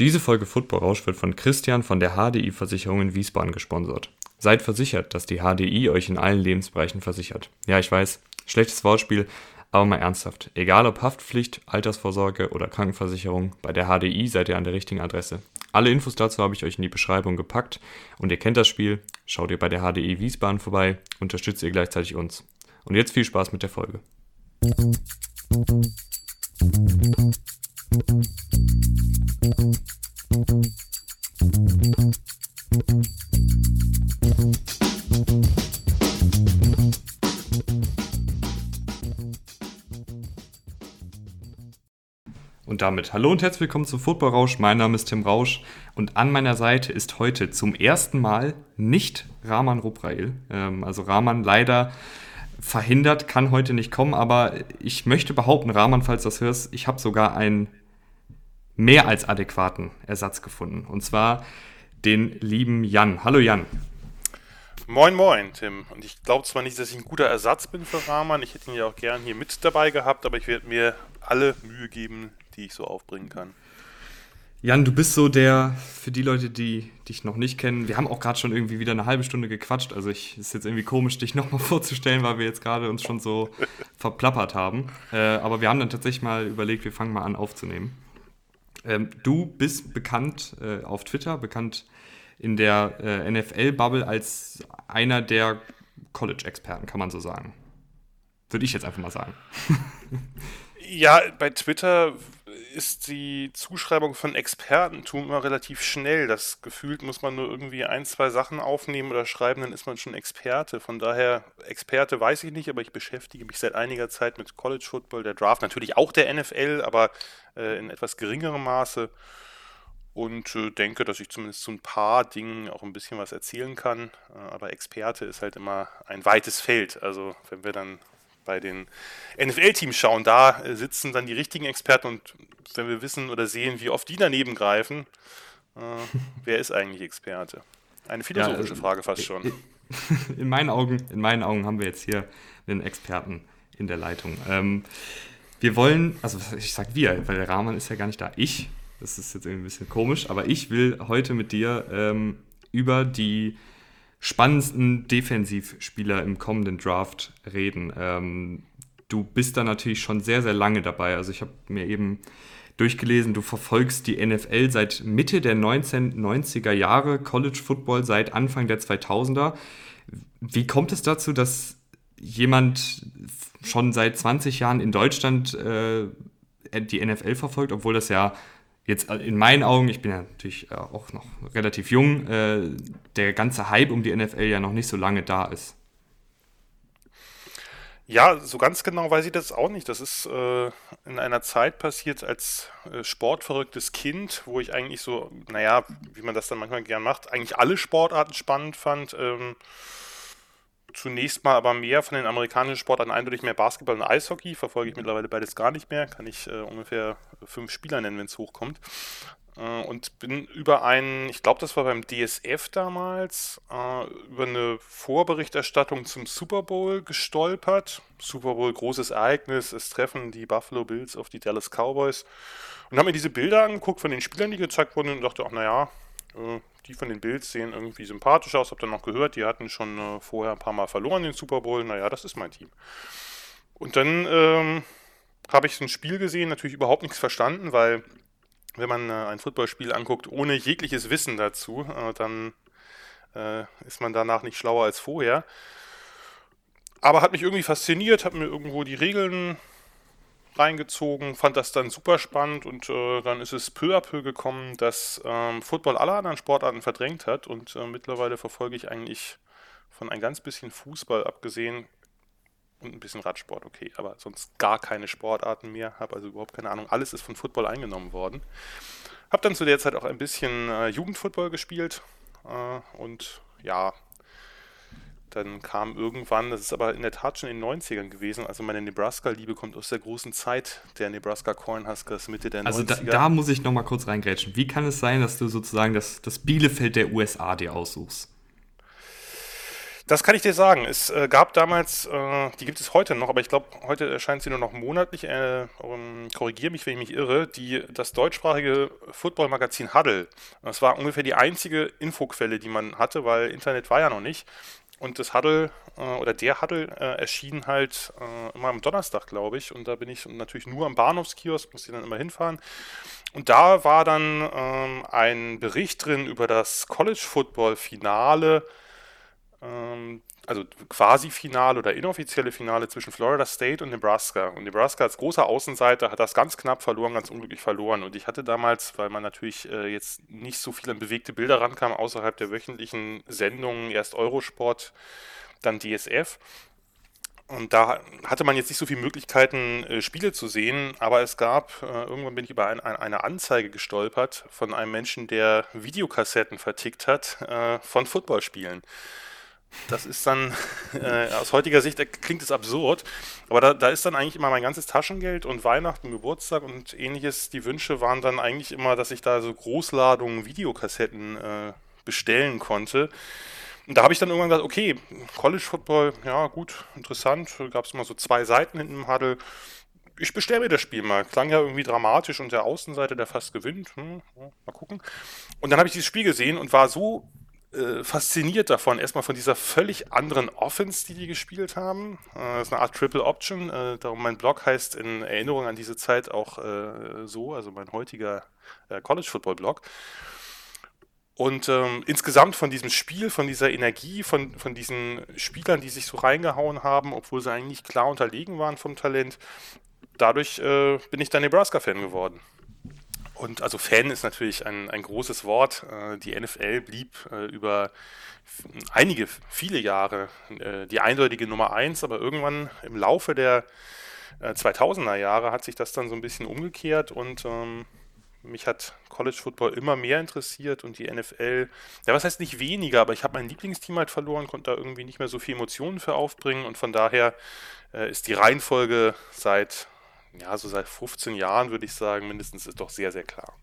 [0.00, 4.10] Diese Folge Football Rausch wird von Christian von der HDI Versicherung in Wiesbaden gesponsert.
[4.38, 7.48] Seid versichert, dass die HDI euch in allen Lebensbereichen versichert.
[7.68, 9.28] Ja, ich weiß, schlechtes Wortspiel,
[9.70, 10.50] aber mal ernsthaft.
[10.54, 15.40] Egal ob Haftpflicht, Altersvorsorge oder Krankenversicherung, bei der HDI seid ihr an der richtigen Adresse.
[15.70, 17.78] Alle Infos dazu habe ich euch in die Beschreibung gepackt
[18.18, 19.00] und ihr kennt das Spiel.
[19.26, 22.44] Schaut ihr bei der HDI Wiesbaden vorbei, unterstützt ihr gleichzeitig uns.
[22.84, 24.00] Und jetzt viel Spaß mit der Folge.
[28.00, 28.33] Und
[42.84, 44.58] damit hallo und herzlich willkommen zum Football Rausch.
[44.58, 45.62] Mein Name ist Tim Rausch
[45.94, 50.34] und an meiner Seite ist heute zum ersten Mal nicht Rahman Ruprail.
[50.50, 51.92] Ähm, also Rahman leider
[52.60, 56.86] verhindert, kann heute nicht kommen, aber ich möchte behaupten, Rahman, falls du das hörst, ich
[56.86, 57.68] habe sogar einen
[58.76, 60.84] mehr als adäquaten Ersatz gefunden.
[60.86, 61.42] Und zwar
[62.04, 63.24] den lieben Jan.
[63.24, 63.64] Hallo Jan.
[64.86, 65.86] Moin, moin, Tim.
[65.88, 68.70] Und ich glaube zwar nicht, dass ich ein guter Ersatz bin für Rahman, ich hätte
[68.70, 72.30] ihn ja auch gern hier mit dabei gehabt, aber ich werde mir alle Mühe geben,
[72.56, 73.54] die ich so aufbringen kann.
[74.64, 78.08] Jan, du bist so der, für die Leute, die dich noch nicht kennen, wir haben
[78.08, 81.18] auch gerade schon irgendwie wieder eine halbe Stunde gequatscht, also ich ist jetzt irgendwie komisch,
[81.18, 83.50] dich nochmal vorzustellen, weil wir jetzt gerade uns schon so
[83.98, 84.90] verplappert haben.
[85.12, 87.92] Äh, aber wir haben dann tatsächlich mal überlegt, wir fangen mal an aufzunehmen.
[88.86, 91.84] Ähm, du bist bekannt äh, auf Twitter, bekannt
[92.38, 95.60] in der äh, NFL-Bubble als einer der
[96.12, 97.52] College-Experten, kann man so sagen.
[98.48, 99.34] Würde ich jetzt einfach mal sagen.
[100.88, 102.14] ja, bei Twitter
[102.74, 106.26] ist die Zuschreibung von Expertentum immer relativ schnell.
[106.26, 109.96] Das gefühlt muss man nur irgendwie ein, zwei Sachen aufnehmen oder schreiben, dann ist man
[109.96, 110.80] schon Experte.
[110.80, 114.84] Von daher, Experte weiß ich nicht, aber ich beschäftige mich seit einiger Zeit mit College
[114.84, 117.10] Football, der Draft, natürlich auch der NFL, aber
[117.56, 119.08] äh, in etwas geringerem Maße.
[120.12, 123.74] Und äh, denke, dass ich zumindest zu ein paar Dingen auch ein bisschen was erzählen
[123.74, 124.10] kann.
[124.34, 127.02] Äh, aber Experte ist halt immer ein weites Feld.
[127.02, 127.98] Also wenn wir dann
[128.44, 128.86] bei den
[129.38, 132.34] NFL-Teams schauen, da äh, sitzen dann die richtigen Experten und
[132.74, 135.06] wenn wir wissen oder sehen, wie oft die daneben greifen,
[135.76, 135.80] äh,
[136.44, 137.62] wer ist eigentlich Experte?
[138.08, 139.52] Eine philosophische ja, Frage fast schon.
[140.38, 142.26] In meinen, Augen, in meinen Augen haben wir jetzt hier
[142.66, 143.42] einen Experten
[143.76, 144.36] in der Leitung.
[144.48, 144.82] Ähm,
[145.60, 148.32] wir wollen, also ich sag wir, weil der Rahman ist ja gar nicht da.
[148.36, 152.38] Ich, das ist jetzt irgendwie ein bisschen komisch, aber ich will heute mit dir ähm,
[152.72, 153.56] über die
[154.24, 157.92] spannendsten Defensivspieler im kommenden Draft reden.
[157.94, 158.62] Ähm,
[159.08, 161.14] du bist da natürlich schon sehr, sehr lange dabei.
[161.16, 162.20] Also ich habe mir eben
[162.78, 168.80] durchgelesen, du verfolgst die NFL seit Mitte der 1990er Jahre, College Football seit Anfang der
[168.80, 169.52] 2000er.
[170.40, 171.76] Wie kommt es dazu, dass
[172.18, 173.04] jemand
[173.62, 176.06] schon seit 20 Jahren in Deutschland äh,
[176.72, 178.32] die NFL verfolgt, obwohl das ja
[178.86, 181.24] jetzt äh, in meinen Augen, ich bin ja natürlich äh, auch noch
[181.54, 182.70] relativ jung, äh,
[183.16, 185.76] der ganze Hype um die NFL ja noch nicht so lange da ist.
[188.06, 189.88] Ja, so ganz genau weiß ich das auch nicht.
[189.88, 190.66] Das ist äh,
[191.06, 196.34] in einer Zeit passiert als äh, sportverrücktes Kind, wo ich eigentlich so, naja, wie man
[196.34, 199.16] das dann manchmal gern macht, eigentlich alle Sportarten spannend fand.
[199.18, 199.56] Ähm,
[200.94, 204.54] zunächst mal aber mehr von den amerikanischen Sportarten eindeutig mehr Basketball und Eishockey.
[204.54, 206.06] Verfolge ich mittlerweile beides gar nicht mehr.
[206.06, 208.80] Kann ich äh, ungefähr fünf Spieler nennen, wenn es hochkommt.
[209.56, 214.78] Äh, und bin über einen, ich glaube, das war beim DSF damals, äh, über eine
[214.80, 218.02] Vorberichterstattung zum Super Bowl gestolpert.
[218.18, 219.72] Super Bowl, großes Ereignis.
[219.72, 222.24] Es treffen die Buffalo Bills auf die Dallas Cowboys.
[222.90, 225.50] Und habe mir diese Bilder angeguckt von den Spielern, die gezeigt wurden und dachte, ach
[225.50, 225.88] naja,
[226.36, 228.70] äh, die von den Bills sehen irgendwie sympathisch aus.
[228.70, 231.60] Hab dann noch gehört, die hatten schon äh, vorher ein paar Mal verloren den Super
[231.60, 231.84] Bowl.
[231.84, 232.70] Naja, das ist mein Team.
[233.74, 234.82] Und dann ähm,
[235.52, 238.04] habe ich so ein Spiel gesehen, natürlich überhaupt nichts verstanden, weil
[238.76, 242.52] wenn man äh, ein Footballspiel anguckt ohne jegliches Wissen dazu, äh, dann
[243.34, 245.44] äh, ist man danach nicht schlauer als vorher.
[247.00, 249.56] Aber hat mich irgendwie fasziniert, hat mir irgendwo die Regeln
[250.56, 254.76] reingezogen, fand das dann super spannend und äh, dann ist es peu à peu gekommen,
[254.76, 259.38] dass ähm, Football alle anderen Sportarten verdrängt hat und äh, mittlerweile verfolge ich eigentlich
[259.90, 261.86] von ein ganz bisschen Fußball abgesehen
[262.80, 266.70] und ein bisschen Radsport, okay, aber sonst gar keine Sportarten mehr, habe also überhaupt keine
[266.70, 268.42] Ahnung, alles ist von Football eingenommen worden.
[269.30, 272.02] Habe dann zu der Zeit auch ein bisschen äh, Jugendfootball gespielt
[272.44, 273.92] äh, und ja,
[275.34, 278.62] dann kam irgendwann, das ist aber in der Tat schon in den 90ern gewesen, also
[278.62, 282.90] meine Nebraska-Liebe kommt aus der großen Zeit der Nebraska Cornhuskers Mitte der also 90er.
[282.90, 284.56] Also da, da, muss ich nochmal kurz reingrätschen.
[284.56, 288.28] Wie kann es sein, dass du sozusagen das, das Bielefeld der USA dir aussuchst?
[290.06, 290.84] Das kann ich dir sagen.
[290.84, 294.42] Es äh, gab damals, äh, die gibt es heute noch, aber ich glaube, heute erscheint
[294.42, 295.24] sie nur noch monatlich.
[295.24, 297.46] Äh, um, Korrigiere mich, wenn ich mich irre.
[297.46, 300.28] Die, das deutschsprachige Football-Magazin Huddle.
[300.62, 304.46] Das war ungefähr die einzige Infoquelle, die man hatte, weil Internet war ja noch nicht.
[305.00, 309.58] Und das Huddle äh, oder der Huddle äh, erschien halt äh, immer am Donnerstag, glaube
[309.58, 309.74] ich.
[309.74, 312.60] Und da bin ich natürlich nur am Bahnhofskiosk, musste dann immer hinfahren.
[313.32, 318.64] Und da war dann ähm, ein Bericht drin über das College Football Finale
[320.46, 324.48] also quasi Finale oder inoffizielle Finale zwischen Florida State und Nebraska.
[324.48, 328.02] Und Nebraska als großer Außenseiter hat das ganz knapp verloren, ganz unglücklich verloren.
[328.02, 331.60] Und ich hatte damals, weil man natürlich äh, jetzt nicht so viel an bewegte Bilder
[331.60, 334.92] rankam, außerhalb der wöchentlichen Sendungen, erst Eurosport,
[335.62, 336.38] dann DSF.
[337.46, 341.36] Und da hatte man jetzt nicht so viele Möglichkeiten, äh, Spiele zu sehen, aber es
[341.36, 345.66] gab, äh, irgendwann bin ich über ein, ein, eine Anzeige gestolpert von einem Menschen, der
[345.72, 347.38] Videokassetten vertickt hat
[347.82, 348.82] von Footballspielen.
[349.88, 350.52] Das ist dann,
[350.94, 353.04] äh, aus heutiger Sicht klingt es absurd,
[353.48, 357.50] aber da, da ist dann eigentlich immer mein ganzes Taschengeld und Weihnachten, Geburtstag und ähnliches.
[357.50, 361.72] Die Wünsche waren dann eigentlich immer, dass ich da so Großladungen Videokassetten äh,
[362.04, 363.08] bestellen konnte.
[363.86, 364.96] Und da habe ich dann irgendwann gesagt, okay,
[365.36, 367.50] College Football, ja gut, interessant.
[367.70, 369.36] Gab es immer so zwei Seiten hinten im Huddle.
[370.18, 371.24] Ich bestelle mir das Spiel mal.
[371.24, 373.94] Klang ja irgendwie dramatisch und der Außenseite, der fast gewinnt.
[373.96, 375.02] Hm, mal gucken.
[375.60, 377.28] Und dann habe ich dieses Spiel gesehen und war so
[377.74, 378.98] äh, fasziniert davon.
[378.98, 382.18] Erstmal von dieser völlig anderen Offense, die die gespielt haben.
[382.34, 383.70] Äh, das ist eine Art Triple Option.
[383.70, 387.90] Äh, darum mein Blog heißt in Erinnerung an diese Zeit auch äh, so, also mein
[387.92, 388.44] heutiger
[388.88, 389.82] äh, College Football Blog.
[391.36, 396.06] Und ähm, insgesamt von diesem Spiel, von dieser Energie, von, von diesen Spielern, die sich
[396.06, 399.38] so reingehauen haben, obwohl sie eigentlich klar unterlegen waren vom Talent,
[400.16, 402.40] dadurch äh, bin ich dann Nebraska-Fan geworden.
[403.34, 405.84] Und also Fan ist natürlich ein, ein großes Wort.
[405.90, 407.90] Äh, die NFL blieb äh, über
[408.92, 413.64] einige, viele Jahre äh, die eindeutige Nummer eins, aber irgendwann im Laufe der
[414.40, 417.12] 2000er Jahre hat sich das dann so ein bisschen umgekehrt.
[417.12, 417.86] Und ähm,
[418.42, 421.68] mich hat College Football immer mehr interessiert und die NFL,
[422.06, 425.04] ja, was heißt nicht weniger, aber ich habe mein Lieblingsteam halt verloren, konnte da irgendwie
[425.04, 426.66] nicht mehr so viel Emotionen für aufbringen.
[426.66, 427.34] Und von daher
[427.92, 429.88] äh, ist die Reihenfolge seit
[430.40, 433.54] ja, so seit 15 Jahren würde ich sagen, mindestens ist doch sehr, sehr klar.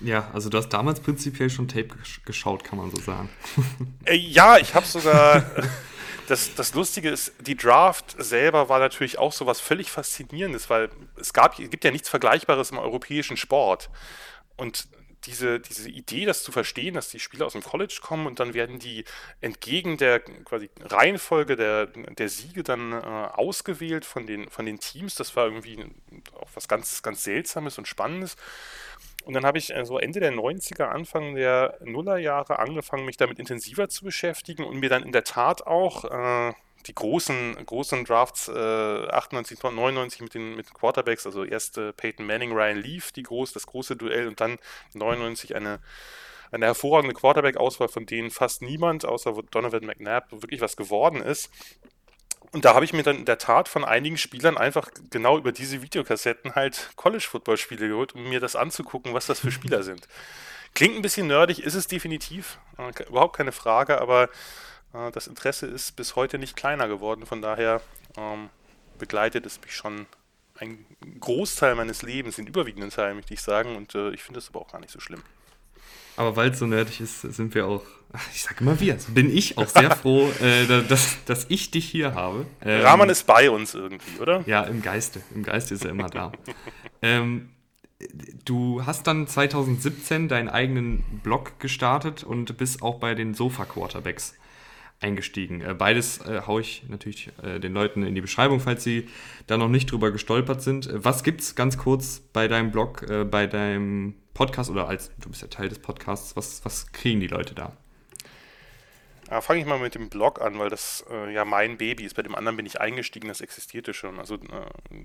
[0.00, 1.88] Ja, also du hast damals prinzipiell schon Tape
[2.24, 3.28] geschaut, kann man so sagen.
[4.04, 5.44] Äh, ja, ich habe sogar.
[6.28, 10.90] das, das Lustige ist, die Draft selber war natürlich auch so was völlig Faszinierendes, weil
[11.16, 13.90] es gab, es gibt ja nichts Vergleichbares im europäischen Sport.
[14.56, 14.86] Und
[15.26, 18.54] diese, diese Idee, das zu verstehen, dass die Spieler aus dem College kommen und dann
[18.54, 19.04] werden die
[19.40, 25.14] entgegen der quasi Reihenfolge der, der Siege dann äh, ausgewählt von den, von den Teams,
[25.14, 25.84] das war irgendwie
[26.34, 28.36] auch was ganz, ganz Seltsames und Spannendes.
[29.24, 33.40] Und dann habe ich äh, so Ende der 90er, Anfang der Nullerjahre angefangen, mich damit
[33.40, 36.54] intensiver zu beschäftigen und mir dann in der Tat auch äh,
[36.86, 41.92] die großen, großen Drafts äh, 98, 99 mit den, mit den Quarterbacks, also erst äh,
[41.92, 44.58] Peyton Manning, Ryan Leaf, die groß, das große Duell und dann
[44.94, 45.80] 99 eine,
[46.50, 51.50] eine hervorragende Quarterback-Auswahl, von denen fast niemand, außer Donovan McNabb, wirklich was geworden ist.
[52.52, 55.52] Und da habe ich mir dann in der Tat von einigen Spielern einfach genau über
[55.52, 60.06] diese Videokassetten halt College-Football-Spiele geholt, um mir das anzugucken, was das für Spieler sind.
[60.74, 64.28] Klingt ein bisschen nerdig, ist es definitiv, äh, überhaupt keine Frage, aber
[65.12, 67.26] das Interesse ist bis heute nicht kleiner geworden.
[67.26, 67.80] Von daher
[68.16, 68.48] ähm,
[68.98, 70.06] begleitet es mich schon
[70.58, 70.84] ein
[71.20, 73.76] Großteil meines Lebens, den überwiegenden Teil, möchte ich sagen.
[73.76, 75.22] Und äh, ich finde es aber auch gar nicht so schlimm.
[76.16, 77.82] Aber weil es so nerdig ist, sind wir auch,
[78.32, 81.88] ich sage immer wir, also bin ich auch sehr froh, äh, dass, dass ich dich
[81.88, 82.46] hier habe.
[82.62, 84.42] Ähm, Rahman ist bei uns irgendwie, oder?
[84.46, 85.20] Ja, im Geiste.
[85.34, 86.32] Im Geiste ist er immer da.
[87.02, 87.50] ähm,
[88.44, 94.34] du hast dann 2017 deinen eigenen Blog gestartet und bist auch bei den Sofa-Quarterbacks
[95.00, 95.60] eingestiegen.
[95.60, 99.08] Äh, beides äh, haue ich natürlich äh, den Leuten in die Beschreibung, falls sie
[99.46, 100.86] da noch nicht drüber gestolpert sind.
[100.86, 105.10] Äh, was gibt es ganz kurz bei deinem Blog, äh, bei deinem Podcast oder als
[105.18, 107.72] du bist ja Teil des Podcasts, was, was kriegen die Leute da?
[109.30, 112.14] Ja, Fange ich mal mit dem Blog an, weil das äh, ja mein Baby ist.
[112.14, 114.20] Bei dem anderen bin ich eingestiegen, das existierte schon.
[114.20, 114.38] Also äh,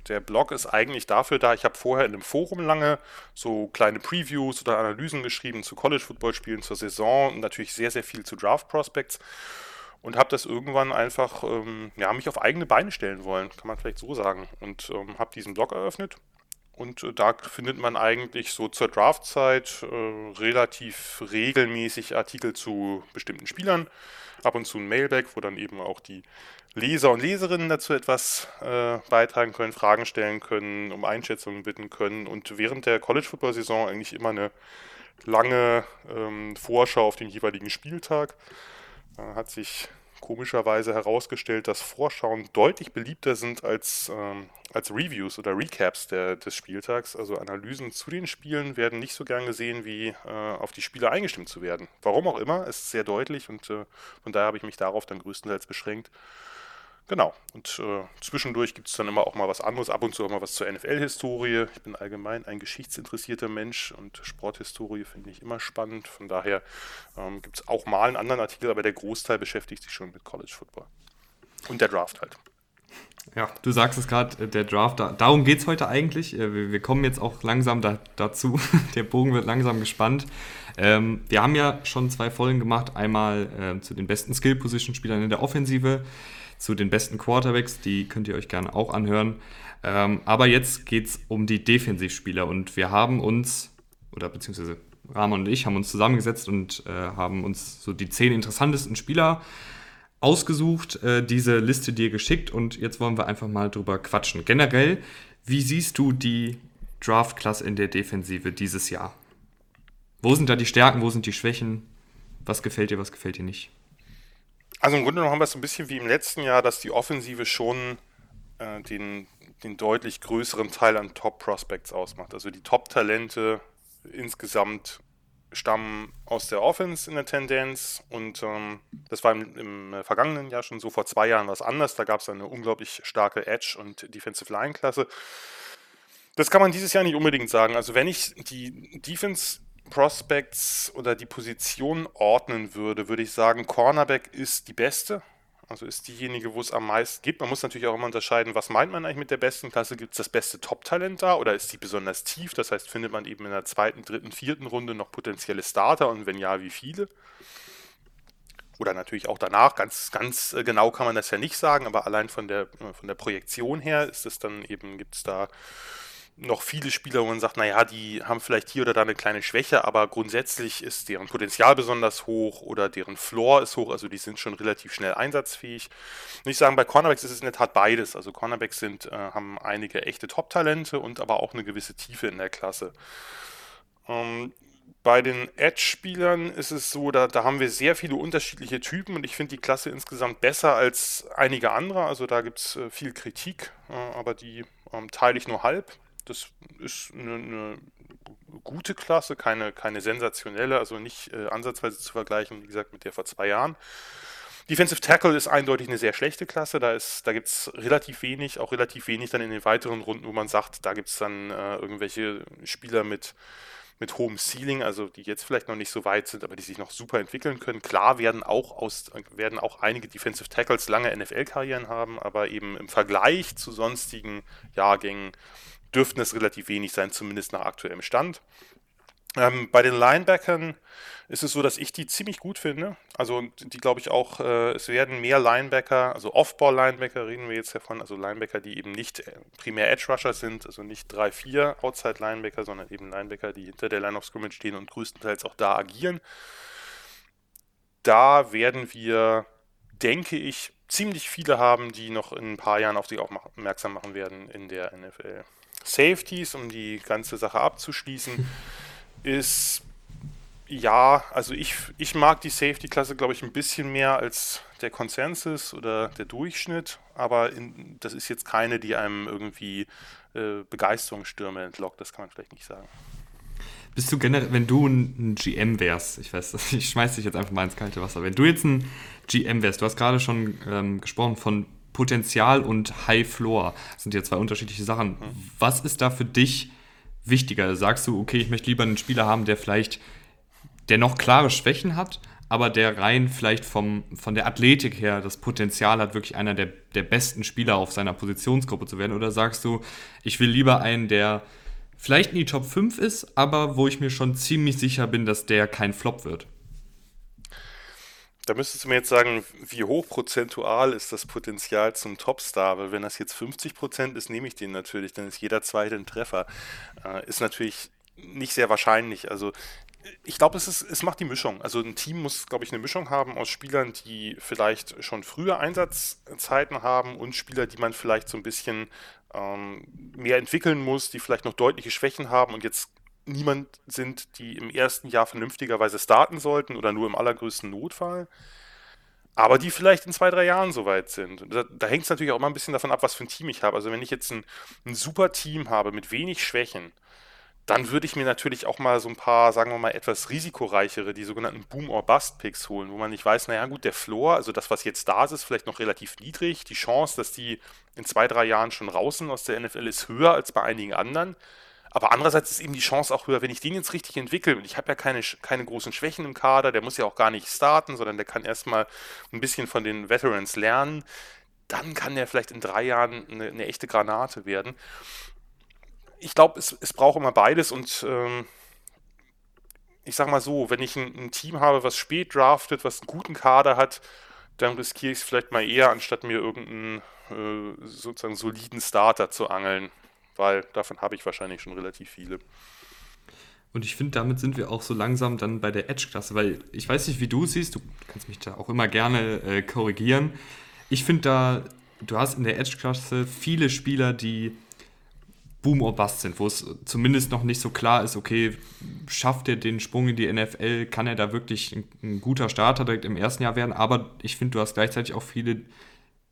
[0.07, 2.99] der Blog ist eigentlich dafür da, ich habe vorher in einem Forum lange
[3.33, 8.23] so kleine Previews oder Analysen geschrieben zu College-Football-Spielen zur Saison und natürlich sehr, sehr viel
[8.23, 9.17] zu Draft-Prospects
[10.01, 13.77] und habe das irgendwann einfach, ähm, ja, mich auf eigene Beine stellen wollen, kann man
[13.77, 14.47] vielleicht so sagen.
[14.59, 16.15] Und ähm, habe diesen Blog eröffnet
[16.81, 23.45] und äh, da findet man eigentlich so zur Draftzeit äh, relativ regelmäßig Artikel zu bestimmten
[23.45, 23.87] Spielern,
[24.43, 26.23] ab und zu ein Mailback, wo dann eben auch die
[26.73, 32.25] Leser und Leserinnen dazu etwas äh, beitragen können, Fragen stellen können, um Einschätzungen bitten können
[32.25, 34.51] und während der College-Football-Saison eigentlich immer eine
[35.25, 38.33] lange ähm, Vorschau auf den jeweiligen Spieltag
[39.17, 39.89] hat sich
[40.21, 46.55] komischerweise herausgestellt, dass Vorschauen deutlich beliebter sind als, ähm, als Reviews oder Recaps der, des
[46.55, 47.15] Spieltags.
[47.15, 51.11] Also Analysen zu den Spielen werden nicht so gern gesehen, wie äh, auf die Spiele
[51.11, 51.87] eingestimmt zu werden.
[52.01, 53.85] Warum auch immer, ist sehr deutlich und äh,
[54.23, 56.11] von daher habe ich mich darauf dann größtenteils beschränkt.
[57.11, 57.33] Genau.
[57.53, 60.29] Und äh, zwischendurch gibt es dann immer auch mal was anderes, ab und zu auch
[60.29, 61.65] mal was zur NFL-Historie.
[61.75, 66.07] Ich bin allgemein ein geschichtsinteressierter Mensch und Sporthistorie finde ich immer spannend.
[66.07, 66.61] Von daher
[67.17, 70.23] ähm, gibt es auch mal einen anderen Artikel, aber der Großteil beschäftigt sich schon mit
[70.23, 70.85] College Football.
[71.67, 72.37] Und der Draft halt.
[73.35, 76.33] Ja, du sagst es gerade, äh, der Draft, da, darum geht es heute eigentlich.
[76.33, 78.57] Äh, wir, wir, kommen jetzt auch langsam da, dazu.
[78.95, 80.27] der Bogen wird langsam gespannt.
[80.77, 82.95] Ähm, wir haben ja schon zwei Folgen gemacht.
[82.95, 86.05] Einmal äh, zu den besten Skill-Position-Spielern in der Offensive
[86.61, 89.37] zu den besten Quarterbacks, die könnt ihr euch gerne auch anhören.
[89.81, 93.73] Ähm, aber jetzt geht es um die Defensivspieler und wir haben uns,
[94.11, 94.77] oder beziehungsweise
[95.09, 99.41] Rahman und ich haben uns zusammengesetzt und äh, haben uns so die zehn interessantesten Spieler
[100.19, 104.45] ausgesucht, äh, diese Liste dir geschickt und jetzt wollen wir einfach mal drüber quatschen.
[104.45, 104.99] Generell,
[105.43, 106.59] wie siehst du die
[106.99, 109.15] Draft-Klasse in der Defensive dieses Jahr?
[110.21, 111.87] Wo sind da die Stärken, wo sind die Schwächen?
[112.45, 113.71] Was gefällt dir, was gefällt dir nicht?
[114.79, 116.79] Also im Grunde genommen haben wir es so ein bisschen wie im letzten Jahr, dass
[116.79, 117.97] die Offensive schon
[118.57, 119.27] äh, den,
[119.63, 122.33] den deutlich größeren Teil an Top-Prospects ausmacht.
[122.33, 123.61] Also die Top-Talente
[124.11, 125.01] insgesamt
[125.53, 130.63] stammen aus der Offense in der Tendenz und ähm, das war im, im, vergangenen Jahr
[130.63, 131.95] schon so, vor zwei Jahren was anders.
[131.95, 135.07] Da gab es eine unglaublich starke Edge- und Defensive Line-Klasse.
[136.35, 137.75] Das kann man dieses Jahr nicht unbedingt sagen.
[137.75, 139.59] Also wenn ich die Defense
[139.91, 145.21] Prospects oder die Position ordnen würde, würde ich sagen, Cornerback ist die beste.
[145.69, 147.39] Also ist diejenige, wo es am meisten gibt.
[147.39, 149.95] Man muss natürlich auch immer unterscheiden, was meint man eigentlich mit der besten Klasse?
[149.95, 152.53] Gibt es das beste Top-Talent da oder ist die besonders tief?
[152.53, 156.25] Das heißt, findet man eben in der zweiten, dritten, vierten Runde noch potenzielle Starter und
[156.25, 157.07] wenn ja, wie viele?
[158.79, 162.05] Oder natürlich auch danach, ganz, ganz äh, genau kann man das ja nicht sagen, aber
[162.05, 165.47] allein von der, äh, von der Projektion her ist es dann eben, gibt es da
[166.37, 169.43] noch viele Spieler, wo man sagt, naja, die haben vielleicht hier oder da eine kleine
[169.43, 174.17] Schwäche, aber grundsätzlich ist deren Potenzial besonders hoch oder deren Floor ist hoch, also die
[174.17, 175.89] sind schon relativ schnell einsatzfähig.
[176.43, 178.15] Und ich sagen, bei Cornerbacks ist es in der Tat beides.
[178.15, 182.39] Also Cornerbacks sind, äh, haben einige echte Top-Talente und aber auch eine gewisse Tiefe in
[182.39, 182.93] der Klasse.
[184.07, 184.53] Ähm,
[185.03, 189.23] bei den Edge-Spielern ist es so, da, da haben wir sehr viele unterschiedliche Typen und
[189.25, 192.05] ich finde die Klasse insgesamt besser als einige andere.
[192.05, 195.91] Also da gibt es äh, viel Kritik, äh, aber die ähm, teile ich nur halb.
[196.25, 196.47] Das
[196.79, 197.77] ist eine, eine,
[198.63, 203.13] gute Klasse, keine, keine sensationelle, also nicht äh, ansatzweise zu vergleichen, wie gesagt, mit der
[203.13, 203.75] vor zwei Jahren.
[204.69, 206.79] Defensive Tackle ist eindeutig eine sehr schlechte Klasse.
[206.79, 210.31] Da, da gibt es relativ wenig, auch relativ wenig dann in den weiteren Runden, wo
[210.31, 213.33] man sagt, da gibt es dann äh, irgendwelche Spieler mit,
[213.99, 216.77] mit hohem Ceiling, also die jetzt vielleicht noch nicht so weit sind, aber die sich
[216.77, 217.81] noch super entwickeln können.
[217.81, 222.87] Klar werden auch, aus, werden auch einige Defensive Tackles lange NFL-Karrieren haben, aber eben im
[222.87, 224.43] Vergleich zu sonstigen
[224.75, 225.31] Jahrgängen
[225.93, 228.41] dürften es relativ wenig sein, zumindest nach aktuellem Stand.
[229.37, 230.75] Ähm, bei den Linebackern
[231.29, 232.97] ist es so, dass ich die ziemlich gut finde.
[233.15, 237.73] Also die glaube ich auch, äh, es werden mehr Linebacker, also Off-Ball-Linebacker reden wir jetzt
[237.73, 242.89] davon, also Linebacker, die eben nicht äh, primär Edge-Rusher sind, also nicht 3-4 Outside-Linebacker, sondern
[242.89, 246.19] eben Linebacker, die hinter der Line of Scrimmage stehen und größtenteils auch da agieren.
[248.03, 249.45] Da werden wir,
[249.93, 254.13] denke ich, ziemlich viele haben, die noch in ein paar Jahren auf sich aufmerksam machen
[254.13, 255.45] werden in der NFL.
[255.83, 258.45] Safeties, um die ganze Sache abzuschließen,
[259.23, 259.83] ist
[260.71, 265.73] ja, also ich, ich mag die Safety-Klasse, glaube ich, ein bisschen mehr als der Konsensus
[265.73, 269.85] oder der Durchschnitt, aber in, das ist jetzt keine, die einem irgendwie
[270.33, 272.87] äh, Begeisterungsstürme entlockt, das kann man vielleicht nicht sagen.
[273.93, 277.51] Bist du generell, wenn du ein, GM wärst, ich weiß, ich schmeiß dich jetzt einfach
[277.51, 278.89] mal ins kalte Wasser, wenn du jetzt ein
[279.27, 283.73] GM wärst, du hast gerade schon ähm, gesprochen von Potenzial und High Floor.
[283.93, 285.17] Das sind ja zwei unterschiedliche Sachen.
[285.59, 286.71] Was ist da für dich
[287.25, 287.75] wichtiger?
[287.75, 289.99] Sagst du, okay, ich möchte lieber einen Spieler haben, der vielleicht,
[290.89, 292.19] der noch klare Schwächen hat,
[292.49, 296.67] aber der rein vielleicht vom, von der Athletik her das Potenzial hat, wirklich einer der,
[296.95, 299.13] der besten Spieler auf seiner Positionsgruppe zu werden?
[299.13, 299.81] Oder sagst du,
[300.23, 301.43] ich will lieber einen, der
[301.97, 305.45] vielleicht in die Top 5 ist, aber wo ich mir schon ziemlich sicher bin, dass
[305.45, 306.45] der kein Flop wird?
[308.51, 312.77] Da müsstest du mir jetzt sagen, wie hoch prozentual ist das Potenzial zum Topstar?
[312.77, 315.95] Weil wenn das jetzt 50 Prozent ist, nehme ich den natürlich, dann ist jeder zweite
[315.95, 316.45] ein Treffer.
[317.05, 319.31] Äh, ist natürlich nicht sehr wahrscheinlich.
[319.31, 319.53] Also
[320.25, 321.61] ich glaube, es, es macht die Mischung.
[321.61, 325.61] Also ein Team muss, glaube ich, eine Mischung haben aus Spielern, die vielleicht schon früher
[325.61, 328.89] Einsatzzeiten haben und Spieler, die man vielleicht so ein bisschen
[329.33, 332.89] ähm, mehr entwickeln muss, die vielleicht noch deutliche Schwächen haben und jetzt
[333.31, 338.27] niemand sind, die im ersten Jahr vernünftigerweise starten sollten oder nur im allergrößten Notfall.
[339.35, 341.45] aber die vielleicht in zwei, drei Jahren soweit sind.
[341.49, 343.49] Da, da hängt es natürlich auch immer ein bisschen davon ab, was für ein Team
[343.49, 343.75] ich habe.
[343.77, 344.43] Also wenn ich jetzt ein,
[344.85, 346.91] ein super Team habe mit wenig Schwächen,
[347.67, 351.13] dann würde ich mir natürlich auch mal so ein paar, sagen wir mal, etwas risikoreichere,
[351.13, 354.83] die sogenannten Boom-or-Bust-Picks holen, wo man nicht weiß, naja gut, der Floor, also das, was
[354.83, 356.65] jetzt da ist, ist vielleicht noch relativ niedrig.
[356.65, 357.59] Die Chance, dass die
[357.95, 360.93] in zwei, drei Jahren schon raus sind aus der NFL, ist höher als bei einigen
[360.93, 361.35] anderen.
[361.91, 364.55] Aber andererseits ist eben die Chance auch höher, wenn ich den jetzt richtig entwickle.
[364.55, 367.31] Und ich habe ja keine, keine großen Schwächen im Kader, der muss ja auch gar
[367.31, 368.87] nicht starten, sondern der kann erstmal
[369.33, 371.03] ein bisschen von den Veterans lernen.
[371.67, 374.75] Dann kann der vielleicht in drei Jahren eine, eine echte Granate werden.
[376.17, 378.47] Ich glaube, es, es braucht immer beides und ähm,
[380.05, 383.07] ich sag mal so, wenn ich ein, ein, Team habe, was spät draftet, was einen
[383.07, 384.01] guten Kader hat,
[384.57, 389.49] dann riskiere ich es vielleicht mal eher, anstatt mir irgendeinen äh, sozusagen soliden Starter zu
[389.49, 389.91] angeln
[390.35, 392.39] weil davon habe ich wahrscheinlich schon relativ viele.
[393.73, 396.87] Und ich finde, damit sind wir auch so langsam dann bei der Edge-Klasse, weil ich
[396.87, 400.33] weiß nicht, wie du siehst, du kannst mich da auch immer gerne äh, korrigieren.
[400.89, 401.63] Ich finde da,
[402.01, 404.57] du hast in der Edge-Klasse viele Spieler, die
[405.61, 408.57] Boom or Bust sind, wo es zumindest noch nicht so klar ist, okay,
[409.07, 412.83] schafft er den Sprung in die NFL, kann er da wirklich ein, ein guter Starter
[412.83, 415.61] direkt im ersten Jahr werden, aber ich finde, du hast gleichzeitig auch viele,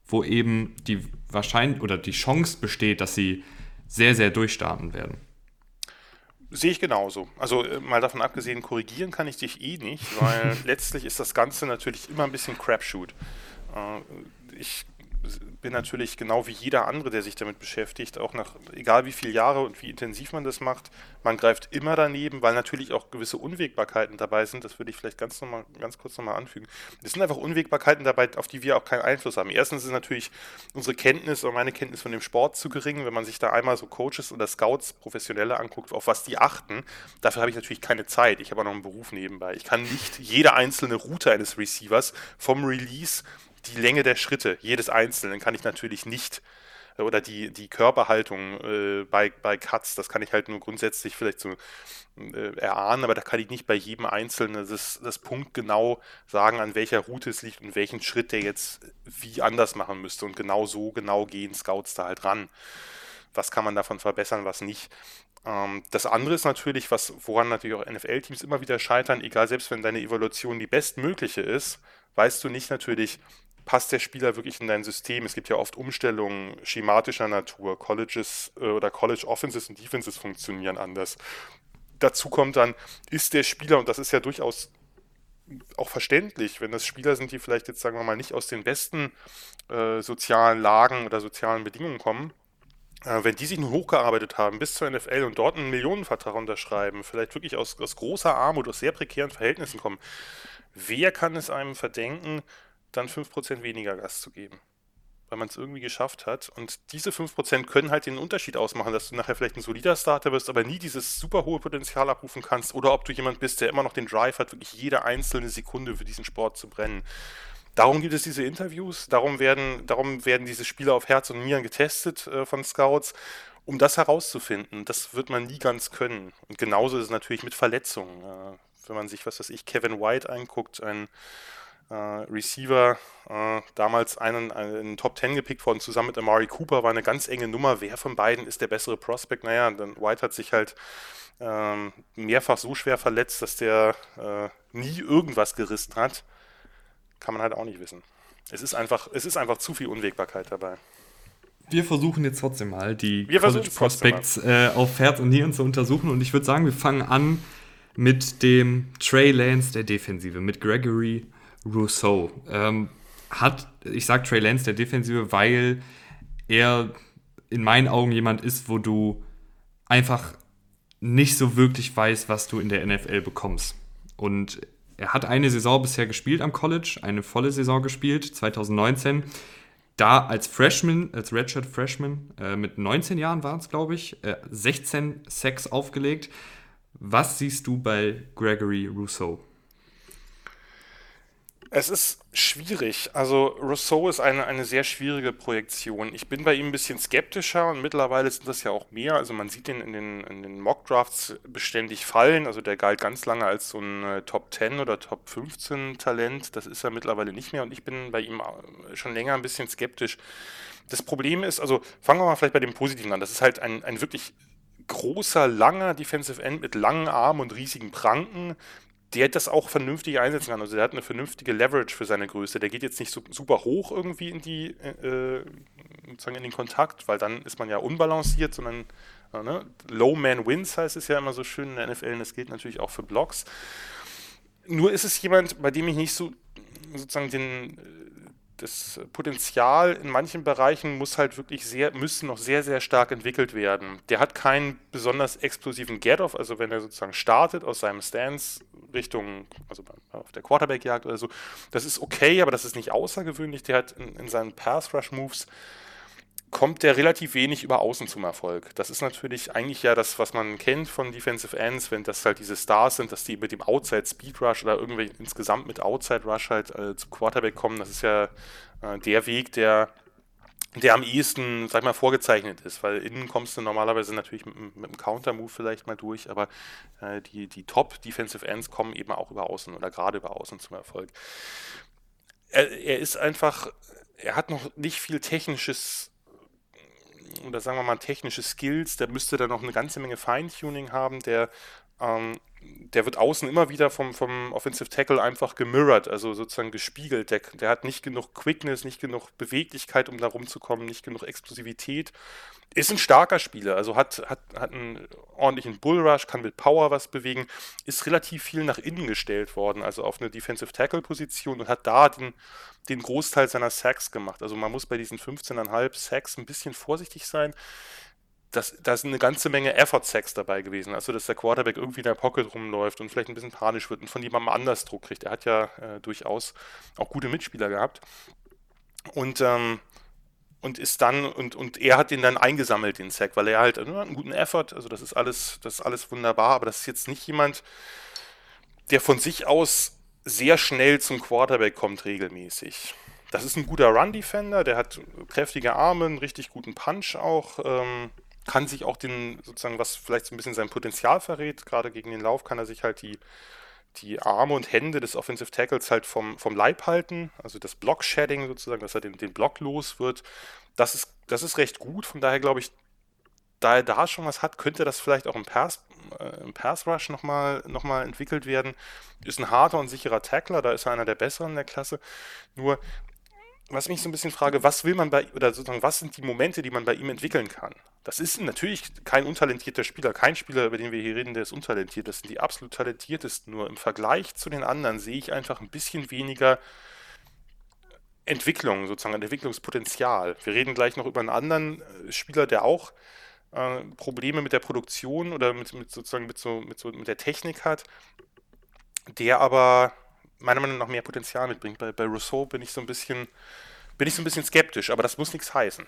[0.07, 3.43] wo eben die Wahrscheinlichkeit oder die Chance besteht, dass sie
[3.89, 5.17] sehr, sehr durchstarten werden.
[6.51, 7.27] Sehe ich genauso.
[7.37, 11.33] Also äh, mal davon abgesehen, korrigieren kann ich dich eh nicht, weil letztlich ist das
[11.33, 13.13] Ganze natürlich immer ein bisschen Crapshoot.
[13.75, 14.01] Äh,
[14.57, 14.85] ich
[15.61, 19.33] bin natürlich genau wie jeder andere, der sich damit beschäftigt, auch nach, egal wie viele
[19.33, 20.89] Jahre und wie intensiv man das macht,
[21.23, 24.63] man greift immer daneben, weil natürlich auch gewisse Unwägbarkeiten dabei sind.
[24.63, 26.67] Das würde ich vielleicht ganz, noch mal, ganz kurz nochmal anfügen.
[27.03, 29.49] Es sind einfach Unwägbarkeiten dabei, auf die wir auch keinen Einfluss haben.
[29.49, 30.31] Erstens ist natürlich
[30.73, 33.75] unsere Kenntnis oder meine Kenntnis von dem Sport zu gering, wenn man sich da einmal
[33.75, 36.83] so Coaches oder Scouts, Professionelle anguckt, auf was die achten.
[37.19, 38.39] Dafür habe ich natürlich keine Zeit.
[38.39, 39.53] Ich habe auch noch einen Beruf nebenbei.
[39.55, 43.23] Ich kann nicht jede einzelne Route eines Receivers vom Release
[43.61, 46.41] die Länge der Schritte jedes Einzelnen kann ich natürlich nicht
[46.97, 51.15] äh, oder die, die Körperhaltung äh, bei, bei Cuts, das kann ich halt nur grundsätzlich
[51.15, 51.55] vielleicht so
[52.17, 56.59] äh, erahnen, aber da kann ich nicht bei jedem Einzelnen das, das Punkt genau sagen,
[56.59, 60.25] an welcher Route es liegt und welchen Schritt der jetzt wie anders machen müsste.
[60.25, 62.49] Und genau so genau gehen Scouts da halt ran.
[63.33, 64.91] Was kann man davon verbessern, was nicht?
[65.45, 69.71] Ähm, das andere ist natürlich, was, woran natürlich auch NFL-Teams immer wieder scheitern, egal selbst
[69.71, 71.79] wenn deine Evaluation die bestmögliche ist,
[72.15, 73.19] weißt du nicht natürlich,
[73.69, 75.27] passt der Spieler wirklich in dein System?
[75.27, 77.77] Es gibt ja oft Umstellungen schematischer Natur.
[77.77, 81.17] Colleges äh, oder College Offenses und Defenses funktionieren anders.
[81.99, 82.73] Dazu kommt dann,
[83.11, 84.71] ist der Spieler, und das ist ja durchaus
[85.77, 88.63] auch verständlich, wenn das Spieler sind, die vielleicht jetzt, sagen wir mal, nicht aus den
[88.63, 89.11] besten
[89.69, 92.33] äh, sozialen Lagen oder sozialen Bedingungen kommen,
[93.05, 97.03] äh, wenn die sich nun hochgearbeitet haben bis zur NFL und dort einen Millionenvertrag unterschreiben,
[97.03, 99.99] vielleicht wirklich aus, aus großer Armut, aus sehr prekären Verhältnissen kommen,
[100.73, 102.41] wer kann es einem verdenken,
[102.91, 104.59] dann 5% weniger Gas zu geben.
[105.29, 106.49] Weil man es irgendwie geschafft hat.
[106.49, 110.31] Und diese 5% können halt den Unterschied ausmachen, dass du nachher vielleicht ein solider Starter
[110.31, 112.73] wirst, aber nie dieses super hohe Potenzial abrufen kannst.
[112.73, 115.95] Oder ob du jemand bist, der immer noch den Drive hat, wirklich jede einzelne Sekunde
[115.95, 117.03] für diesen Sport zu brennen.
[117.75, 121.63] Darum gibt es diese Interviews, darum werden, darum werden diese Spieler auf Herz und Nieren
[121.63, 123.13] getestet äh, von Scouts,
[123.65, 124.83] um das herauszufinden.
[124.83, 126.33] Das wird man nie ganz können.
[126.47, 128.23] Und genauso ist es natürlich mit Verletzungen.
[128.23, 131.07] Äh, wenn man sich, was weiß ich, Kevin White anguckt, ein
[131.95, 132.97] Receiver,
[133.29, 137.27] äh, damals einen, einen Top 10 gepickt worden, zusammen mit Amari Cooper, war eine ganz
[137.27, 137.81] enge Nummer.
[137.81, 139.43] Wer von beiden ist der bessere Prospect?
[139.43, 140.75] Naja, dann White hat sich halt
[141.39, 146.23] ähm, mehrfach so schwer verletzt, dass der äh, nie irgendwas gerissen hat.
[147.19, 148.03] Kann man halt auch nicht wissen.
[148.51, 150.77] Es ist einfach, es ist einfach zu viel Unwägbarkeit dabei.
[151.69, 156.09] Wir versuchen jetzt trotzdem mal die College Prospects äh, auf Herz und Nieren zu untersuchen
[156.09, 157.43] und ich würde sagen, wir fangen an
[157.95, 161.27] mit dem Trey Lance der Defensive, mit Gregory
[161.65, 162.31] Rousseau.
[162.49, 162.89] Ähm,
[163.29, 165.81] hat, ich sage Trey Lance der Defensive, weil
[166.47, 166.91] er
[167.49, 169.23] in meinen Augen jemand ist, wo du
[169.85, 170.33] einfach
[170.99, 173.75] nicht so wirklich weißt, was du in der NFL bekommst.
[174.15, 174.61] Und
[174.97, 179.23] er hat eine Saison bisher gespielt am College, eine volle Saison gespielt, 2019.
[179.95, 184.35] Da als Freshman, als Redshirt Freshman, äh, mit 19 Jahren waren es, glaube ich, äh,
[184.49, 186.29] 16 Sacks aufgelegt.
[186.93, 189.39] Was siehst du bei Gregory Rousseau?
[191.71, 193.11] Es ist schwierig.
[193.13, 196.15] Also Rousseau ist eine, eine sehr schwierige Projektion.
[196.15, 199.13] Ich bin bei ihm ein bisschen skeptischer und mittlerweile sind das ja auch mehr.
[199.13, 202.47] Also man sieht ihn in den, in den Mock-Drafts beständig fallen.
[202.47, 206.55] Also der galt ganz lange als so ein äh, Top 10 oder Top 15 Talent.
[206.55, 209.43] Das ist er mittlerweile nicht mehr und ich bin bei ihm äh, schon länger ein
[209.43, 210.17] bisschen skeptisch.
[210.89, 213.19] Das Problem ist, also fangen wir mal vielleicht bei dem Positiven an.
[213.19, 214.33] Das ist halt ein, ein wirklich
[214.87, 218.55] großer, langer Defensive End mit langen Armen und riesigen Pranken,
[219.13, 220.61] der das auch vernünftig einsetzen kann.
[220.61, 222.59] Also der hat eine vernünftige Leverage für seine Größe.
[222.59, 225.43] Der geht jetzt nicht so super hoch irgendwie in die äh,
[226.07, 228.85] sozusagen in den Kontakt, weil dann ist man ja unbalanciert, sondern
[229.33, 229.65] äh, ne?
[229.89, 232.49] Low Man Wins heißt es ja immer so schön in der NFL und das gilt
[232.49, 233.45] natürlich auch für Blocks.
[234.67, 236.31] Nur ist es jemand, bei dem ich nicht so
[236.95, 237.79] sozusagen den
[238.61, 243.53] das Potenzial in manchen Bereichen muss halt wirklich sehr, müssen noch sehr, sehr stark entwickelt
[243.53, 243.99] werden.
[244.09, 248.61] Der hat keinen besonders explosiven Get-Off, also wenn er sozusagen startet aus seinem Stance
[248.93, 251.29] Richtung, also auf der Quarterback-Jagd oder so,
[251.71, 253.63] das ist okay, aber das ist nicht außergewöhnlich.
[253.63, 255.47] Der hat in, in seinen Pass-Rush-Moves
[256.51, 258.73] kommt der relativ wenig über Außen zum Erfolg.
[258.75, 262.39] Das ist natürlich eigentlich ja das, was man kennt von Defensive Ends, wenn das halt
[262.39, 266.23] diese Stars sind, dass die mit dem Outside Speed Rush oder irgendwie insgesamt mit Outside
[266.23, 267.77] Rush halt äh, zu Quarterback kommen.
[267.77, 268.29] Das ist ja
[268.81, 269.89] äh, der Weg, der,
[270.75, 274.55] der am ehesten, sag ich mal, vorgezeichnet ist, weil innen kommst du normalerweise natürlich mit,
[274.75, 276.47] mit einem Counter-Move vielleicht mal durch, aber
[276.99, 280.77] äh, die, die Top-Defensive Ends kommen eben auch über Außen oder gerade über Außen zum
[280.77, 281.09] Erfolg.
[282.49, 283.71] Er, er ist einfach,
[284.17, 286.08] er hat noch nicht viel technisches
[287.45, 291.19] oder sagen wir mal technische Skills, der müsste da noch eine ganze Menge Feintuning haben,
[291.19, 291.49] der
[291.99, 297.31] ähm, der wird außen immer wieder vom, vom Offensive Tackle einfach gemirrored, also sozusagen gespiegelt.
[297.31, 302.11] Der, der hat nicht genug Quickness, nicht genug Beweglichkeit, um da rumzukommen, nicht genug Explosivität.
[302.75, 307.07] Ist ein starker Spieler, also hat, hat, hat einen ordentlichen Bullrush, kann mit Power was
[307.07, 307.47] bewegen,
[307.85, 312.09] ist relativ viel nach innen gestellt worden, also auf eine Defensive Tackle-Position und hat da
[312.09, 312.33] den,
[312.87, 314.43] den Großteil seiner Sacks gemacht.
[314.43, 317.55] Also man muss bei diesen 15,5 Sacks ein bisschen vorsichtig sein
[318.51, 320.95] das, da sind eine ganze Menge Effort-Sex dabei gewesen.
[320.95, 324.01] Also, dass der Quarterback irgendwie in der Pocket rumläuft und vielleicht ein bisschen panisch wird
[324.01, 325.23] und von jemandem anders Druck kriegt.
[325.23, 326.53] Er hat ja äh, durchaus
[326.97, 328.01] auch gute Mitspieler gehabt.
[329.13, 329.79] Und, ähm,
[330.61, 333.77] und ist dann, und, und er hat den dann eingesammelt, den Sack, weil er halt
[333.77, 336.85] äh, einen guten Effort, also das ist alles, das ist alles wunderbar, aber das ist
[336.87, 337.63] jetzt nicht jemand,
[338.89, 342.95] der von sich aus sehr schnell zum Quarterback kommt, regelmäßig.
[343.31, 347.59] Das ist ein guter Run-Defender, der hat kräftige Arme, einen richtig guten Punch auch.
[347.63, 348.09] Ähm,
[348.45, 352.11] kann sich auch den, sozusagen, was vielleicht so ein bisschen sein Potenzial verrät, gerade gegen
[352.11, 353.19] den Lauf, kann er sich halt die,
[353.97, 358.47] die Arme und Hände des Offensive Tackles halt vom, vom Leib halten, also das Block-Shedding
[358.47, 360.23] sozusagen, dass er den, den Block los wird.
[360.75, 362.71] Das ist, das ist recht gut, von daher glaube ich,
[363.59, 365.83] da er da schon was hat, könnte das vielleicht auch im Pass,
[366.19, 368.73] äh, im Pass Rush nochmal noch mal entwickelt werden.
[369.25, 371.99] Ist ein harter und sicherer Tackler, da ist er einer der besseren in der Klasse.
[372.55, 372.79] Nur
[373.69, 376.21] was mich so ein bisschen frage, was will man bei, oder sozusagen, was sind die
[376.21, 377.73] Momente, die man bei ihm entwickeln kann?
[378.03, 381.51] Das ist natürlich kein untalentierter Spieler, kein Spieler, über den wir hier reden, der ist
[381.51, 382.07] untalentiert.
[382.07, 383.53] Das sind die absolut talentiertesten.
[383.53, 386.59] Nur im Vergleich zu den anderen sehe ich einfach ein bisschen weniger
[388.25, 390.35] Entwicklung, sozusagen ein Entwicklungspotenzial.
[390.43, 392.93] Wir reden gleich noch über einen anderen äh, Spieler, der auch
[393.51, 397.17] äh, Probleme mit der Produktion oder mit, mit sozusagen mit, so, mit, so, mit der
[397.17, 397.83] Technik hat,
[399.17, 399.93] der aber
[400.39, 401.77] meiner Meinung nach mehr Potenzial mitbringt.
[401.77, 403.27] Bei, bei Rousseau bin ich so ein bisschen,
[403.97, 405.85] bin ich so ein bisschen skeptisch, aber das muss nichts heißen.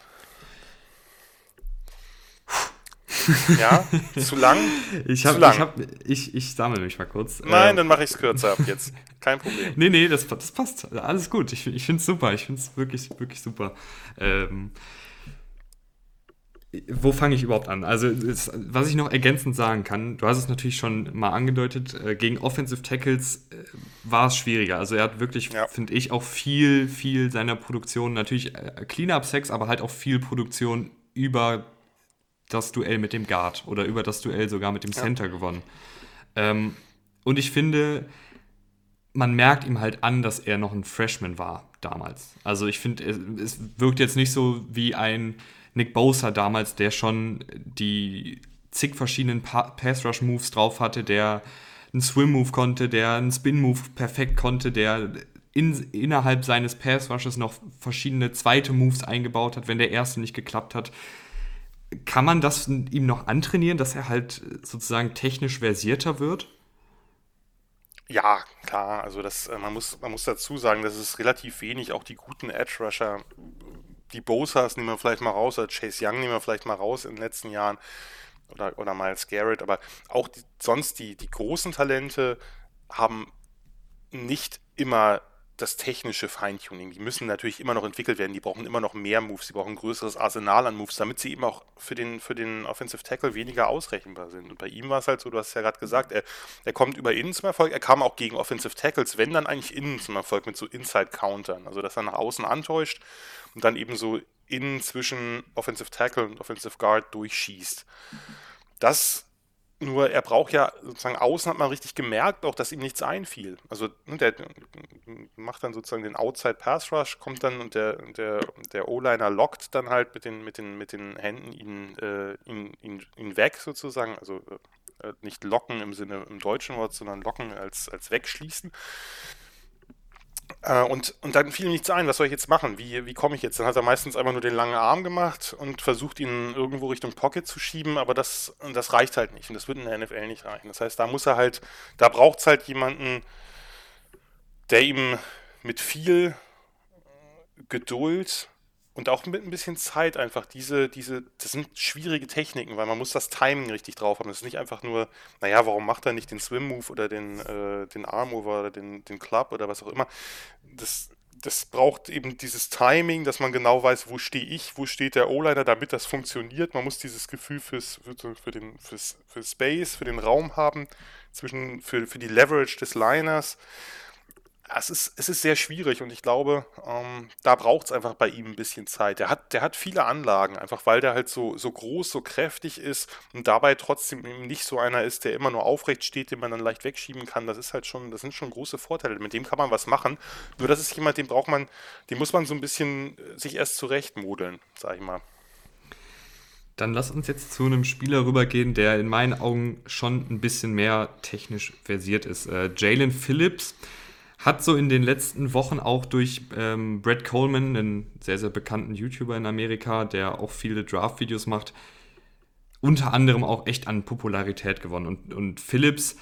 [3.59, 3.87] Ja,
[4.19, 4.57] zu lang?
[5.05, 5.53] Ich, hab, lang.
[5.53, 7.41] ich, hab, ich, ich sammle mich mal kurz.
[7.41, 8.93] Nein, äh, dann mache ich es kürzer ab jetzt.
[9.19, 9.73] Kein Problem.
[9.75, 10.91] nee, nee, das, das passt.
[10.93, 11.53] Alles gut.
[11.53, 12.33] Ich, ich finde es super.
[12.33, 13.75] Ich finde es wirklich, wirklich super.
[14.17, 14.71] Ähm,
[16.87, 17.83] wo fange ich überhaupt an?
[17.83, 21.93] Also, das, was ich noch ergänzend sagen kann, du hast es natürlich schon mal angedeutet,
[21.93, 23.65] äh, gegen Offensive Tackles äh,
[24.05, 24.77] war es schwieriger.
[24.77, 25.67] Also, er hat wirklich, ja.
[25.67, 30.91] finde ich, auch viel, viel seiner Produktion, natürlich äh, Cleanup-Sex, aber halt auch viel Produktion
[31.13, 31.65] über
[32.47, 35.31] das Duell mit dem Guard oder über das Duell sogar mit dem Center ja.
[35.31, 35.61] gewonnen.
[36.37, 36.75] Ähm,
[37.25, 38.05] und ich finde,
[39.11, 42.33] man merkt ihm halt an, dass er noch ein Freshman war damals.
[42.45, 45.35] Also, ich finde, es, es wirkt jetzt nicht so wie ein
[45.73, 51.41] Nick Bosa damals, der schon die zig verschiedenen Pass-Rush-Moves drauf hatte, der
[51.93, 55.11] einen Swim-Move konnte, der einen Spin-Move perfekt konnte, der
[55.53, 60.75] in, innerhalb seines Pass-Rushes noch verschiedene zweite Moves eingebaut hat, wenn der erste nicht geklappt
[60.75, 60.91] hat.
[62.05, 66.47] Kann man das ihm noch antrainieren, dass er halt sozusagen technisch versierter wird?
[68.07, 69.03] Ja, klar.
[69.03, 72.15] Also das, äh, man, muss, man muss dazu sagen, dass es relativ wenig auch die
[72.15, 73.23] guten Edge-Rusher
[74.13, 77.05] die Bosas nehmen wir vielleicht mal raus, oder Chase Young nehmen wir vielleicht mal raus
[77.05, 77.77] in den letzten Jahren
[78.49, 82.37] oder, oder Miles Garrett, aber auch die, sonst die, die großen Talente
[82.89, 83.31] haben
[84.11, 85.21] nicht immer
[85.61, 86.91] das technische Feintuning.
[86.91, 88.33] Die müssen natürlich immer noch entwickelt werden.
[88.33, 89.47] Die brauchen immer noch mehr Moves.
[89.47, 92.65] Sie brauchen ein größeres Arsenal an Moves, damit sie eben auch für den, für den
[92.65, 94.49] Offensive Tackle weniger ausrechenbar sind.
[94.49, 96.23] Und bei ihm war es halt so, du hast ja gerade gesagt, er,
[96.65, 97.71] er kommt über innen zum Erfolg.
[97.71, 101.67] Er kam auch gegen Offensive Tackles, wenn dann eigentlich innen zum Erfolg mit so Inside-Countern.
[101.67, 103.01] Also, dass er nach außen antäuscht
[103.55, 107.85] und dann eben so innen zwischen Offensive Tackle und Offensive Guard durchschießt.
[108.79, 109.25] Das
[109.81, 113.57] nur er braucht ja sozusagen außen hat man richtig gemerkt, auch dass ihm nichts einfiel.
[113.67, 114.35] Also ne, der
[115.35, 118.41] macht dann sozusagen den Outside Pass Rush, kommt dann und der, der,
[118.73, 122.73] der O-Liner lockt dann halt mit den, mit den, mit den Händen ihn, äh, ihn,
[122.81, 124.17] ihn, ihn weg sozusagen.
[124.19, 124.41] Also
[125.01, 128.71] äh, nicht locken im Sinne im deutschen Wort, sondern locken als, als wegschließen.
[130.63, 132.77] Äh, und, und dann fiel ihm nichts ein, was soll ich jetzt machen?
[132.77, 133.59] Wie, wie komme ich jetzt?
[133.59, 137.13] Dann hat er meistens einfach nur den langen Arm gemacht und versucht, ihn irgendwo Richtung
[137.13, 140.27] Pocket zu schieben, aber das, das reicht halt nicht und das wird in der NFL
[140.27, 140.67] nicht reichen.
[140.67, 141.61] Das heißt, da muss er halt,
[141.97, 143.23] da braucht es halt jemanden,
[144.69, 145.17] der ihm
[145.63, 146.35] mit viel
[147.69, 148.47] Geduld
[148.93, 152.97] und auch mit ein bisschen Zeit einfach diese, diese, das sind schwierige Techniken, weil man
[152.97, 154.27] muss das Timing richtig drauf haben.
[154.27, 155.07] Das ist nicht einfach nur,
[155.39, 159.17] naja, warum macht er nicht den Swim-Move oder den, äh, den Arm-Over oder den, den
[159.17, 160.07] Club oder was auch immer.
[160.75, 161.09] Das,
[161.41, 165.29] das braucht eben dieses Timing, dass man genau weiß, wo stehe ich, wo steht der
[165.29, 166.73] O-Liner, damit das funktioniert.
[166.73, 170.87] Man muss dieses Gefühl fürs, für, für, den, fürs, für Space, für den Raum haben,
[171.31, 173.57] zwischen, für, für die Leverage des Liners
[174.75, 178.27] es ist, es ist sehr schwierig und ich glaube, ähm, da braucht es einfach bei
[178.27, 179.19] ihm ein bisschen Zeit.
[179.19, 182.79] Der hat, der hat viele Anlagen, einfach weil der halt so, so groß, so kräftig
[182.79, 186.39] ist und dabei trotzdem eben nicht so einer ist, der immer nur aufrecht steht, den
[186.39, 187.47] man dann leicht wegschieben kann.
[187.47, 189.19] Das ist halt schon, das sind schon große Vorteile.
[189.19, 190.17] Mit dem kann man was machen.
[190.57, 191.67] Nur das ist jemand, den braucht man,
[192.09, 195.21] den muss man so ein bisschen äh, sich erst zurechtmodeln, sag ich mal.
[196.77, 200.71] Dann lass uns jetzt zu einem Spieler rübergehen, der in meinen Augen schon ein bisschen
[200.71, 202.47] mehr technisch versiert ist.
[202.47, 203.75] Äh, Jalen Phillips
[204.43, 208.95] hat so in den letzten Wochen auch durch ähm, Brad Coleman, einen sehr, sehr bekannten
[208.95, 211.73] YouTuber in Amerika, der auch viele Draft-Videos macht,
[212.79, 215.05] unter anderem auch echt an Popularität gewonnen.
[215.05, 216.15] Und, und Phillips,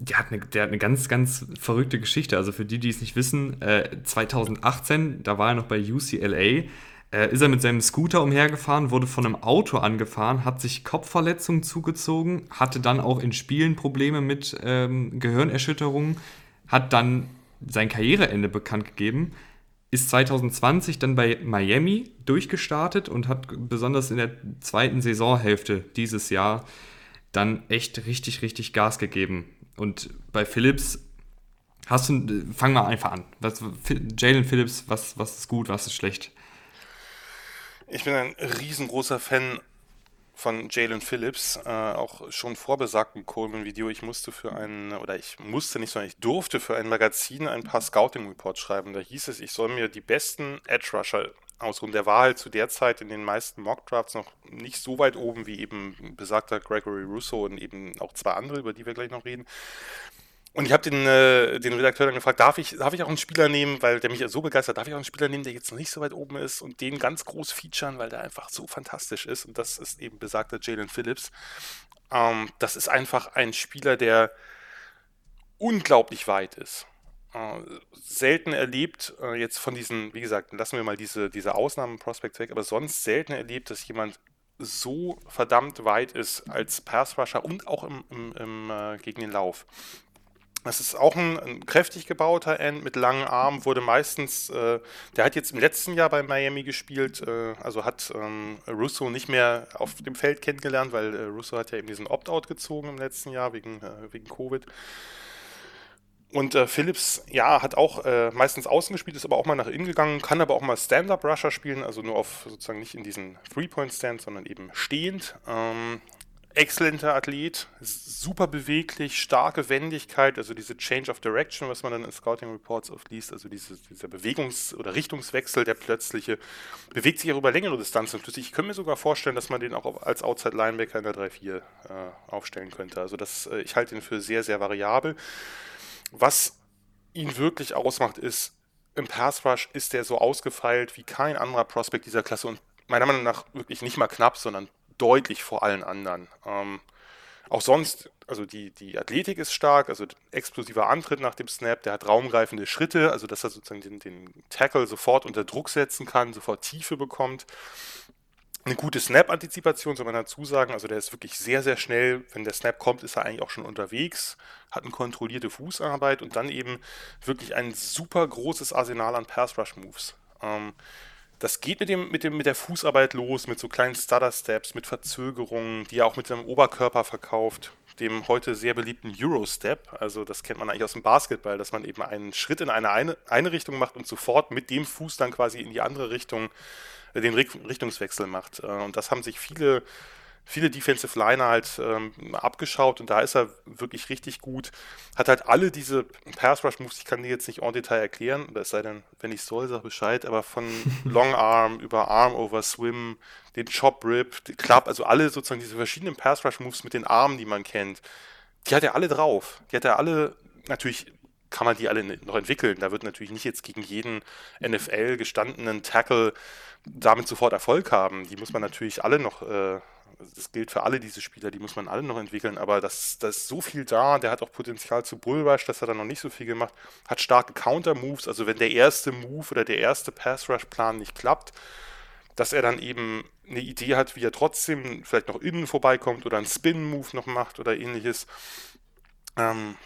[0.00, 2.36] der hat, eine, der hat eine ganz, ganz verrückte Geschichte.
[2.36, 6.64] Also für die, die es nicht wissen, äh, 2018, da war er noch bei UCLA,
[7.10, 11.62] äh, ist er mit seinem Scooter umhergefahren, wurde von einem Auto angefahren, hat sich Kopfverletzungen
[11.62, 16.16] zugezogen, hatte dann auch in Spielen Probleme mit ähm, Gehirnerschütterungen
[16.68, 17.28] hat dann
[17.66, 19.32] sein Karriereende bekannt gegeben,
[19.90, 26.66] ist 2020 dann bei Miami durchgestartet und hat besonders in der zweiten Saisonhälfte dieses Jahr
[27.32, 29.46] dann echt richtig, richtig Gas gegeben.
[29.76, 30.98] Und bei Phillips
[31.86, 33.24] hast du, fang mal einfach an.
[33.40, 33.62] Was,
[34.18, 36.32] Jalen Phillips, was, was ist gut, was ist schlecht?
[37.86, 39.60] Ich bin ein riesengroßer Fan
[40.38, 43.88] von Jalen Phillips, äh, auch schon vor besagtem Coleman-Video.
[43.88, 47.64] Ich musste für ein, oder ich musste nicht, sondern ich durfte für ein Magazin ein
[47.64, 48.92] paar Scouting-Reports schreiben.
[48.92, 51.90] Da hieß es, ich soll mir die besten Edge-Rusher ausruhen.
[51.90, 55.46] Der war halt zu der Zeit in den meisten Mock-Drafts noch nicht so weit oben
[55.46, 59.24] wie eben besagter Gregory Russo und eben auch zwei andere, über die wir gleich noch
[59.24, 59.44] reden.
[60.54, 63.16] Und ich habe den, äh, den Redakteur dann gefragt, darf ich, darf ich auch einen
[63.16, 65.70] Spieler nehmen, weil der mich so begeistert, darf ich auch einen Spieler nehmen, der jetzt
[65.70, 68.66] noch nicht so weit oben ist und den ganz groß featuren, weil der einfach so
[68.66, 69.44] fantastisch ist.
[69.44, 71.30] Und das ist eben besagter Jalen Phillips.
[72.10, 74.32] Ähm, das ist einfach ein Spieler, der
[75.58, 76.86] unglaublich weit ist.
[77.34, 77.60] Äh,
[77.92, 82.50] selten erlebt, äh, jetzt von diesen, wie gesagt, lassen wir mal diese, diese Ausnahmen-Prospects weg,
[82.50, 84.18] aber sonst selten erlebt, dass jemand
[84.58, 89.66] so verdammt weit ist als Pass-Rusher und auch im, im, im äh, gegen den Lauf.
[90.64, 94.80] Das ist auch ein, ein, kräftig gebauter End mit langen Armen, wurde meistens, äh,
[95.16, 99.28] der hat jetzt im letzten Jahr bei Miami gespielt, äh, also hat ähm, Russo nicht
[99.28, 102.98] mehr auf dem Feld kennengelernt, weil äh, Russo hat ja eben diesen Opt-out gezogen im
[102.98, 104.66] letzten Jahr wegen, äh, wegen Covid.
[106.32, 109.68] Und äh, Phillips, ja, hat auch äh, meistens außen gespielt, ist aber auch mal nach
[109.68, 113.38] innen gegangen, kann aber auch mal Stand-Up-Rusher spielen, also nur auf sozusagen nicht in diesen
[113.54, 115.36] Three-Point-Stand, sondern eben stehend.
[115.46, 116.02] Ähm,
[116.58, 122.10] exzellenter Athlet, super beweglich, starke Wendigkeit, also diese Change of Direction, was man dann in
[122.10, 126.38] Scouting Reports oft liest, also diese, dieser Bewegungs- oder Richtungswechsel, der plötzliche,
[126.92, 128.20] bewegt sich auch über längere Distanzen.
[128.36, 131.56] Ich könnte mir sogar vorstellen, dass man den auch als Outside Linebacker in der 3-4
[131.56, 131.62] äh,
[132.26, 133.00] aufstellen könnte.
[133.00, 135.14] Also das, äh, ich halte ihn für sehr, sehr variabel.
[136.10, 136.56] Was
[137.12, 138.52] ihn wirklich ausmacht, ist,
[138.96, 143.06] im Pass Rush ist er so ausgefeilt wie kein anderer Prospect dieser Klasse und meiner
[143.06, 144.68] Meinung nach wirklich nicht mal knapp, sondern
[144.98, 146.28] deutlich vor allen anderen.
[146.44, 146.80] Ähm,
[147.48, 151.94] auch sonst, also die, die Athletik ist stark, also explosiver Antritt nach dem Snap, der
[151.94, 156.34] hat raumgreifende Schritte, also dass er sozusagen den, den Tackle sofort unter Druck setzen kann,
[156.34, 157.46] sofort Tiefe bekommt.
[158.64, 160.72] Eine gute Snap-Antizipation, soll man dazu sagen.
[160.72, 162.26] Also der ist wirklich sehr, sehr schnell.
[162.34, 164.36] Wenn der Snap kommt, ist er eigentlich auch schon unterwegs,
[164.70, 166.78] hat eine kontrollierte Fußarbeit und dann eben
[167.24, 170.16] wirklich ein super großes Arsenal an Pass-Rush-Moves.
[170.42, 170.74] Ähm,
[171.38, 174.86] das geht mit, dem, mit, dem, mit der Fußarbeit los, mit so kleinen Stutter-Steps, mit
[174.86, 179.96] Verzögerungen, die er auch mit seinem Oberkörper verkauft, dem heute sehr beliebten Euro-Step.
[180.00, 182.90] Also das kennt man eigentlich aus dem Basketball, dass man eben einen Schritt in eine,
[182.90, 186.50] eine, eine Richtung macht und sofort mit dem Fuß dann quasi in die andere Richtung
[187.14, 188.60] äh, den Richtungswechsel macht.
[188.60, 189.82] Äh, und das haben sich viele
[190.48, 194.72] viele Defensive Liner halt ähm, abgeschaut und da ist er wirklich richtig gut.
[195.14, 196.04] Hat halt alle diese
[196.36, 199.02] Pass Rush Moves, ich kann die jetzt nicht en Detail erklären, oder es sei denn,
[199.20, 200.64] wenn ich soll, sag Bescheid, aber von
[201.04, 203.18] Long Arm über Arm over Swim,
[203.56, 207.06] den Chop Rip, den Club, also alle sozusagen diese verschiedenen Pass Rush Moves mit den
[207.06, 208.00] Armen, die man kennt,
[208.66, 209.60] die hat er alle drauf.
[209.70, 210.34] Die hat er alle,
[210.66, 211.12] natürlich
[211.50, 212.78] kann man die alle noch entwickeln.
[212.80, 214.22] Da wird natürlich nicht jetzt gegen jeden
[214.60, 216.32] NFL gestandenen Tackle
[216.84, 218.26] damit sofort Erfolg haben.
[218.28, 219.80] Die muss man natürlich alle noch äh,
[220.34, 223.38] das gilt für alle diese Spieler, die muss man alle noch entwickeln, aber das, das
[223.38, 226.20] ist so viel da, der hat auch Potenzial zu Bullrush, das hat er noch nicht
[226.20, 226.74] so viel gemacht,
[227.08, 231.52] hat starke Counter-Moves, also wenn der erste Move oder der erste Pass-Rush-Plan nicht klappt,
[232.36, 236.36] dass er dann eben eine Idee hat, wie er trotzdem vielleicht noch innen vorbeikommt oder
[236.36, 238.26] einen Spin-Move noch macht oder ähnliches.
[239.36, 239.76] Ähm,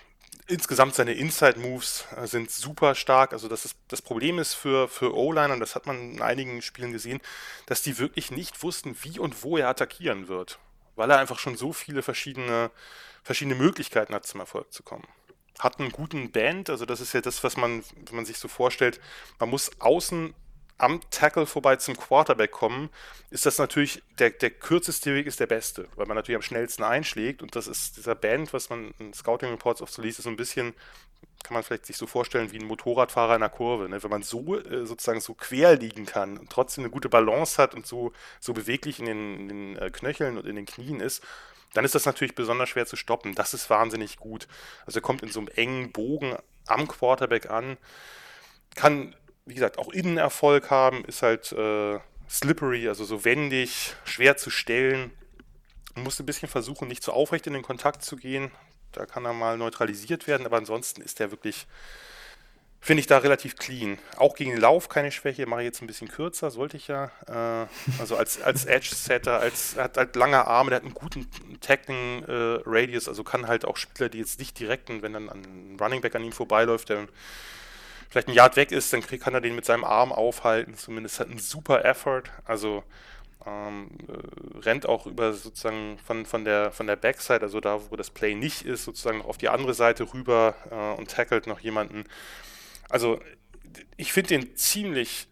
[0.47, 3.33] insgesamt seine Inside-Moves äh, sind super stark.
[3.33, 6.63] Also das, ist, das Problem ist für, für O-Line, und das hat man in einigen
[6.63, 7.21] Spielen gesehen,
[7.67, 10.59] dass die wirklich nicht wussten, wie und wo er attackieren wird.
[10.97, 12.71] Weil er einfach schon so viele verschiedene,
[13.23, 15.07] verschiedene Möglichkeiten hat, zum Erfolg zu kommen.
[15.59, 18.49] Hat einen guten Band, also das ist ja das, was man, wenn man sich so
[18.49, 19.01] vorstellt,
[19.39, 20.35] man muss außen
[20.83, 22.91] am Tackle vorbei zum Quarterback kommen,
[23.31, 26.83] ist das natürlich, der, der kürzeste Weg ist der beste, weil man natürlich am schnellsten
[26.83, 30.25] einschlägt und das ist dieser Band, was man in Scouting Reports oft so liest, ist
[30.25, 30.75] so ein bisschen,
[31.45, 33.89] kann man vielleicht sich so vorstellen, wie ein Motorradfahrer in einer Kurve.
[33.89, 34.03] Ne?
[34.03, 37.75] Wenn man so äh, sozusagen so quer liegen kann und trotzdem eine gute Balance hat
[37.75, 41.23] und so, so beweglich in den, in den äh, Knöcheln und in den Knien ist,
[41.75, 43.37] dann ist das natürlich besonders schwer zu stoppen.
[43.37, 44.49] Das ist wahnsinnig gut.
[44.85, 47.77] Also er kommt in so einem engen Bogen am Quarterback an,
[48.75, 49.15] kann
[49.47, 55.11] wie gesagt, auch Innenerfolg haben, ist halt äh, slippery, also so wendig, schwer zu stellen.
[55.95, 58.51] Man muss ein bisschen versuchen, nicht zu aufrecht in den Kontakt zu gehen.
[58.93, 61.67] Da kann er mal neutralisiert werden, aber ansonsten ist der wirklich,
[62.81, 63.99] finde ich da relativ clean.
[64.17, 67.11] Auch gegen den Lauf keine Schwäche, mache ich jetzt ein bisschen kürzer, sollte ich ja.
[67.27, 67.67] Äh,
[67.99, 71.29] also als, als Edge-Setter, als, hat halt lange Arme, der hat einen guten
[71.61, 76.01] Tackling-Radius, äh, also kann halt auch Spieler, die jetzt nicht direkt, wenn dann ein Running
[76.01, 77.09] Back an ihm vorbeiläuft, der
[78.13, 80.75] vielleicht ein Yard weg ist, dann kann er den mit seinem Arm aufhalten.
[80.75, 82.25] Zumindest hat einen super Effort.
[82.45, 82.85] Also
[83.47, 87.97] ähm, äh, rennt auch über sozusagen von, von, der, von der Backside, also da, wo
[87.97, 92.05] das Play nicht ist, sozusagen auf die andere Seite rüber äh, und tackelt noch jemanden.
[92.91, 93.19] Also
[93.97, 95.27] ich finde den ziemlich,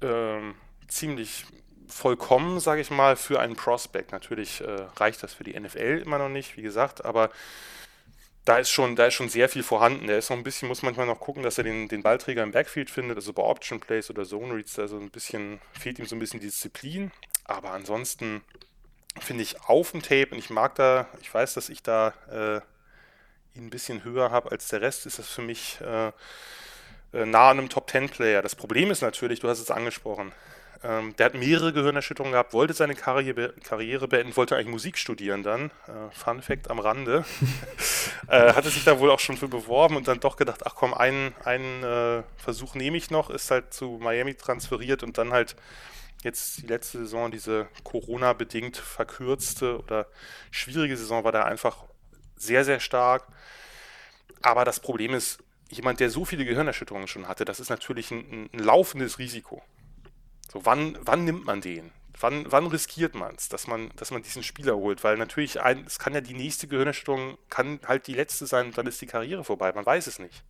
[0.00, 0.38] äh,
[0.86, 1.44] ziemlich
[1.88, 4.12] vollkommen, sage ich mal, für einen Prospect.
[4.12, 7.30] Natürlich äh, reicht das für die NFL immer noch nicht, wie gesagt, aber
[8.44, 10.06] da ist schon, da ist schon sehr viel vorhanden.
[10.06, 12.52] Der ist noch ein bisschen, muss manchmal noch gucken, dass er den, den Ballträger im
[12.52, 16.16] Backfield findet, also bei Option Plays oder Zone Reads, also ein bisschen, fehlt ihm so
[16.16, 17.12] ein bisschen die Disziplin.
[17.44, 18.42] Aber ansonsten
[19.20, 22.56] finde ich auf dem Tape, und ich mag da, ich weiß, dass ich da äh,
[23.56, 26.08] ihn ein bisschen höher habe als der Rest, ist das für mich äh,
[27.12, 28.42] äh nah an einem Top 10 Player.
[28.42, 30.32] Das Problem ist natürlich, du hast es angesprochen,
[30.84, 35.42] ähm, der hat mehrere Gehirnerschütterungen gehabt, wollte seine Karriere, Karriere beenden, wollte eigentlich Musik studieren
[35.42, 35.70] dann.
[35.86, 37.24] Äh, Fun Fact am Rande.
[38.28, 40.92] äh, hatte sich da wohl auch schon für beworben und dann doch gedacht, ach komm,
[40.92, 45.56] einen, einen äh, Versuch nehme ich noch, ist halt zu Miami transferiert und dann halt
[46.22, 50.06] jetzt die letzte Saison, diese Corona-bedingt verkürzte oder
[50.50, 51.84] schwierige Saison, war da einfach
[52.36, 53.26] sehr, sehr stark.
[54.40, 58.50] Aber das Problem ist, jemand, der so viele Gehirnerschütterungen schon hatte, das ist natürlich ein,
[58.52, 59.62] ein laufendes Risiko.
[60.50, 61.90] So, wann, wann nimmt man den?
[62.18, 65.02] Wann, wann riskiert man es, dass man, dass man diesen Spieler holt?
[65.02, 68.78] Weil natürlich, ein, es kann ja die nächste Gehirnerschütterung, kann halt die letzte sein und
[68.78, 69.72] dann ist die Karriere vorbei.
[69.72, 70.44] Man weiß es nicht.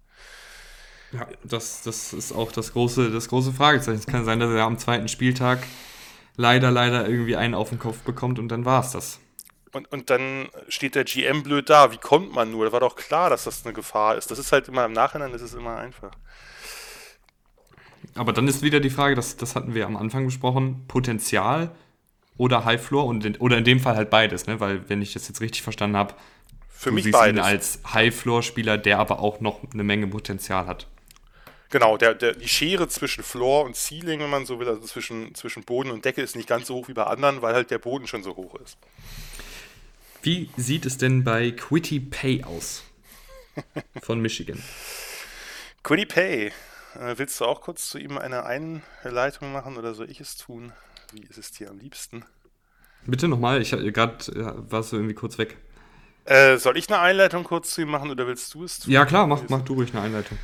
[1.13, 3.99] Ja, das, das ist auch das große, das große Fragezeichen.
[3.99, 5.61] Es kann sein, dass er am zweiten Spieltag
[6.37, 9.21] leider, leider irgendwie einen auf den Kopf bekommt und dann war es das.
[9.73, 11.93] Und, und dann steht der GM blöd da.
[11.93, 12.67] Wie kommt man nur?
[12.67, 14.31] Da war doch klar, dass das eine Gefahr ist.
[14.31, 16.13] Das ist halt immer im Nachhinein, das ist immer einfach.
[18.15, 21.71] Aber dann ist wieder die Frage, das, das hatten wir am Anfang besprochen, Potenzial
[22.37, 24.61] oder High Floor und in, oder in dem Fall halt beides, ne?
[24.61, 26.15] weil wenn ich das jetzt richtig verstanden habe,
[26.69, 27.37] für du mich siehst beides.
[27.37, 30.89] ihn als High Floor Spieler, der aber auch noch eine Menge Potenzial hat.
[31.71, 35.35] Genau, der, der, die Schere zwischen Floor und Ceiling, wenn man so will, also zwischen,
[35.35, 37.79] zwischen Boden und Decke ist nicht ganz so hoch wie bei anderen, weil halt der
[37.79, 38.77] Boden schon so hoch ist.
[40.23, 42.85] Wie sieht es denn bei Quitty Pay aus?
[44.03, 44.63] Von Michigan.
[45.83, 46.53] Quitty Pay,
[46.95, 50.73] willst du auch kurz zu ihm eine Einleitung machen oder soll ich es tun?
[51.13, 52.25] Wie ist es dir am liebsten?
[53.07, 54.17] Bitte nochmal, ich gerade
[54.71, 55.57] warst du irgendwie kurz weg.
[56.25, 58.93] Äh, soll ich eine Einleitung kurz zu ihm machen oder willst du es tun?
[58.93, 60.39] Ja klar, mach, mach du ruhig eine Einleitung.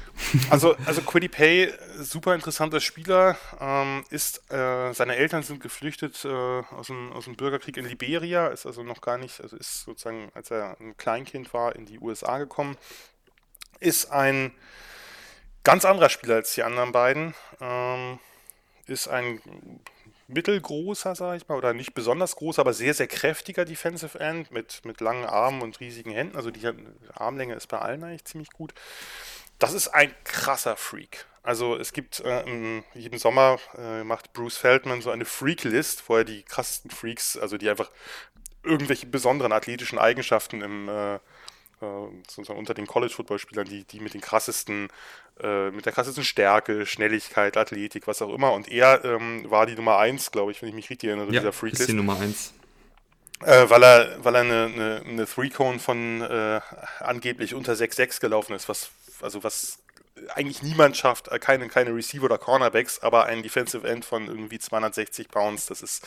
[0.50, 6.28] Also, also Quiddy Pay, super interessanter Spieler, ähm, ist, äh, seine Eltern sind geflüchtet äh,
[6.28, 10.30] aus, dem, aus dem Bürgerkrieg in Liberia, ist also noch gar nicht, also ist sozusagen,
[10.34, 12.76] als er ein Kleinkind war, in die USA gekommen,
[13.78, 14.50] ist ein
[15.68, 17.34] ganz anderer Spieler als die anderen beiden.
[17.60, 18.18] Ähm,
[18.86, 19.42] ist ein
[20.26, 24.82] mittelgroßer, sage ich mal, oder nicht besonders groß, aber sehr, sehr kräftiger Defensive End mit,
[24.86, 26.36] mit langen Armen und riesigen Händen.
[26.36, 26.66] Also die
[27.12, 28.72] Armlänge ist bei allen eigentlich ziemlich gut.
[29.58, 31.26] Das ist ein krasser Freak.
[31.42, 36.24] Also es gibt äh, jeden Sommer äh, macht Bruce Feldman so eine Freak-List, wo er
[36.24, 37.90] die krassesten Freaks, also die einfach
[38.62, 41.18] irgendwelche besonderen athletischen Eigenschaften im äh,
[41.80, 44.88] sozusagen unter den College-Football-Spielern, die, die mit den krassesten,
[45.40, 48.52] äh, mit der krassesten Stärke, Schnelligkeit, Athletik, was auch immer.
[48.52, 51.40] Und er ähm, war die Nummer 1, glaube ich, wenn ich mich richtig erinnere, ja,
[51.40, 51.82] dieser Freaklist.
[51.82, 52.52] Ist die Nummer 1.
[53.44, 56.60] Äh, weil er, weil er eine, eine, eine Three-Cone von äh,
[57.00, 59.78] angeblich unter 6,6 gelaufen ist, was, also was
[60.34, 64.58] eigentlich niemand schafft, äh, keine, keine Receiver oder Cornerbacks, aber ein Defensive End von irgendwie
[64.58, 66.06] 260 Pounds, das ist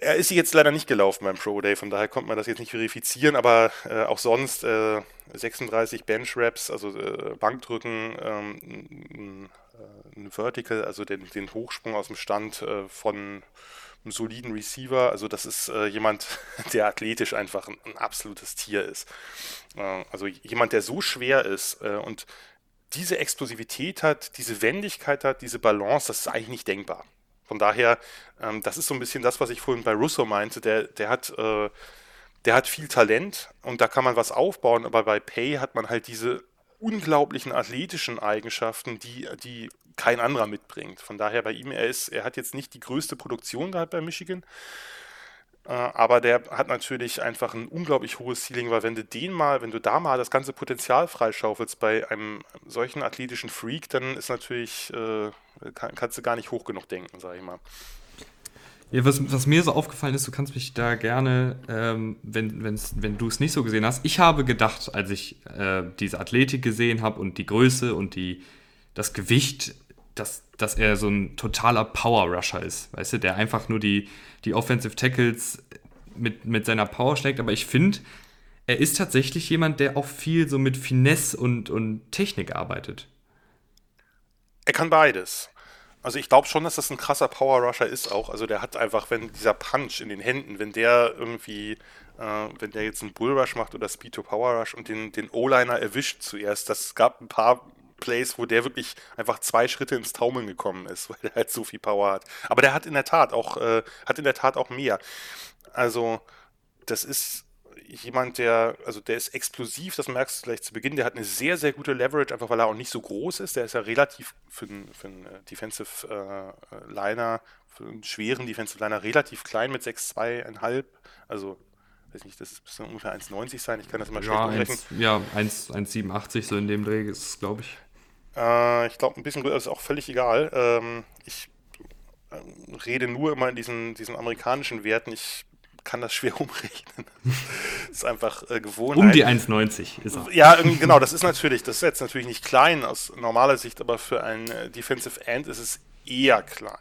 [0.00, 2.58] er ist jetzt leider nicht gelaufen beim Pro Day, von daher konnte man das jetzt
[2.58, 5.00] nicht verifizieren, aber äh, auch sonst äh,
[5.32, 9.50] 36 Bench Reps, also äh, Bankdrücken, ähm,
[10.16, 13.42] ein Vertical, also den, den, Hochsprung aus dem Stand äh, von
[14.04, 15.10] einem soliden Receiver.
[15.10, 16.26] Also das ist äh, jemand,
[16.72, 19.08] der athletisch einfach ein, ein absolutes Tier ist.
[19.76, 22.26] Äh, also jemand, der so schwer ist und
[22.92, 27.04] diese Explosivität hat, diese Wendigkeit hat, diese Balance, das ist eigentlich nicht denkbar.
[27.44, 27.98] Von daher,
[28.40, 30.60] ähm, das ist so ein bisschen das, was ich vorhin bei Russo meinte.
[30.60, 31.70] Der, der hat, äh,
[32.44, 35.88] der hat viel Talent und da kann man was aufbauen, aber bei Pay hat man
[35.88, 36.42] halt diese
[36.80, 41.00] unglaublichen athletischen Eigenschaften, die, die kein anderer mitbringt.
[41.00, 44.00] Von daher bei ihm, er ist, er hat jetzt nicht die größte Produktion gehabt bei
[44.00, 44.44] Michigan,
[45.68, 49.70] aber der hat natürlich einfach ein unglaublich hohes Ceiling, weil wenn du den mal, wenn
[49.70, 54.92] du da mal das ganze Potenzial freischaufelst bei einem solchen athletischen Freak, dann ist natürlich,
[54.92, 55.30] äh,
[55.74, 57.58] kann, kannst du gar nicht hoch genug denken, sag ich mal.
[58.90, 63.18] Ja, was, was, mir so aufgefallen ist, du kannst mich da gerne, ähm, wenn, wenn
[63.18, 67.00] du es nicht so gesehen hast, ich habe gedacht, als ich äh, diese Athletik gesehen
[67.00, 68.42] habe und die Größe und die,
[68.92, 69.74] das Gewicht,
[70.14, 74.08] dass, dass er so ein totaler Power-Rusher ist, weißt du, der einfach nur die,
[74.44, 75.62] die Offensive Tackles
[76.16, 77.98] mit, mit seiner Power schlägt, aber ich finde,
[78.66, 83.08] er ist tatsächlich jemand, der auch viel so mit Finesse und, und Technik arbeitet.
[84.64, 85.50] Er kann beides.
[86.02, 88.28] Also ich glaube schon, dass das ein krasser Power Rusher ist auch.
[88.28, 91.72] Also der hat einfach, wenn dieser Punch in den Händen, wenn der irgendwie,
[92.18, 95.12] äh, wenn der jetzt einen Bull Rush macht oder Speed to Power Rush und den,
[95.12, 97.66] den O-Liner erwischt zuerst, das gab ein paar
[98.00, 101.64] Plays, wo der wirklich einfach zwei Schritte ins Taumeln gekommen ist, weil er halt so
[101.64, 102.24] viel Power hat.
[102.48, 104.98] Aber der hat in der Tat auch, äh, hat in der Tat auch mehr.
[105.72, 106.20] Also,
[106.86, 107.44] das ist
[107.86, 111.24] jemand, der, also der ist explosiv, das merkst du gleich zu Beginn, der hat eine
[111.24, 113.56] sehr, sehr gute Leverage, einfach weil er auch nicht so groß ist.
[113.56, 118.46] Der ist ja relativ für einen, für einen äh, Defensive äh, Liner, für einen schweren
[118.46, 120.84] Defensive Liner relativ klein mit 6,2,5.
[121.28, 121.58] Also
[122.14, 125.00] weiß nicht, das ist bis ungefähr 1,90 sein, ich kann das mal ja, schlecht umrechnen.
[125.00, 127.78] Ja, 1,87 so in dem Dreh ist es, glaube ich.
[128.36, 130.50] Äh, ich glaube, ein bisschen größer ist auch völlig egal.
[130.52, 131.48] Ähm, ich
[132.30, 135.12] äh, rede nur immer in diesen, diesen amerikanischen Werten.
[135.12, 135.44] Ich
[135.84, 137.06] kann das schwer umrechnen.
[137.24, 139.04] das ist einfach äh, Gewohnheit.
[139.04, 140.30] Um die 1,90 ist er.
[140.32, 143.98] Ja, genau, das ist natürlich, das ist jetzt natürlich nicht klein aus normaler Sicht, aber
[143.98, 146.78] für ein äh, Defensive End ist es eher klein.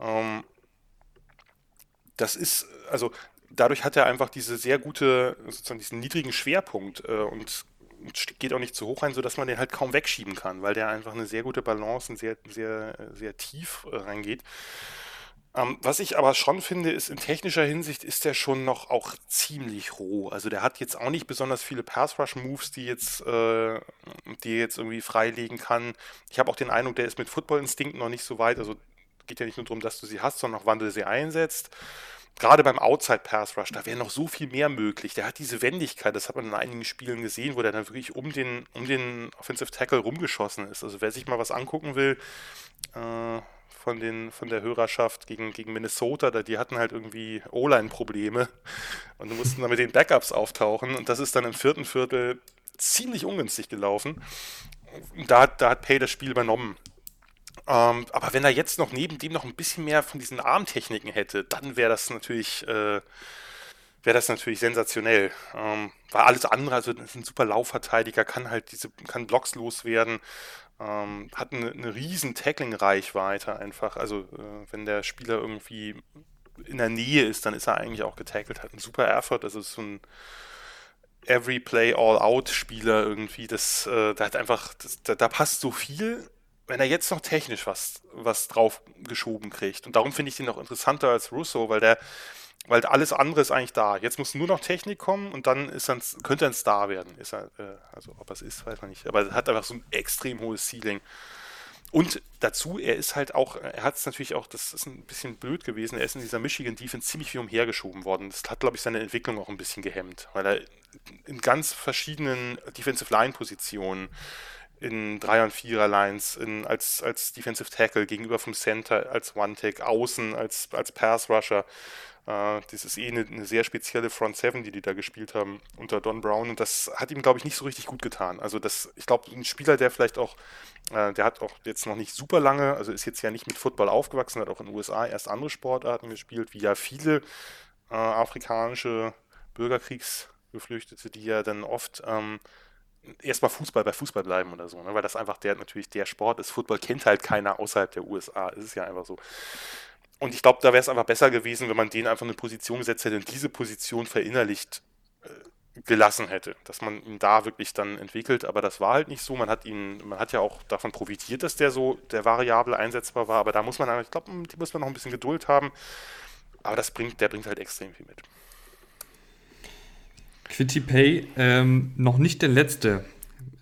[0.00, 0.44] Ähm,
[2.16, 3.10] das ist, also
[3.56, 7.64] dadurch hat er einfach diese sehr gute, sozusagen diesen niedrigen Schwerpunkt äh, und
[8.38, 10.88] geht auch nicht zu hoch rein, sodass man den halt kaum wegschieben kann, weil der
[10.88, 14.42] einfach eine sehr gute Balance und sehr, sehr, sehr tief äh, reingeht.
[15.56, 19.14] Ähm, was ich aber schon finde, ist in technischer Hinsicht ist der schon noch auch
[19.28, 20.28] ziemlich roh.
[20.28, 23.80] Also der hat jetzt auch nicht besonders viele Pass-Rush-Moves, die jetzt, äh,
[24.42, 25.94] die jetzt irgendwie freilegen kann.
[26.28, 28.58] Ich habe auch den Eindruck, der ist mit Football-Instinkten noch nicht so weit.
[28.58, 28.74] Also
[29.26, 31.70] geht ja nicht nur darum, dass du sie hast, sondern auch wann du sie einsetzt
[32.38, 35.14] gerade beim Outside Pass Rush, da wäre noch so viel mehr möglich.
[35.14, 38.16] Der hat diese Wendigkeit, das hat man in einigen Spielen gesehen, wo der dann wirklich
[38.16, 40.82] um den, um den Offensive Tackle rumgeschossen ist.
[40.82, 42.18] Also wer sich mal was angucken will,
[42.94, 43.40] äh,
[43.84, 48.48] von, den, von der Hörerschaft gegen, gegen Minnesota, da, die hatten halt irgendwie O-Line-Probleme
[49.18, 52.40] und mussten dann mit den Backups auftauchen und das ist dann im vierten Viertel
[52.78, 54.22] ziemlich ungünstig gelaufen.
[55.26, 56.76] Da, da hat Pay das Spiel übernommen.
[57.66, 61.10] Ähm, aber wenn er jetzt noch neben dem noch ein bisschen mehr von diesen Armtechniken
[61.10, 63.00] hätte, dann wäre das natürlich, äh,
[64.02, 65.30] wäre das natürlich sensationell.
[65.54, 70.20] Ähm, weil alles andere, also ein super Laufverteidiger, kann halt diese, kann Blocks loswerden,
[70.80, 73.96] ähm, hat eine, eine riesen Tackling-Reichweite einfach.
[73.96, 75.96] Also äh, wenn der Spieler irgendwie
[76.66, 79.60] in der Nähe ist, dann ist er eigentlich auch getackelt, hat einen super Effort, also
[79.60, 80.00] ist so ein
[81.26, 83.46] Every Play All Out Spieler irgendwie.
[83.46, 86.28] Das, äh, da hat einfach, das, da, da, passt so viel
[86.66, 89.86] wenn er jetzt noch technisch was, was drauf geschoben kriegt.
[89.86, 91.98] Und darum finde ich den noch interessanter als Russo, weil der,
[92.66, 93.96] weil alles andere ist eigentlich da.
[93.96, 97.18] Jetzt muss nur noch Technik kommen und dann ist er, könnte er ein Star werden.
[97.18, 99.06] Ist er, äh, also ob er es ist, weiß man nicht.
[99.06, 101.00] Aber er hat einfach so ein extrem hohes Ceiling.
[101.94, 105.36] Und dazu, er ist halt auch, er hat es natürlich auch, das ist ein bisschen
[105.36, 108.30] blöd gewesen, er ist in dieser Michigan Defense ziemlich viel umhergeschoben worden.
[108.30, 110.60] Das hat, glaube ich, seine Entwicklung auch ein bisschen gehemmt, weil er
[111.26, 114.08] in ganz verschiedenen Defensive Line Positionen
[114.84, 120.68] in Dreier- und Vierer-Lines, als, als Defensive Tackle gegenüber vom Center, als One-Tag, außen, als,
[120.72, 121.64] als Pass-Rusher.
[122.26, 125.60] Äh, das ist eh eine, eine, sehr spezielle Front Seven, die die da gespielt haben
[125.76, 126.50] unter Don Brown.
[126.50, 128.40] Und das hat ihm, glaube ich, nicht so richtig gut getan.
[128.40, 130.36] Also das, ich glaube, ein Spieler, der vielleicht auch,
[130.90, 133.58] äh, der hat auch jetzt noch nicht super lange, also ist jetzt ja nicht mit
[133.58, 137.22] Football aufgewachsen, hat auch in den USA erst andere Sportarten gespielt, wie ja viele
[137.90, 139.14] äh, afrikanische
[139.54, 142.40] Bürgerkriegsgeflüchtete, die ja dann oft ähm,
[143.22, 144.94] erstmal Fußball bei Fußball bleiben oder so, ne?
[144.94, 146.50] weil das einfach der natürlich der Sport ist.
[146.50, 148.50] Football kennt halt keiner außerhalb der USA.
[148.50, 149.16] Es ist ja einfach so.
[150.18, 152.78] Und ich glaube, da wäre es einfach besser gewesen, wenn man den einfach eine Position
[152.78, 154.82] gesetzt hätte und diese Position verinnerlicht
[155.22, 159.22] äh, gelassen hätte, dass man ihn da wirklich dann entwickelt, aber das war halt nicht
[159.22, 159.36] so.
[159.36, 163.28] Man hat ihn, man hat ja auch davon profitiert, dass der so der Variable einsetzbar
[163.28, 165.72] war, aber da muss man, ich glaube, die muss man noch ein bisschen Geduld haben.
[166.62, 168.22] Aber das bringt, der bringt halt extrem viel mit.
[170.44, 173.04] Quitty Pay, ähm, noch nicht der letzte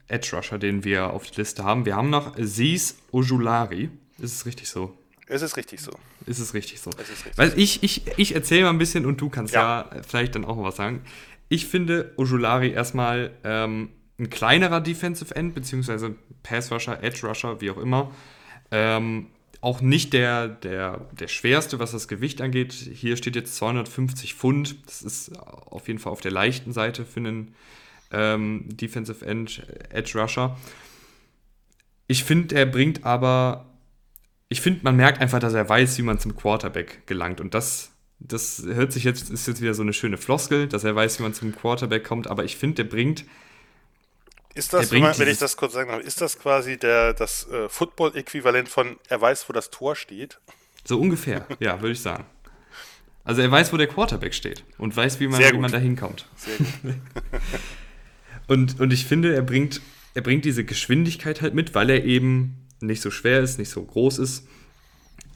[0.08, 1.86] Edge Rusher, den wir auf der Liste haben.
[1.86, 3.90] Wir haben noch Aziz Ojulari.
[4.18, 4.96] Ist es richtig so?
[5.26, 5.92] Es ist richtig so.
[6.26, 6.90] Ist es richtig so.
[6.90, 9.88] Es richtig Weil ich, ich, ich erzähle mal ein bisschen und du kannst ja.
[9.90, 11.02] ja vielleicht dann auch mal was sagen.
[11.48, 17.70] Ich finde Ojulari erstmal ähm, ein kleinerer Defensive End, beziehungsweise Pass Rusher, Edge Rusher, wie
[17.70, 18.10] auch immer.
[18.70, 19.28] Ähm,
[19.62, 22.72] auch nicht der, der, der schwerste, was das Gewicht angeht.
[22.72, 24.76] Hier steht jetzt 250 Pfund.
[24.86, 27.54] Das ist auf jeden Fall auf der leichten Seite für einen
[28.10, 30.58] ähm, Defensive End, Edge Rusher.
[32.08, 33.66] Ich finde, er bringt aber,
[34.48, 37.40] ich finde, man merkt einfach, dass er weiß, wie man zum Quarterback gelangt.
[37.40, 40.96] Und das, das hört sich jetzt, ist jetzt wieder so eine schöne Floskel, dass er
[40.96, 42.26] weiß, wie man zum Quarterback kommt.
[42.26, 43.24] Aber ich finde, der bringt
[44.54, 47.68] ist das, wenn, wenn ich das kurz sagen darf, ist das quasi der, das äh,
[47.68, 50.38] Football-Äquivalent von, er weiß, wo das Tor steht?
[50.84, 52.24] So ungefähr, ja, würde ich sagen.
[53.24, 56.26] Also er weiß, wo der Quarterback steht und weiß, wie man, wie man da hinkommt.
[56.36, 56.68] Sehr gut.
[58.48, 59.80] und, und ich finde, er bringt,
[60.14, 63.82] er bringt diese Geschwindigkeit halt mit, weil er eben nicht so schwer ist, nicht so
[63.82, 64.46] groß ist.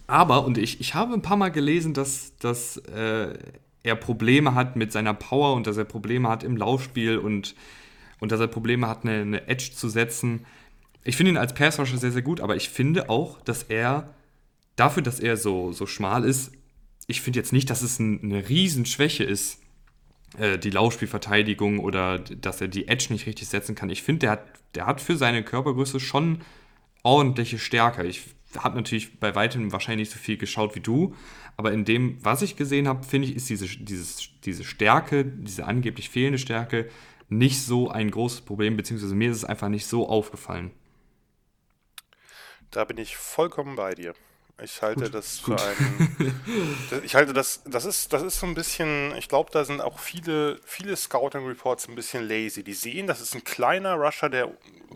[0.09, 3.39] Aber, und ich, ich habe ein paar Mal gelesen, dass, dass äh,
[3.83, 7.55] er Probleme hat mit seiner Power und dass er Probleme hat im Laufspiel und
[8.21, 10.47] und dass er Probleme hat, eine, eine Edge zu setzen.
[11.05, 14.15] Ich finde ihn als Passrusher sehr, sehr gut, aber ich finde auch, dass er
[14.77, 16.53] dafür, dass er so, so schmal ist,
[17.07, 19.61] ich finde jetzt nicht, dass es ein, eine Riesenschwäche ist,
[20.39, 23.91] äh, die Laufspielverteidigung oder dass er die Edge nicht richtig setzen kann.
[23.91, 24.45] Ich finde, der hat,
[24.75, 26.41] der hat für seine Körpergröße schon
[27.03, 28.05] ordentliche Stärke.
[28.05, 28.23] Ich
[28.59, 31.15] habe natürlich bei weitem wahrscheinlich nicht so viel geschaut wie du,
[31.57, 35.67] aber in dem, was ich gesehen habe, finde ich, ist diese, dieses, diese Stärke, diese
[35.67, 36.89] angeblich fehlende Stärke
[37.29, 40.71] nicht so ein großes Problem, beziehungsweise mir ist es einfach nicht so aufgefallen.
[42.71, 44.15] Da bin ich vollkommen bei dir.
[44.63, 45.61] Ich halte gut, das für gut.
[45.61, 47.03] einen.
[47.05, 49.99] ich halte das, das ist, das ist so ein bisschen, ich glaube, da sind auch
[49.99, 52.65] viele, viele Scouting Reports ein bisschen lazy.
[52.65, 54.51] Die sehen, das ist ein kleiner Rusher, der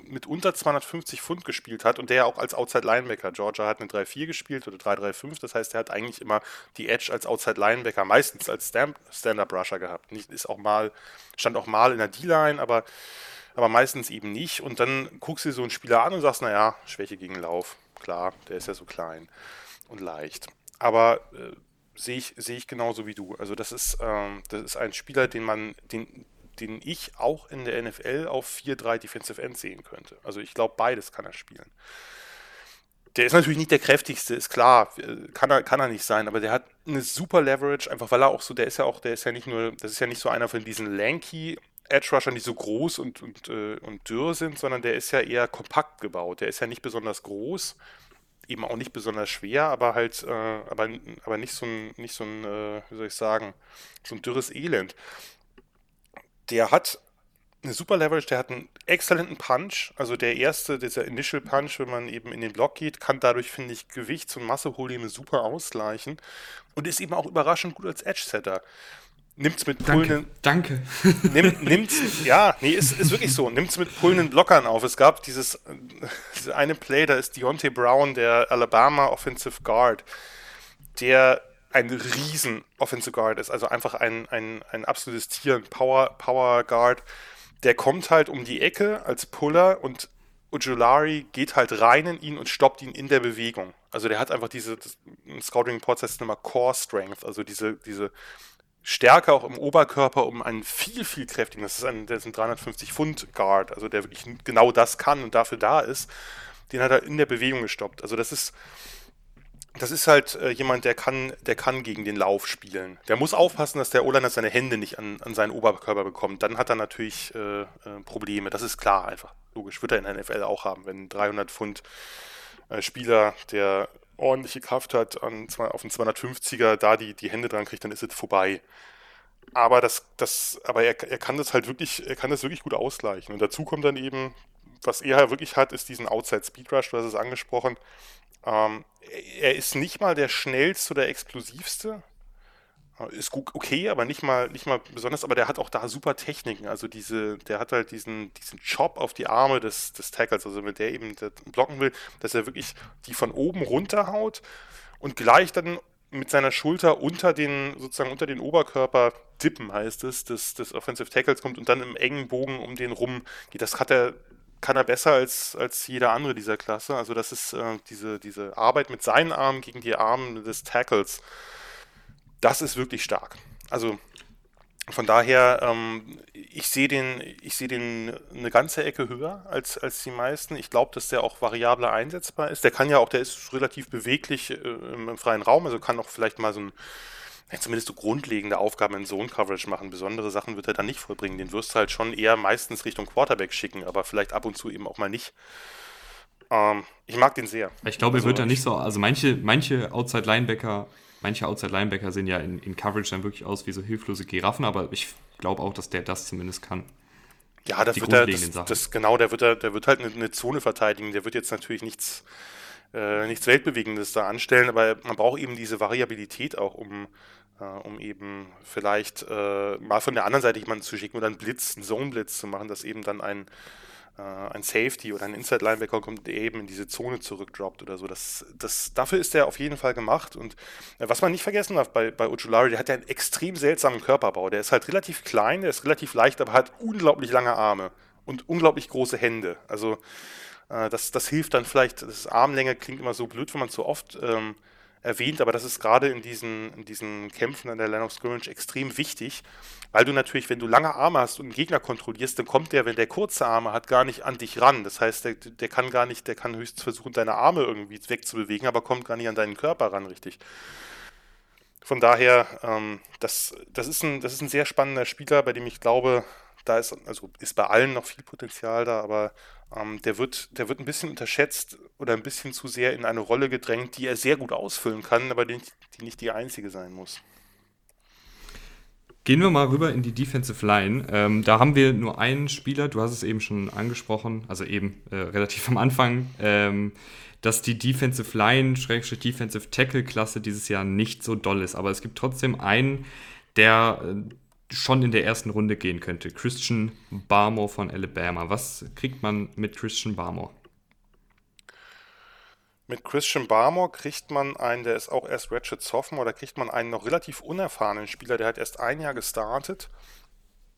[0.04, 3.32] mit unter 250 Pfund gespielt hat und der ja auch als Outside Linebacker.
[3.32, 6.40] Georgia hat eine 3-4 gespielt oder 3-3-5, das heißt, er hat eigentlich immer
[6.78, 10.10] die Edge als Outside Linebacker, meistens als Stand-Up Rusher gehabt.
[10.10, 10.90] Nicht, ist auch mal,
[11.36, 12.84] stand auch mal in der D-Line, aber,
[13.54, 14.62] aber meistens eben nicht.
[14.62, 17.76] Und dann guckst du dir so einen Spieler an und sagst, naja, Schwäche gegen Lauf
[18.00, 19.28] klar, der ist ja so klein
[19.88, 20.48] und leicht.
[20.78, 21.54] Aber äh,
[21.94, 23.34] sehe ich, seh ich genauso wie du.
[23.36, 26.24] Also das ist, ähm, das ist ein Spieler, den man, den,
[26.58, 30.16] den ich auch in der NFL auf 4-3 Defensive End sehen könnte.
[30.24, 31.70] Also ich glaube, beides kann er spielen.
[33.16, 36.28] Der ist natürlich nicht der kräftigste, ist klar, äh, kann er, kann er nicht sein,
[36.28, 39.00] aber der hat eine super Leverage, einfach weil er auch so, der ist ja auch,
[39.00, 41.58] der ist ja nicht nur, das ist ja nicht so einer von diesen lanky
[41.90, 45.20] Edge Rushern, die so groß und, und, äh, und dürr sind, sondern der ist ja
[45.20, 46.40] eher kompakt gebaut.
[46.40, 47.76] Der ist ja nicht besonders groß,
[48.48, 50.88] eben auch nicht besonders schwer, aber halt, äh, aber,
[51.24, 53.54] aber nicht so ein, nicht so ein, äh, wie soll ich sagen,
[54.04, 54.94] so ein dürres Elend.
[56.50, 56.98] Der hat
[57.62, 59.92] eine super Leverage, der hat einen exzellenten Punch.
[59.96, 63.50] Also der erste, dieser Initial Punch, wenn man eben in den Block geht, kann dadurch,
[63.50, 66.16] finde ich, Gewichts- und Masseprobleme super ausgleichen
[66.74, 68.62] und ist eben auch überraschend gut als Edge-Setter
[69.40, 70.26] nimmt's mit pullenden.
[70.42, 70.82] Danke.
[71.32, 73.48] Nimm, nimmt's, ja, nee, ist, ist wirklich so.
[73.48, 74.84] Nimmt's mit pullenden Blockern auf.
[74.84, 75.58] Es gab dieses,
[76.36, 80.04] diese eine Play, da ist Deontay Brown, der Alabama Offensive Guard,
[81.00, 81.40] der
[81.72, 86.64] ein riesen Offensive Guard ist, also einfach ein, ein, ein absolutes Tier, ein Power, Power
[86.64, 87.02] Guard.
[87.62, 90.08] Der kommt halt um die Ecke als Puller und
[90.52, 93.72] Ujulari geht halt rein in ihn und stoppt ihn in der Bewegung.
[93.90, 94.98] Also der hat einfach diese, das,
[95.40, 98.10] Scouting Reports heißt immer Core Strength, also diese, diese
[98.82, 103.32] Stärke auch im Oberkörper, um einen viel, viel kräftigen, das ist ein, ein 350 Pfund
[103.34, 106.10] Guard, also der wirklich genau das kann und dafür da ist.
[106.72, 108.02] den hat er in der Bewegung gestoppt.
[108.02, 108.54] Also das ist,
[109.78, 112.98] das ist halt äh, jemand, der kann, der kann gegen den Lauf spielen.
[113.08, 116.42] Der muss aufpassen, dass der Olander seine Hände nicht an, an seinen Oberkörper bekommt.
[116.42, 117.66] Dann hat er natürlich äh, äh,
[118.04, 118.50] Probleme.
[118.50, 119.82] Das ist klar, einfach logisch.
[119.82, 121.82] Wird er in der NFL auch haben, wenn 300 Pfund
[122.68, 123.88] äh, Spieler, der
[124.20, 128.02] ordentliche Kraft hat, an, auf den 250er da die, die Hände dran kriegt, dann ist
[128.02, 128.60] es vorbei.
[129.54, 132.74] Aber das, das, aber er, er kann das halt wirklich, er kann das wirklich gut
[132.74, 133.32] ausgleichen.
[133.32, 134.34] Und dazu kommt dann eben,
[134.84, 137.76] was er halt wirklich hat, ist diesen Outside Speed Rush, du hast es angesprochen.
[138.44, 138.84] Ähm,
[139.40, 142.02] er ist nicht mal der schnellste oder explosivste.
[143.00, 146.16] Äh, ist okay, aber nicht mal, nicht mal besonders, aber der hat auch da super
[146.16, 146.66] Techniken.
[146.66, 150.64] Also diese, der hat halt diesen, diesen Chop auf die Arme des, des Tackles, also
[150.64, 151.14] wenn der eben
[151.52, 152.74] blocken will, dass er wirklich
[153.06, 154.42] die von oben runterhaut
[154.98, 155.78] und gleich dann
[156.10, 161.08] mit seiner Schulter unter den, sozusagen unter den Oberkörper dippen, heißt es, des, des Offensive
[161.08, 163.62] Tackles kommt und dann im engen Bogen um den rum geht.
[163.62, 164.14] Das hat er,
[164.60, 166.96] kann er besser als, als jeder andere dieser Klasse.
[166.96, 171.22] Also das ist äh, diese, diese Arbeit mit seinen Armen gegen die Arme des Tackles.
[172.40, 173.36] Das ist wirklich stark.
[173.68, 173.98] Also
[174.92, 180.02] von daher, ähm, ich sehe den, ich sehe den eine ganze Ecke höher als, als
[180.02, 180.56] die meisten.
[180.56, 182.64] Ich glaube, dass der auch variabler einsetzbar ist.
[182.64, 186.08] Der kann ja auch, der ist relativ beweglich äh, im, freien Raum, also kann auch
[186.08, 186.72] vielleicht mal so ein,
[187.58, 189.90] zumindest so grundlegende Aufgaben in Zone-Coverage machen.
[189.90, 191.38] Besondere Sachen wird er dann nicht vollbringen.
[191.38, 194.70] Den wirst du halt schon eher meistens Richtung Quarterback schicken, aber vielleicht ab und zu
[194.70, 195.32] eben auch mal nicht.
[196.50, 197.70] Ähm, ich mag den sehr.
[197.84, 200.88] Ich glaube, also, er wird da nicht so, also manche, manche Outside-Linebacker
[201.22, 204.88] manche Outside-Linebacker sehen ja in, in, Coverage dann wirklich aus wie so hilflose Giraffen, aber
[204.92, 206.84] ich glaube auch, dass der das zumindest kann.
[207.66, 210.30] Ja, das wird er, das, das, genau, der wird, er, der wird halt eine, eine,
[210.30, 211.12] Zone verteidigen.
[211.12, 212.24] Der wird jetzt natürlich nichts,
[212.94, 217.06] äh, nichts Weltbewegendes da anstellen, aber man braucht eben diese Variabilität auch, um,
[217.60, 221.36] äh, um eben vielleicht äh, mal von der anderen Seite jemanden zu schicken oder einen
[221.36, 223.46] Blitz, einen Zone-Blitz zu machen, dass eben dann ein,
[224.20, 228.06] ein Safety oder ein Inside-Linebacker kommt, der eben in diese Zone zurückdroppt oder so.
[228.06, 230.36] Das, das, dafür ist er auf jeden Fall gemacht.
[230.36, 230.54] Und
[230.98, 234.00] äh, was man nicht vergessen darf bei, bei Ojulari, der hat ja einen extrem seltsamen
[234.00, 234.50] Körperbau.
[234.50, 237.90] Der ist halt relativ klein, der ist relativ leicht, aber hat unglaublich lange Arme
[238.26, 239.56] und unglaublich große Hände.
[239.68, 239.98] Also
[240.68, 243.84] äh, das, das hilft dann vielleicht, das Armlänge klingt immer so blöd, wenn man zu
[243.84, 244.54] oft ähm,
[245.02, 248.48] erwähnt, aber das ist gerade in diesen, in diesen Kämpfen an der Line of Scrimmage
[248.48, 249.42] extrem wichtig,
[249.92, 252.84] weil du natürlich, wenn du lange Arme hast und einen Gegner kontrollierst, dann kommt der,
[252.84, 254.84] wenn der kurze Arme hat, gar nicht an dich ran.
[254.84, 258.68] Das heißt, der, der kann gar nicht, der kann höchstens versuchen, deine Arme irgendwie wegzubewegen,
[258.68, 260.38] aber kommt gar nicht an deinen Körper ran, richtig.
[261.82, 265.66] Von daher, ähm, das, das, ist ein, das ist ein sehr spannender Spieler, bei dem
[265.66, 266.24] ich glaube,
[266.64, 269.32] da ist, also ist bei allen noch viel Potenzial da, aber
[269.76, 273.20] ähm, der, wird, der wird ein bisschen unterschätzt oder ein bisschen zu sehr in eine
[273.20, 275.58] Rolle gedrängt, die er sehr gut ausfüllen kann, aber die,
[275.98, 277.20] die nicht die einzige sein muss.
[279.24, 281.06] Gehen wir mal rüber in die Defensive Line.
[281.10, 285.02] Ähm, da haben wir nur einen Spieler, du hast es eben schon angesprochen, also eben
[285.10, 286.92] äh, relativ am Anfang, ähm,
[287.42, 291.74] dass die Defensive Line, Schrägstrich Defensive Tackle Klasse dieses Jahr nicht so doll ist.
[291.74, 293.04] Aber es gibt trotzdem einen,
[293.56, 294.34] der äh,
[294.70, 296.30] schon in der ersten Runde gehen könnte.
[296.30, 298.48] Christian Barmore von Alabama.
[298.48, 300.50] Was kriegt man mit Christian Barmore?
[302.86, 306.68] Mit Christian Barmore kriegt man einen, der ist auch erst Ratchet Sophomore, da kriegt man
[306.68, 309.90] einen noch relativ unerfahrenen Spieler, der hat erst ein Jahr gestartet.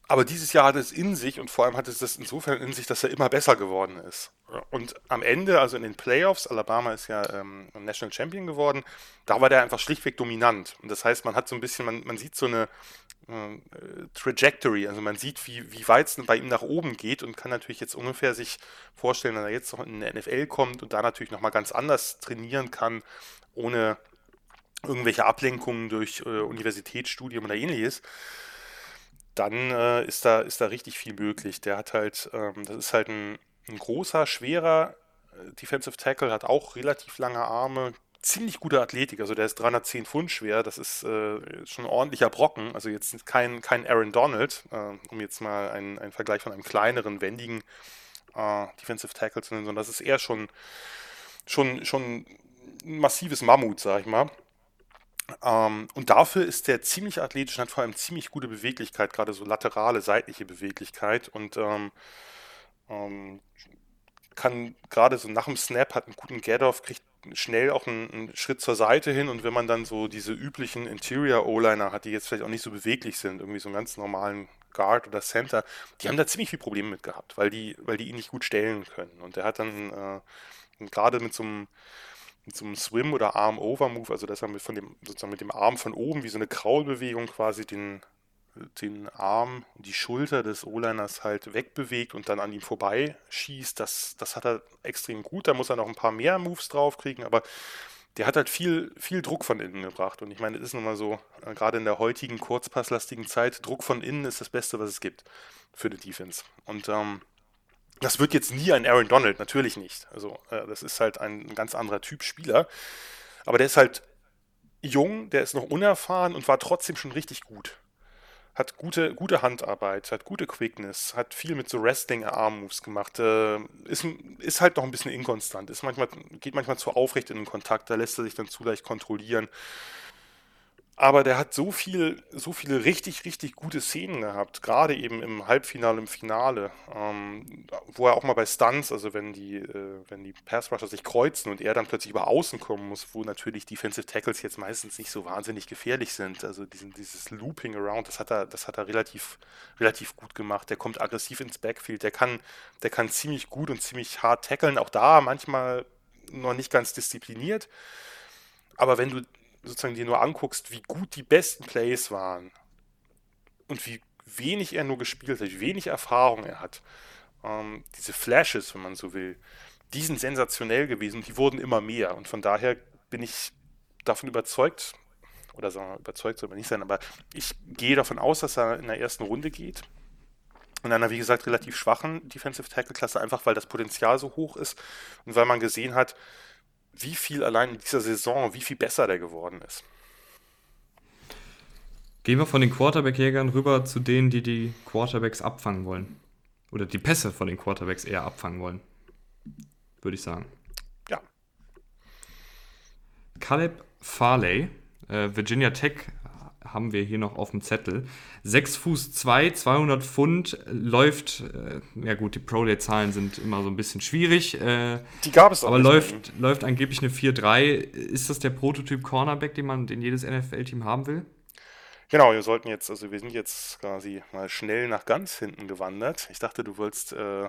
[0.08, 2.72] Aber dieses Jahr hat es in sich und vor allem hat es das insofern in
[2.72, 4.32] sich, dass er immer besser geworden ist.
[4.70, 8.84] Und am Ende, also in den Playoffs, Alabama ist ja ähm, National Champion geworden,
[9.24, 10.76] da war der einfach schlichtweg dominant.
[10.82, 12.68] Und das heißt, man hat so ein bisschen, man, man sieht so eine
[13.28, 13.58] äh,
[14.14, 17.50] Trajectory, also man sieht, wie, wie weit es bei ihm nach oben geht und kann
[17.50, 18.58] natürlich jetzt ungefähr sich
[18.94, 22.18] vorstellen, wenn er jetzt noch in der NFL kommt und da natürlich nochmal ganz anders
[22.18, 23.02] trainieren kann,
[23.54, 23.96] ohne
[24.84, 28.02] irgendwelche Ablenkungen durch äh, Universitätsstudium oder ähnliches
[29.34, 31.60] dann äh, ist, da, ist da richtig viel möglich.
[31.60, 34.94] Der hat halt, ähm, das ist halt ein, ein großer, schwerer
[35.32, 39.20] äh, Defensive Tackle, hat auch relativ lange Arme, ziemlich gute Athletik.
[39.20, 42.74] Also der ist 310 Pfund schwer, das ist äh, schon ein ordentlicher Brocken.
[42.74, 46.62] Also jetzt kein, kein Aaron Donald, äh, um jetzt mal einen, einen Vergleich von einem
[46.62, 47.62] kleineren, wendigen
[48.34, 50.48] äh, Defensive Tackle zu nennen, sondern das ist eher schon,
[51.46, 52.24] schon, schon
[52.84, 54.30] ein massives Mammut, sag ich mal.
[55.42, 59.32] Ähm, und dafür ist der ziemlich athletisch und hat vor allem ziemlich gute Beweglichkeit, gerade
[59.32, 61.92] so laterale, seitliche Beweglichkeit und ähm,
[62.88, 63.40] ähm,
[64.34, 67.02] kann gerade so nach dem Snap hat einen guten Get-Off, kriegt
[67.34, 70.86] schnell auch einen, einen, Schritt zur Seite hin und wenn man dann so diese üblichen
[70.86, 73.96] Interior O-Liner hat, die jetzt vielleicht auch nicht so beweglich sind, irgendwie so einen ganz
[73.96, 75.64] normalen Guard oder Center,
[76.00, 78.44] die haben da ziemlich viel Probleme mit gehabt, weil die, weil die ihn nicht gut
[78.44, 79.20] stellen können.
[79.20, 79.92] Und der hat dann
[80.80, 81.68] äh, gerade mit so einem
[82.44, 85.52] mit so einem Swim- oder Arm-Over-Move, also dass er mit, von dem, sozusagen mit dem
[85.52, 88.02] Arm von oben wie so eine Kraulbewegung quasi den,
[88.80, 93.78] den Arm, die Schulter des O-Liners halt wegbewegt und dann an ihm vorbei schießt.
[93.78, 95.48] Das, das hat er extrem gut.
[95.48, 97.42] Da muss er noch ein paar mehr Moves draufkriegen, aber
[98.16, 100.20] der hat halt viel, viel Druck von innen gebracht.
[100.20, 103.64] Und ich meine, es ist nun mal so, äh, gerade in der heutigen kurzpasslastigen Zeit,
[103.64, 105.24] Druck von innen ist das Beste, was es gibt
[105.72, 106.44] für die Defense.
[106.66, 107.22] Und ähm,
[108.04, 110.06] das wird jetzt nie ein Aaron Donald, natürlich nicht.
[110.12, 112.68] Also, äh, das ist halt ein ganz anderer Typ Spieler.
[113.44, 114.02] Aber der ist halt
[114.82, 117.78] jung, der ist noch unerfahren und war trotzdem schon richtig gut.
[118.54, 124.04] Hat gute, gute Handarbeit, hat gute Quickness, hat viel mit so Wrestling-Arm-Moves gemacht, äh, ist,
[124.38, 126.08] ist halt noch ein bisschen inkonstant, ist manchmal,
[126.40, 129.48] geht manchmal zu aufrecht in den Kontakt, da lässt er sich dann zu leicht kontrollieren.
[131.02, 135.48] Aber der hat so viel, so viele richtig, richtig gute Szenen gehabt, gerade eben im
[135.48, 140.22] Halbfinale, im Finale, ähm, wo er auch mal bei Stunts, also wenn die, äh, wenn
[140.22, 144.06] die Pass-Rusher sich kreuzen und er dann plötzlich über Außen kommen muss, wo natürlich Defensive
[144.06, 146.44] Tackles jetzt meistens nicht so wahnsinnig gefährlich sind.
[146.44, 149.40] Also diesen, dieses Looping Around, das hat er, das hat er relativ,
[149.80, 150.70] relativ gut gemacht.
[150.70, 152.38] Der kommt aggressiv ins Backfield, der kann,
[152.84, 155.84] der kann ziemlich gut und ziemlich hart tackeln, auch da manchmal
[156.30, 157.68] noch nicht ganz diszipliniert.
[158.76, 159.22] Aber wenn du
[159.62, 162.50] sozusagen dir nur anguckst, wie gut die besten Plays waren
[163.68, 166.82] und wie wenig er nur gespielt hat, wie wenig Erfahrung er hat,
[167.44, 169.36] ähm, diese Flashes, wenn man so will,
[169.92, 172.16] die sind sensationell gewesen und die wurden immer mehr.
[172.16, 172.76] Und von daher
[173.10, 173.52] bin ich
[174.04, 174.94] davon überzeugt,
[175.54, 176.98] oder sagen wir, überzeugt soll man nicht sein, aber
[177.34, 179.82] ich gehe davon aus, dass er in der ersten Runde geht.
[180.82, 184.56] In einer, wie gesagt, relativ schwachen Defensive Tackle Klasse, einfach weil das Potenzial so hoch
[184.56, 184.80] ist
[185.26, 186.16] und weil man gesehen hat,
[186.92, 189.84] wie viel allein in dieser Saison, wie viel besser der geworden ist.
[192.24, 196.20] Gehen wir von den Quarterback-Jägern rüber zu denen, die die Quarterbacks abfangen wollen.
[196.70, 198.80] Oder die Pässe von den Quarterbacks eher abfangen wollen.
[200.00, 200.46] Würde ich sagen.
[201.08, 201.20] Ja.
[203.40, 204.68] Caleb Farley,
[205.08, 205.94] äh, Virginia Tech
[206.64, 208.06] haben wir hier noch auf dem Zettel.
[208.44, 213.76] 6 Fuß 2, 200 Pfund, läuft, äh, ja gut, die Pro-Day-Zahlen sind immer so ein
[213.76, 214.60] bisschen schwierig.
[214.60, 215.68] Äh, die gab es auch.
[215.68, 217.70] Aber läuft, läuft angeblich eine 4-3.
[217.70, 221.26] Ist das der Prototyp Cornerback, den man, den jedes NFL-Team haben will?
[222.12, 226.28] Genau, wir sollten jetzt, also wir sind jetzt quasi mal schnell nach ganz hinten gewandert.
[226.30, 227.48] Ich dachte, du wolltest, äh,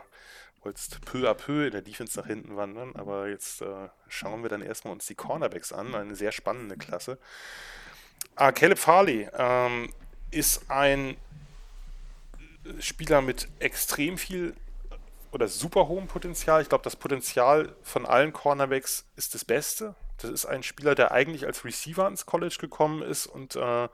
[0.61, 4.49] wolltest peu à peu in der Defense nach hinten wandern, aber jetzt äh, schauen wir
[4.49, 7.17] dann erstmal uns die Cornerbacks an, eine sehr spannende Klasse.
[8.35, 9.93] Ah, Caleb Farley ähm,
[10.31, 11.17] ist ein
[12.79, 14.55] Spieler mit extrem viel
[15.31, 16.61] oder super hohem Potenzial.
[16.61, 19.93] Ich glaube, das Potenzial von allen Cornerbacks ist das Beste.
[20.17, 23.87] Das ist ein Spieler, der eigentlich als Receiver ins College gekommen ist und, äh,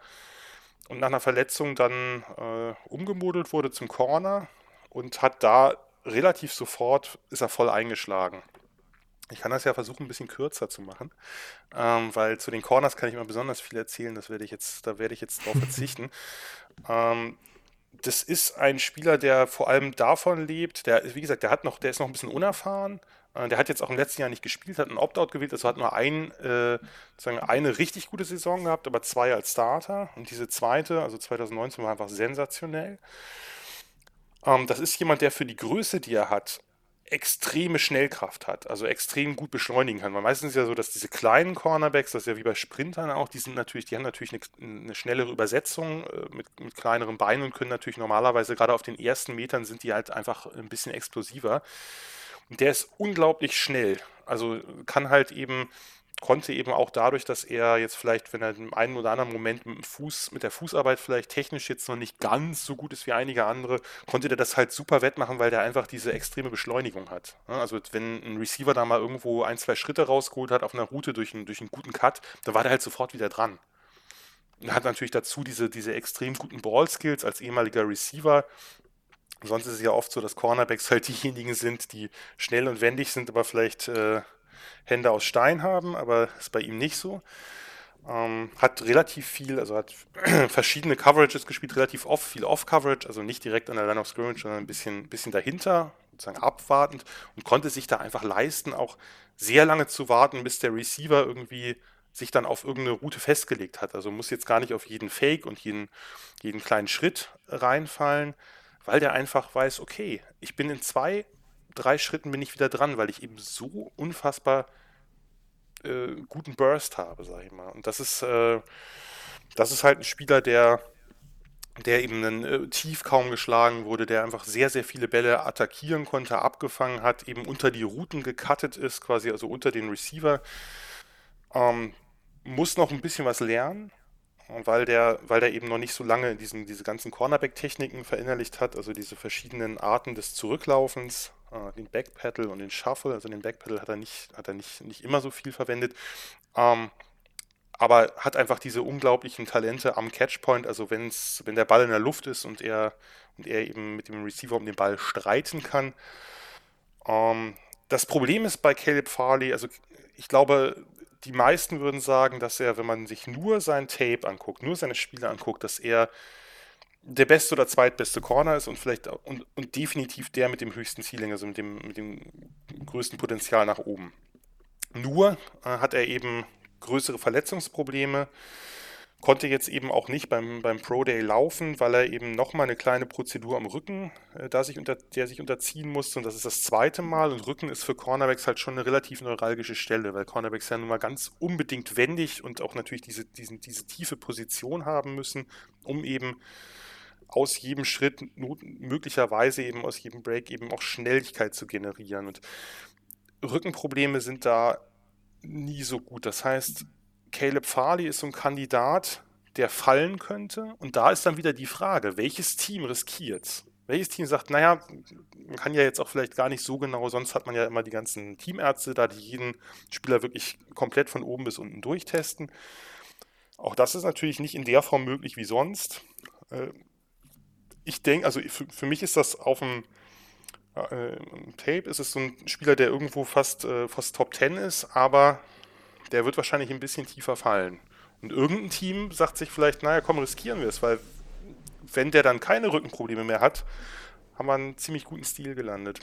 [0.88, 4.48] und nach einer Verletzung dann äh, umgemodelt wurde zum Corner
[4.90, 5.76] und hat da
[6.06, 8.42] relativ sofort, ist er voll eingeschlagen.
[9.32, 11.12] Ich kann das ja versuchen, ein bisschen kürzer zu machen,
[11.76, 14.16] ähm, weil zu den Corners kann ich immer besonders viel erzählen.
[14.16, 16.10] Das werde ich jetzt, da werde ich jetzt drauf verzichten.
[16.88, 17.38] ähm,
[18.02, 20.86] das ist ein Spieler, der vor allem davon lebt.
[20.86, 23.02] Der, wie gesagt, der hat noch, der ist noch ein bisschen unerfahren.
[23.34, 25.68] Äh, der hat jetzt auch im letzten Jahr nicht gespielt, hat einen Opt-out gewählt, also
[25.68, 26.80] hat nur ein, äh,
[27.18, 30.10] sozusagen eine richtig gute Saison gehabt, aber zwei als Starter.
[30.16, 33.00] Und diese zweite, also 2019, war einfach sensationell.
[34.46, 36.62] Ähm, das ist jemand, der für die Größe, die er hat,
[37.12, 40.14] extreme Schnellkraft hat, also extrem gut beschleunigen kann.
[40.14, 43.12] Weil meistens ist ja so, dass diese kleinen Cornerbacks, das ist ja wie bei Sprintern
[43.12, 47.18] auch, die sind natürlich, die haben natürlich eine, eine schnellere Übersetzung äh, mit, mit kleineren
[47.18, 50.70] Beinen und können natürlich normalerweise gerade auf den ersten Metern sind die halt einfach ein
[50.70, 51.62] bisschen explosiver.
[52.50, 54.00] Und der ist unglaublich schnell.
[54.26, 55.70] Also kann halt eben
[56.22, 59.66] konnte eben auch dadurch, dass er jetzt vielleicht, wenn er im einen oder anderen Moment
[59.66, 63.08] mit dem Fuß, mit der Fußarbeit vielleicht technisch jetzt noch nicht ganz so gut ist
[63.08, 67.10] wie einige andere, konnte der das halt super wettmachen, weil der einfach diese extreme Beschleunigung
[67.10, 67.36] hat.
[67.48, 71.14] Also wenn ein Receiver da mal irgendwo ein, zwei Schritte rausgeholt hat auf einer Route
[71.14, 73.60] durch einen, durch einen guten Cut, dann war der halt sofort wieder dran.
[74.62, 78.46] Er hat natürlich dazu diese, diese extrem guten Ball-Skills als ehemaliger Receiver.
[79.42, 83.12] Sonst ist es ja oft so, dass Cornerbacks halt diejenigen sind, die schnell und wendig
[83.12, 84.22] sind, aber vielleicht äh,
[84.86, 87.22] Hände aus Stein haben, aber ist bei ihm nicht so.
[88.08, 89.94] Ähm, hat relativ viel, also hat
[90.50, 94.42] verschiedene Coverages gespielt, relativ oft, viel Off-Coverage, also nicht direkt an der Line of Scrimmage,
[94.42, 97.04] sondern ein bisschen, bisschen dahinter, sozusagen abwartend
[97.36, 98.98] und konnte sich da einfach leisten, auch
[99.36, 101.78] sehr lange zu warten, bis der Receiver irgendwie
[102.12, 103.96] sich dann auf irgendeine Route festgelegt hat.
[103.96, 105.90] Also muss jetzt gar nicht auf jeden Fake und jeden,
[106.42, 108.34] jeden kleinen Schritt reinfallen,
[108.86, 111.26] weil der einfach weiß, okay, ich bin in zwei
[111.76, 114.66] drei Schritten bin ich wieder dran, weil ich eben so unfassbar
[115.84, 117.70] äh, guten Burst habe, sag ich mal.
[117.70, 118.62] Und das ist, äh,
[119.56, 120.82] das ist halt ein Spieler, der,
[121.86, 126.06] der eben einen, äh, tief kaum geschlagen wurde, der einfach sehr, sehr viele Bälle attackieren
[126.06, 130.42] konnte, abgefangen hat, eben unter die Routen gecuttet ist, quasi also unter den Receiver.
[131.54, 131.94] Ähm,
[132.44, 133.92] muss noch ein bisschen was lernen.
[134.66, 138.76] weil der, weil der eben noch nicht so lange diesen, diese ganzen Cornerback-Techniken verinnerlicht hat,
[138.76, 143.14] also diese verschiedenen Arten des Zurücklaufens, äh, den Backpedal und den Shuffle.
[143.14, 145.96] Also den Backpedal hat er nicht, hat er nicht, nicht immer so viel verwendet.
[146.56, 146.92] Ähm,
[147.80, 152.00] aber hat einfach diese unglaublichen Talente am Catchpoint, also wenn's, wenn der Ball in der
[152.00, 152.94] Luft ist und er,
[153.38, 155.94] und er eben mit dem Receiver um den Ball streiten kann.
[157.08, 157.56] Ähm,
[157.88, 159.68] das Problem ist bei Caleb Farley, also
[160.18, 160.86] ich glaube,
[161.24, 164.96] die meisten würden sagen, dass er, wenn man sich nur sein Tape anguckt, nur seine
[164.96, 166.10] Spiele anguckt, dass er
[167.02, 171.02] der beste oder zweitbeste Corner ist und vielleicht und, und definitiv der mit dem höchsten
[171.02, 172.22] Ceiling, also mit dem, mit dem
[172.86, 174.14] größten Potenzial nach oben.
[174.94, 176.46] Nur äh, hat er eben
[176.80, 178.28] größere Verletzungsprobleme,
[179.22, 182.78] konnte jetzt eben auch nicht beim, beim Pro Day laufen, weil er eben nochmal eine
[182.78, 186.20] kleine Prozedur am Rücken, äh, da sich unter, der sich unterziehen musste.
[186.20, 187.32] Und das ist das zweite Mal.
[187.32, 190.88] Und Rücken ist für Cornerbacks halt schon eine relativ neuralgische Stelle, weil Cornerbacks ja nun
[190.88, 195.48] mal ganz unbedingt wendig und auch natürlich diese, diesen, diese tiefe Position haben müssen,
[195.84, 196.38] um eben
[197.28, 202.28] aus jedem Schritt möglicherweise eben aus jedem Break eben auch Schnelligkeit zu generieren.
[202.28, 202.42] Und
[203.44, 204.80] Rückenprobleme sind da
[205.42, 206.26] nie so gut.
[206.26, 206.86] Das heißt,
[207.32, 209.24] Caleb Farley ist so ein Kandidat,
[209.56, 210.74] der fallen könnte.
[210.80, 214.82] Und da ist dann wieder die Frage, welches Team riskiert Welches Team sagt, naja,
[215.48, 217.84] man kann ja jetzt auch vielleicht gar nicht so genau, sonst hat man ja immer
[217.84, 219.56] die ganzen Teamärzte da, die jeden
[219.90, 222.52] Spieler wirklich komplett von oben bis unten durchtesten.
[223.58, 226.02] Auch das ist natürlich nicht in der Form möglich wie sonst.
[226.52, 226.68] Äh,
[227.84, 229.84] ich denke, also für, mich ist das auf dem
[230.76, 231.18] äh,
[231.58, 235.40] Tape, ist es so ein Spieler, der irgendwo fast, äh, fast Top 10 ist, aber
[236.12, 237.80] der wird wahrscheinlich ein bisschen tiefer fallen.
[238.22, 241.00] Und irgendein Team sagt sich vielleicht, naja, komm, riskieren wir es, weil
[241.94, 243.66] wenn der dann keine Rückenprobleme mehr hat,
[244.38, 246.00] haben wir einen ziemlich guten Stil gelandet.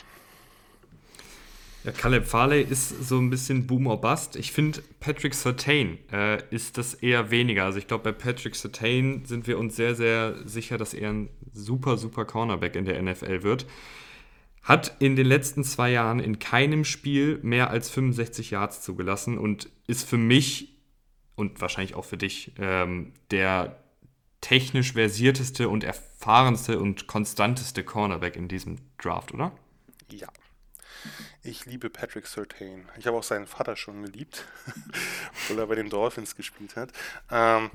[1.84, 4.34] Ja, Caleb Farley ist so ein bisschen Boom or Bust.
[4.34, 7.64] Ich finde, Patrick Sertain äh, ist das eher weniger.
[7.64, 11.28] Also ich glaube, bei Patrick Sertain sind wir uns sehr, sehr sicher, dass er ein
[11.52, 13.66] super, super Cornerback in der NFL wird.
[14.66, 19.70] Hat in den letzten zwei Jahren in keinem Spiel mehr als 65 Yards zugelassen und
[19.86, 20.76] ist für mich
[21.36, 23.78] und wahrscheinlich auch für dich ähm, der
[24.40, 29.52] technisch versierteste und erfahrenste und konstanteste Cornerback in diesem Draft, oder?
[30.10, 30.26] Ja.
[31.44, 32.88] Ich liebe Patrick Sertain.
[32.98, 34.46] Ich habe auch seinen Vater schon geliebt,
[35.32, 36.90] obwohl er bei den Dolphins gespielt hat.
[37.30, 37.70] Ähm,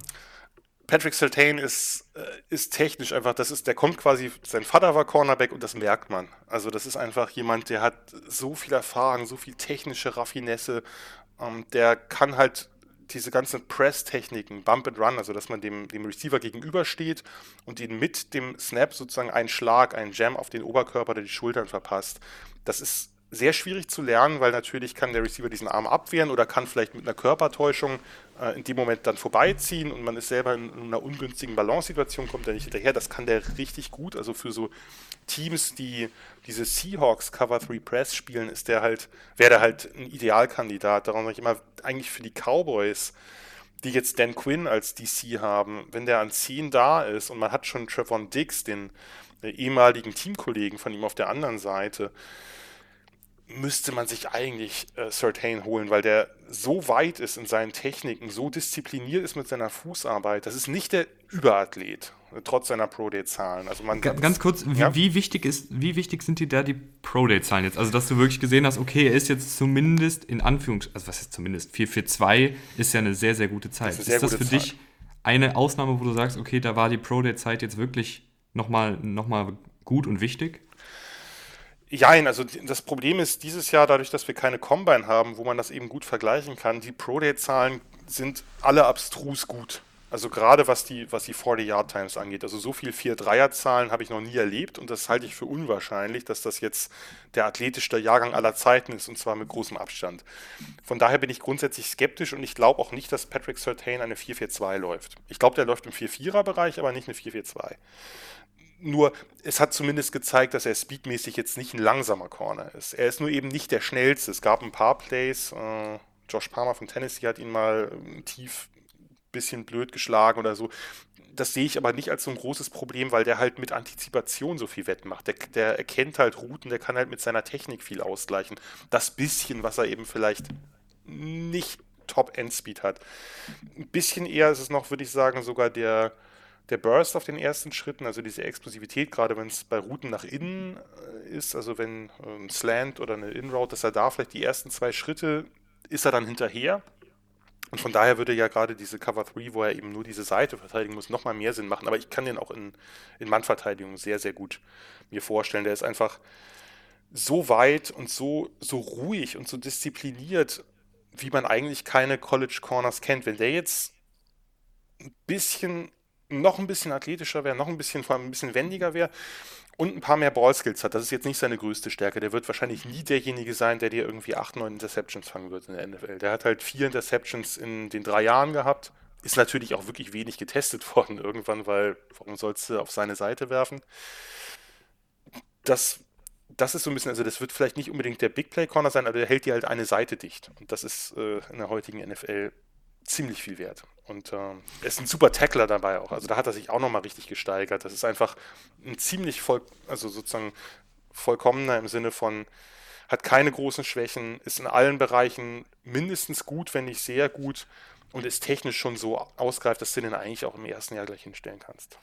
[0.88, 5.06] Patrick Sertain ist, äh, ist technisch einfach, das ist, der kommt quasi, sein Vater war
[5.06, 6.28] Cornerback und das merkt man.
[6.48, 7.96] Also das ist einfach jemand, der hat
[8.28, 10.84] so viel Erfahrung, so viel technische Raffinesse,
[11.40, 12.70] ähm, der kann halt
[13.14, 17.24] diese ganzen Press-Techniken, Bump and Run, also dass man dem, dem Receiver gegenübersteht
[17.66, 21.30] und ihn mit dem Snap sozusagen einen Schlag, einen Jam auf den Oberkörper oder die
[21.30, 22.20] Schultern verpasst.
[22.66, 26.46] Das ist sehr schwierig zu lernen, weil natürlich kann der Receiver diesen Arm abwehren oder
[26.46, 28.00] kann vielleicht mit einer Körpertäuschung
[28.42, 32.28] äh, in dem Moment dann vorbeiziehen und man ist selber in, in einer ungünstigen Balance-Situation,
[32.28, 32.92] kommt er nicht hinterher.
[32.92, 34.16] Das kann der richtig gut.
[34.16, 34.70] Also für so
[35.28, 36.10] Teams, die
[36.48, 41.08] diese Seahawks Cover 3 Press spielen, ist der halt, wäre der halt ein Idealkandidat.
[41.08, 43.14] Darum sage ich immer, eigentlich für die Cowboys,
[43.84, 47.52] die jetzt Dan Quinn als DC haben, wenn der an 10 da ist und man
[47.52, 48.90] hat schon Trevon Dix, den
[49.44, 52.12] ehemaligen Teamkollegen von ihm auf der anderen Seite,
[53.60, 58.30] müsste man sich eigentlich äh, Sertain holen, weil der so weit ist in seinen Techniken,
[58.30, 60.46] so diszipliniert ist mit seiner Fußarbeit.
[60.46, 63.68] Das ist nicht der Überathlet, trotz seiner Pro-Day-Zahlen.
[63.68, 64.96] Also man ganz kurz, wie, ja?
[64.96, 67.78] wie, wichtig ist, wie wichtig sind dir da die Pro-Day-Zahlen jetzt?
[67.78, 71.22] Also, dass du wirklich gesehen hast, okay, er ist jetzt zumindest in Anführungszeichen, also was
[71.22, 73.90] ist zumindest, 4-4-2 ist ja eine sehr, sehr gute Zeit.
[73.90, 74.52] Das ist, ist das für Zeit.
[74.52, 74.76] dich
[75.24, 79.58] eine Ausnahme, wo du sagst, okay, da war die Pro-Day-Zeit jetzt wirklich nochmal noch mal
[79.86, 80.62] gut und wichtig?
[81.94, 85.58] Jein, also das Problem ist dieses Jahr, dadurch, dass wir keine Combine haben, wo man
[85.58, 89.82] das eben gut vergleichen kann, die Pro-Day-Zahlen sind alle abstrus gut.
[90.10, 92.44] Also gerade was die, was die 40-Yard-Times angeht.
[92.44, 96.24] Also so viel 4-3er-Zahlen habe ich noch nie erlebt und das halte ich für unwahrscheinlich,
[96.24, 96.94] dass das jetzt
[97.36, 100.24] der athletischste Jahrgang aller Zeiten ist und zwar mit großem Abstand.
[100.86, 104.16] Von daher bin ich grundsätzlich skeptisch und ich glaube auch nicht, dass Patrick Sertain eine
[104.16, 105.16] 4-4-2 läuft.
[105.28, 107.76] Ich glaube, der läuft im 4-4er-Bereich, aber nicht eine 4-4-2.
[108.82, 109.14] Nur,
[109.44, 112.94] es hat zumindest gezeigt, dass er speedmäßig jetzt nicht ein langsamer Corner ist.
[112.94, 114.32] Er ist nur eben nicht der schnellste.
[114.32, 115.52] Es gab ein paar Plays.
[115.52, 118.70] Äh, Josh Palmer von Tennessee hat ihn mal äh, tief
[119.32, 120.70] bisschen blöd geschlagen oder so.
[121.34, 124.58] Das sehe ich aber nicht als so ein großes Problem, weil der halt mit Antizipation
[124.58, 125.28] so viel wettmacht.
[125.28, 128.60] Der, der erkennt halt Routen, der kann halt mit seiner Technik viel ausgleichen.
[128.90, 130.48] Das bisschen, was er eben vielleicht
[131.06, 133.00] nicht Top-End-Speed hat.
[133.78, 136.12] Ein bisschen eher ist es noch, würde ich sagen, sogar der,
[136.72, 140.24] der Burst auf den ersten Schritten, also diese Explosivität, gerade wenn es bei Routen nach
[140.24, 144.44] innen äh, ist, also wenn ähm, Slant oder eine In-Route, dass er da vielleicht die
[144.44, 145.46] ersten zwei Schritte
[145.90, 146.82] ist er dann hinterher.
[147.72, 150.58] Und von daher würde ja gerade diese Cover 3, wo er eben nur diese Seite
[150.58, 151.88] verteidigen muss, nochmal mehr Sinn machen.
[151.88, 152.74] Aber ich kann den auch in,
[153.20, 154.62] in Mannverteidigung sehr, sehr gut
[155.10, 155.64] mir vorstellen.
[155.66, 156.20] Der ist einfach
[157.14, 160.64] so weit und so, so ruhig und so diszipliniert,
[161.12, 163.26] wie man eigentlich keine College Corners kennt.
[163.26, 163.94] Wenn der jetzt
[165.02, 165.92] ein bisschen,
[166.32, 169.10] noch ein bisschen athletischer wäre, noch ein bisschen, vor allem ein bisschen wendiger wäre
[169.78, 172.20] und ein paar mehr Ballskills hat, das ist jetzt nicht seine größte Stärke.
[172.20, 175.76] Der wird wahrscheinlich nie derjenige sein, der dir irgendwie 8, 9 Interceptions fangen wird in
[175.76, 176.20] der NFL.
[176.20, 178.92] Der hat halt vier Interceptions in den drei Jahren gehabt.
[179.24, 183.50] Ist natürlich auch wirklich wenig getestet worden irgendwann, weil warum sollst du auf seine Seite
[183.50, 183.82] werfen?
[185.64, 186.00] Das
[186.58, 188.92] das ist so ein bisschen, also das wird vielleicht nicht unbedingt der Big Play Corner
[188.92, 190.52] sein, aber der hält dir halt eine Seite dicht.
[190.60, 192.52] Und das ist äh, in der heutigen NFL
[193.04, 193.84] ziemlich viel wert.
[194.12, 196.12] Und äh, er ist ein super Tackler dabei auch.
[196.12, 197.84] Also da hat er sich auch nochmal richtig gesteigert.
[197.84, 198.36] Das ist einfach
[198.86, 200.54] ein ziemlich voll, also sozusagen
[201.12, 202.46] vollkommener im Sinne von,
[203.08, 207.68] hat keine großen Schwächen, ist in allen Bereichen mindestens gut, wenn nicht sehr gut
[208.12, 211.24] und ist technisch schon so ausgreift, dass du den eigentlich auch im ersten Jahr gleich
[211.24, 211.98] hinstellen kannst.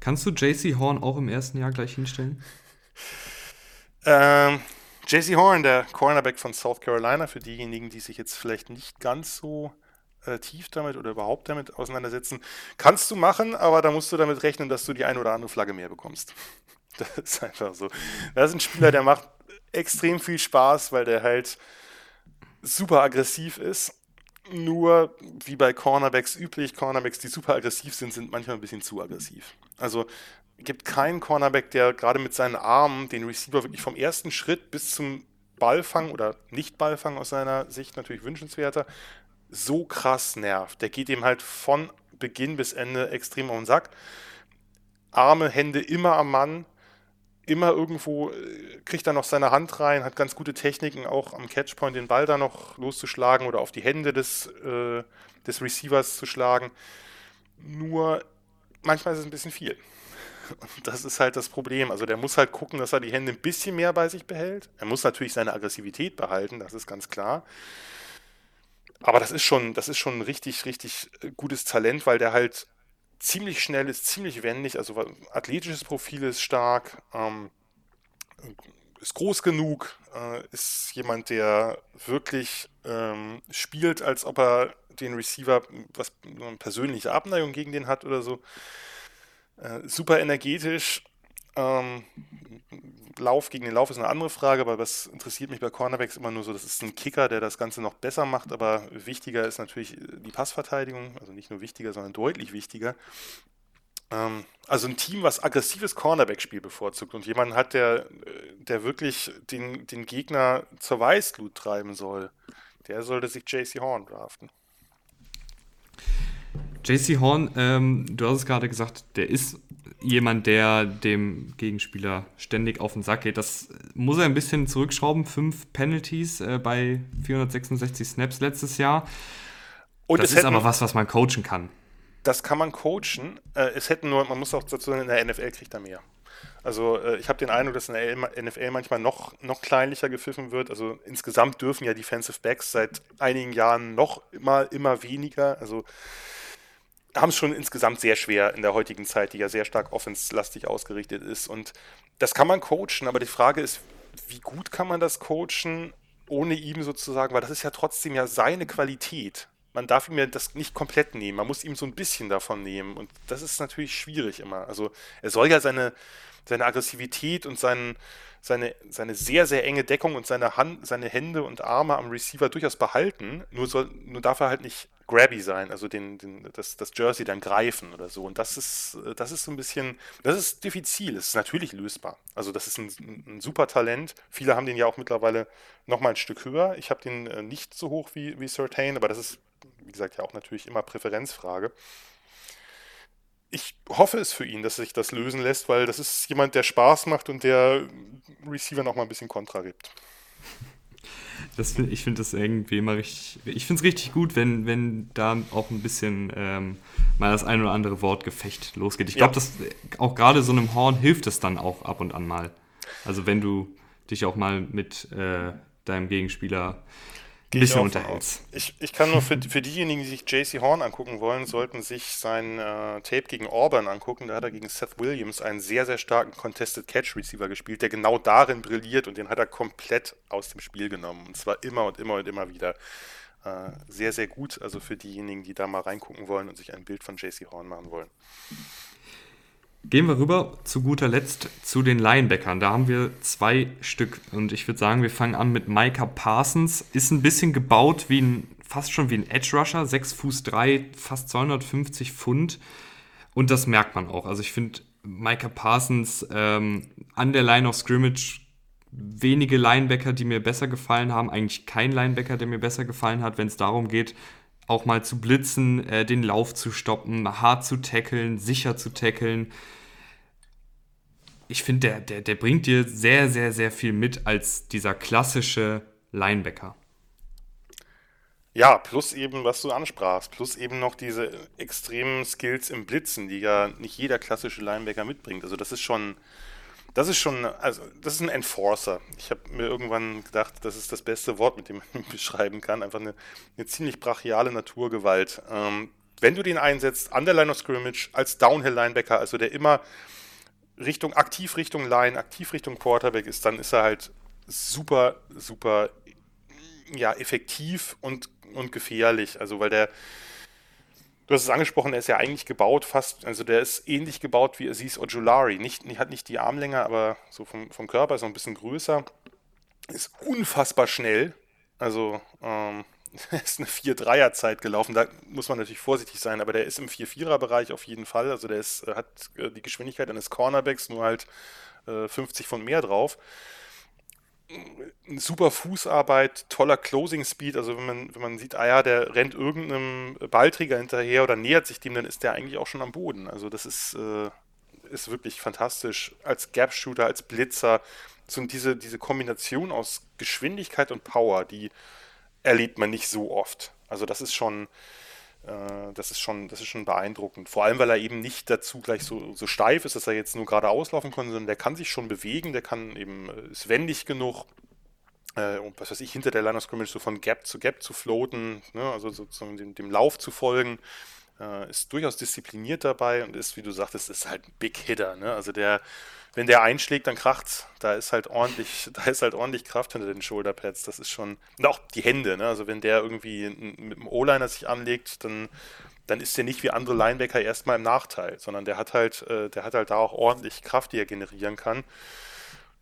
[0.00, 2.42] Kannst du JC Horn auch im ersten Jahr gleich hinstellen?
[4.04, 4.60] Ähm,
[5.06, 9.36] JC Horn, der Cornerback von South Carolina, für diejenigen, die sich jetzt vielleicht nicht ganz
[9.36, 9.72] so
[10.26, 12.40] äh, tief damit oder überhaupt damit auseinandersetzen,
[12.76, 15.48] kannst du machen, aber da musst du damit rechnen, dass du die eine oder andere
[15.48, 16.34] Flagge mehr bekommst.
[16.98, 17.88] Das ist einfach so.
[18.34, 19.26] Das ist ein Spieler, der macht
[19.72, 21.56] extrem viel Spaß, weil der halt
[22.60, 23.94] super aggressiv ist.
[24.52, 25.16] Nur,
[25.46, 29.54] wie bei Cornerbacks üblich, Cornerbacks, die super aggressiv sind, sind manchmal ein bisschen zu aggressiv.
[29.78, 30.06] Also
[30.58, 34.90] gibt keinen Cornerback, der gerade mit seinen Armen den Receiver wirklich vom ersten Schritt bis
[34.90, 35.24] zum
[35.58, 38.86] Ballfang oder Nicht-Ballfang aus seiner Sicht natürlich wünschenswerter,
[39.52, 40.82] so krass nervt.
[40.82, 43.90] Der geht ihm halt von Beginn bis Ende extrem auf den Sack.
[45.12, 46.64] Arme, Hände immer am Mann,
[47.46, 51.48] immer irgendwo äh, kriegt er noch seine Hand rein, hat ganz gute Techniken, auch am
[51.48, 55.04] Catchpoint den Ball da noch loszuschlagen oder auf die Hände des, äh,
[55.46, 56.70] des Receivers zu schlagen.
[57.58, 58.24] Nur
[58.82, 59.76] manchmal ist es ein bisschen viel.
[60.60, 61.90] Und das ist halt das Problem.
[61.90, 64.68] Also der muss halt gucken, dass er die Hände ein bisschen mehr bei sich behält.
[64.78, 67.44] Er muss natürlich seine Aggressivität behalten, das ist ganz klar.
[69.02, 72.32] Aber das ist schon, das ist schon ein richtig, richtig äh, gutes Talent, weil der
[72.32, 72.66] halt
[73.18, 77.50] ziemlich schnell ist, ziemlich wendig, also athletisches Profil ist stark, ähm,
[79.00, 85.62] ist groß genug, äh, ist jemand, der wirklich ähm, spielt, als ob er den Receiver
[85.94, 88.42] was eine persönliche Abneigung gegen den hat oder so.
[89.56, 91.04] Äh, super energetisch.
[91.56, 92.04] Ähm,
[93.18, 96.30] Lauf gegen den Lauf ist eine andere Frage, aber was interessiert mich bei Cornerbacks immer
[96.30, 99.58] nur so, das ist ein Kicker, der das Ganze noch besser macht, aber wichtiger ist
[99.58, 102.94] natürlich die Passverteidigung, also nicht nur wichtiger, sondern deutlich wichtiger.
[104.10, 108.06] Ähm, also ein Team, was aggressives Cornerback-Spiel bevorzugt und jemanden hat, der,
[108.58, 112.30] der wirklich den, den Gegner zur Weißglut treiben soll,
[112.88, 114.50] der sollte sich JC Horn draften.
[116.84, 119.58] JC Horn, ähm, du hast es gerade gesagt, der ist
[120.02, 123.36] jemand, der dem Gegenspieler ständig auf den Sack geht.
[123.36, 125.24] Das muss er ein bisschen zurückschrauben.
[125.24, 129.08] Fünf Penalties äh, bei 466 Snaps letztes Jahr.
[130.06, 131.68] Und das ist aber was, was man coachen kann.
[132.22, 133.40] Das kann man coachen.
[133.54, 136.00] Äh, es hätten nur, man muss auch dazu sagen, in der NFL kriegt er mehr.
[136.62, 140.52] Also äh, ich habe den Eindruck, dass in der NFL manchmal noch, noch kleinlicher gepfiffen
[140.52, 140.70] wird.
[140.70, 145.58] Also insgesamt dürfen ja Defensive Backs seit einigen Jahren noch immer, immer weniger.
[145.60, 145.84] Also
[147.16, 150.66] haben es schon insgesamt sehr schwer in der heutigen Zeit, die ja sehr stark offenslastig
[150.66, 151.48] ausgerichtet ist.
[151.48, 151.72] Und
[152.18, 153.80] das kann man coachen, aber die Frage ist,
[154.28, 155.92] wie gut kann man das coachen,
[156.28, 159.48] ohne ihm sozusagen, weil das ist ja trotzdem ja seine Qualität.
[159.74, 162.62] Man darf ihm ja das nicht komplett nehmen, man muss ihm so ein bisschen davon
[162.62, 162.96] nehmen.
[162.96, 164.68] Und das ist natürlich schwierig immer.
[164.68, 164.90] Also
[165.20, 165.92] er soll ja seine,
[166.46, 167.96] seine Aggressivität und seinen,
[168.40, 172.48] seine, seine sehr, sehr enge Deckung und seine, Hand, seine Hände und Arme am Receiver
[172.48, 173.44] durchaus behalten.
[173.50, 177.24] Nur, soll, nur darf er halt nicht grabby sein, also den, den, das, das Jersey
[177.24, 178.24] dann greifen oder so.
[178.24, 182.18] Und das ist, das ist so ein bisschen, das ist diffizil, es ist natürlich lösbar.
[182.34, 182.88] Also das ist ein,
[183.26, 184.14] ein super Talent.
[184.30, 185.46] Viele haben den ja auch mittlerweile
[185.86, 186.76] nochmal ein Stück höher.
[186.78, 189.38] Ich habe den äh, nicht so hoch wie, wie Certain, aber das ist,
[189.84, 191.72] wie gesagt, ja auch natürlich immer Präferenzfrage
[193.52, 196.62] ich hoffe es für ihn, dass sich das lösen lässt, weil das ist jemand, der
[196.62, 197.86] Spaß macht und der
[198.46, 199.90] Receiver noch mal ein bisschen Kontra gibt.
[201.56, 203.38] Das ich finde das irgendwie immer richtig.
[203.44, 206.76] Ich finde es richtig gut, wenn, wenn da auch ein bisschen ähm,
[207.18, 209.08] mal das ein oder andere Wortgefecht losgeht.
[209.08, 209.98] Ich glaube, ja.
[209.98, 212.50] auch gerade so einem Horn hilft es dann auch ab und an mal.
[213.04, 213.68] Also wenn du
[214.10, 215.52] dich auch mal mit äh,
[215.84, 216.82] deinem Gegenspieler
[217.60, 218.42] bisschen unterhältst.
[218.52, 222.04] Ich, ich kann nur für, für diejenigen, die sich JC Horn angucken wollen, sollten sich
[222.04, 224.28] sein äh, Tape gegen Auburn angucken.
[224.28, 227.88] Da hat er gegen Seth Williams einen sehr, sehr starken Contested Catch Receiver gespielt, der
[227.88, 231.26] genau darin brilliert und den hat er komplett aus dem Spiel genommen.
[231.26, 232.74] Und zwar immer und immer und immer wieder.
[233.44, 234.60] äh, sehr, sehr gut.
[234.62, 237.66] Also für diejenigen, die da mal reingucken wollen und sich ein Bild von JC Horn
[237.66, 238.10] machen wollen.
[239.84, 242.60] Gehen wir rüber zu guter Letzt zu den Linebackern.
[242.60, 246.84] Da haben wir zwei Stück und ich würde sagen, wir fangen an mit Micah Parsons.
[246.92, 250.86] Ist ein bisschen gebaut wie ein, fast schon wie ein Edge Rusher, 6 Fuß 3,
[250.96, 252.60] fast 250 Pfund.
[253.34, 254.24] Und das merkt man auch.
[254.24, 258.40] Also ich finde Micah Parsons ähm, an der Line of Scrimmage
[258.92, 261.30] wenige Linebacker, die mir besser gefallen haben.
[261.30, 264.14] Eigentlich kein Linebacker, der mir besser gefallen hat, wenn es darum geht,
[264.72, 269.52] auch mal zu blitzen, äh, den Lauf zu stoppen, hart zu tackeln, sicher zu tackeln.
[271.48, 275.82] Ich finde, der, der, der bringt dir sehr, sehr, sehr viel mit als dieser klassische
[276.10, 276.74] Linebacker.
[278.54, 283.38] Ja, plus eben, was du ansprachst, plus eben noch diese extremen Skills im Blitzen, die
[283.38, 285.42] ja nicht jeder klassische Linebacker mitbringt.
[285.42, 286.16] Also das ist schon,
[286.94, 289.00] das ist schon, also das ist ein Enforcer.
[289.16, 292.82] Ich habe mir irgendwann gedacht, das ist das beste Wort, mit dem man beschreiben kann.
[292.82, 293.14] Einfach eine,
[293.56, 295.42] eine ziemlich brachiale Naturgewalt.
[295.50, 295.90] Ähm,
[296.20, 299.80] wenn du den einsetzt an der Line of Scrimmage als Downhill-Linebacker, also der immer
[300.78, 304.10] Richtung, aktiv Richtung Line, aktiv Richtung Quarterback ist, dann ist er halt
[304.46, 305.90] super, super
[306.94, 309.40] ja, effektiv und, und gefährlich.
[309.40, 309.88] Also weil der,
[311.32, 314.58] Du hast es angesprochen, er ist ja eigentlich gebaut fast, also der ist ähnlich gebaut
[314.58, 315.56] wie Aziz Ojulari.
[315.56, 319.02] Nicht, hat nicht die Armlänge, aber so vom, vom Körper ist noch ein bisschen größer.
[319.88, 321.32] Ist unfassbar schnell.
[321.78, 322.84] Also ähm,
[323.30, 324.94] ist eine 4-3er-Zeit gelaufen.
[324.94, 328.30] Da muss man natürlich vorsichtig sein, aber der ist im 4-4er-Bereich auf jeden Fall.
[328.30, 329.06] Also der ist, hat
[329.38, 331.26] äh, die Geschwindigkeit eines Cornerbacks, nur halt
[331.86, 333.16] äh, 50 von mehr drauf
[335.16, 337.56] super Fußarbeit, toller Closing Speed.
[337.56, 341.66] Also wenn man, wenn man sieht, ah ja, der rennt irgendeinem Ballträger hinterher oder nähert
[341.66, 343.28] sich dem, dann ist der eigentlich auch schon am Boden.
[343.28, 344.30] Also das ist, äh,
[344.90, 346.14] ist wirklich fantastisch.
[346.22, 347.80] Als Gap-Shooter, als Blitzer.
[348.28, 351.70] So diese, diese Kombination aus Geschwindigkeit und Power, die
[352.42, 353.72] erlebt man nicht so oft.
[353.88, 354.68] Also das ist schon,
[355.44, 357.48] das ist schon, das ist schon beeindruckend.
[357.48, 360.36] Vor allem, weil er eben nicht dazu gleich so, so steif ist, dass er jetzt
[360.36, 363.68] nur geradeaus laufen kann, sondern der kann sich schon bewegen, der kann eben, äh, ist
[363.68, 364.46] wendig genug,
[365.34, 367.82] äh, und was weiß ich, hinter der Line of Scrimmage so von Gap zu Gap
[367.82, 370.78] zu floaten, ne, also sozusagen dem, dem Lauf zu folgen,
[371.40, 375.16] äh, ist durchaus diszipliniert dabei und ist, wie du sagtest, ist halt ein Big Hitter.
[375.16, 375.32] Ne?
[375.32, 375.80] Also der
[376.34, 377.66] wenn der einschlägt, dann kracht's.
[377.78, 380.82] Da ist halt ordentlich, da ist halt ordentlich Kraft hinter den Shoulderpads.
[380.82, 381.36] Das ist schon.
[381.58, 382.46] Und auch die Hände, ne?
[382.46, 385.48] Also wenn der irgendwie mit dem O-Liner sich anlegt, dann,
[386.06, 389.50] dann ist der nicht wie andere Linebacker erstmal im Nachteil, sondern der hat halt, äh,
[389.50, 391.84] der hat halt da auch ordentlich Kraft, die er generieren kann.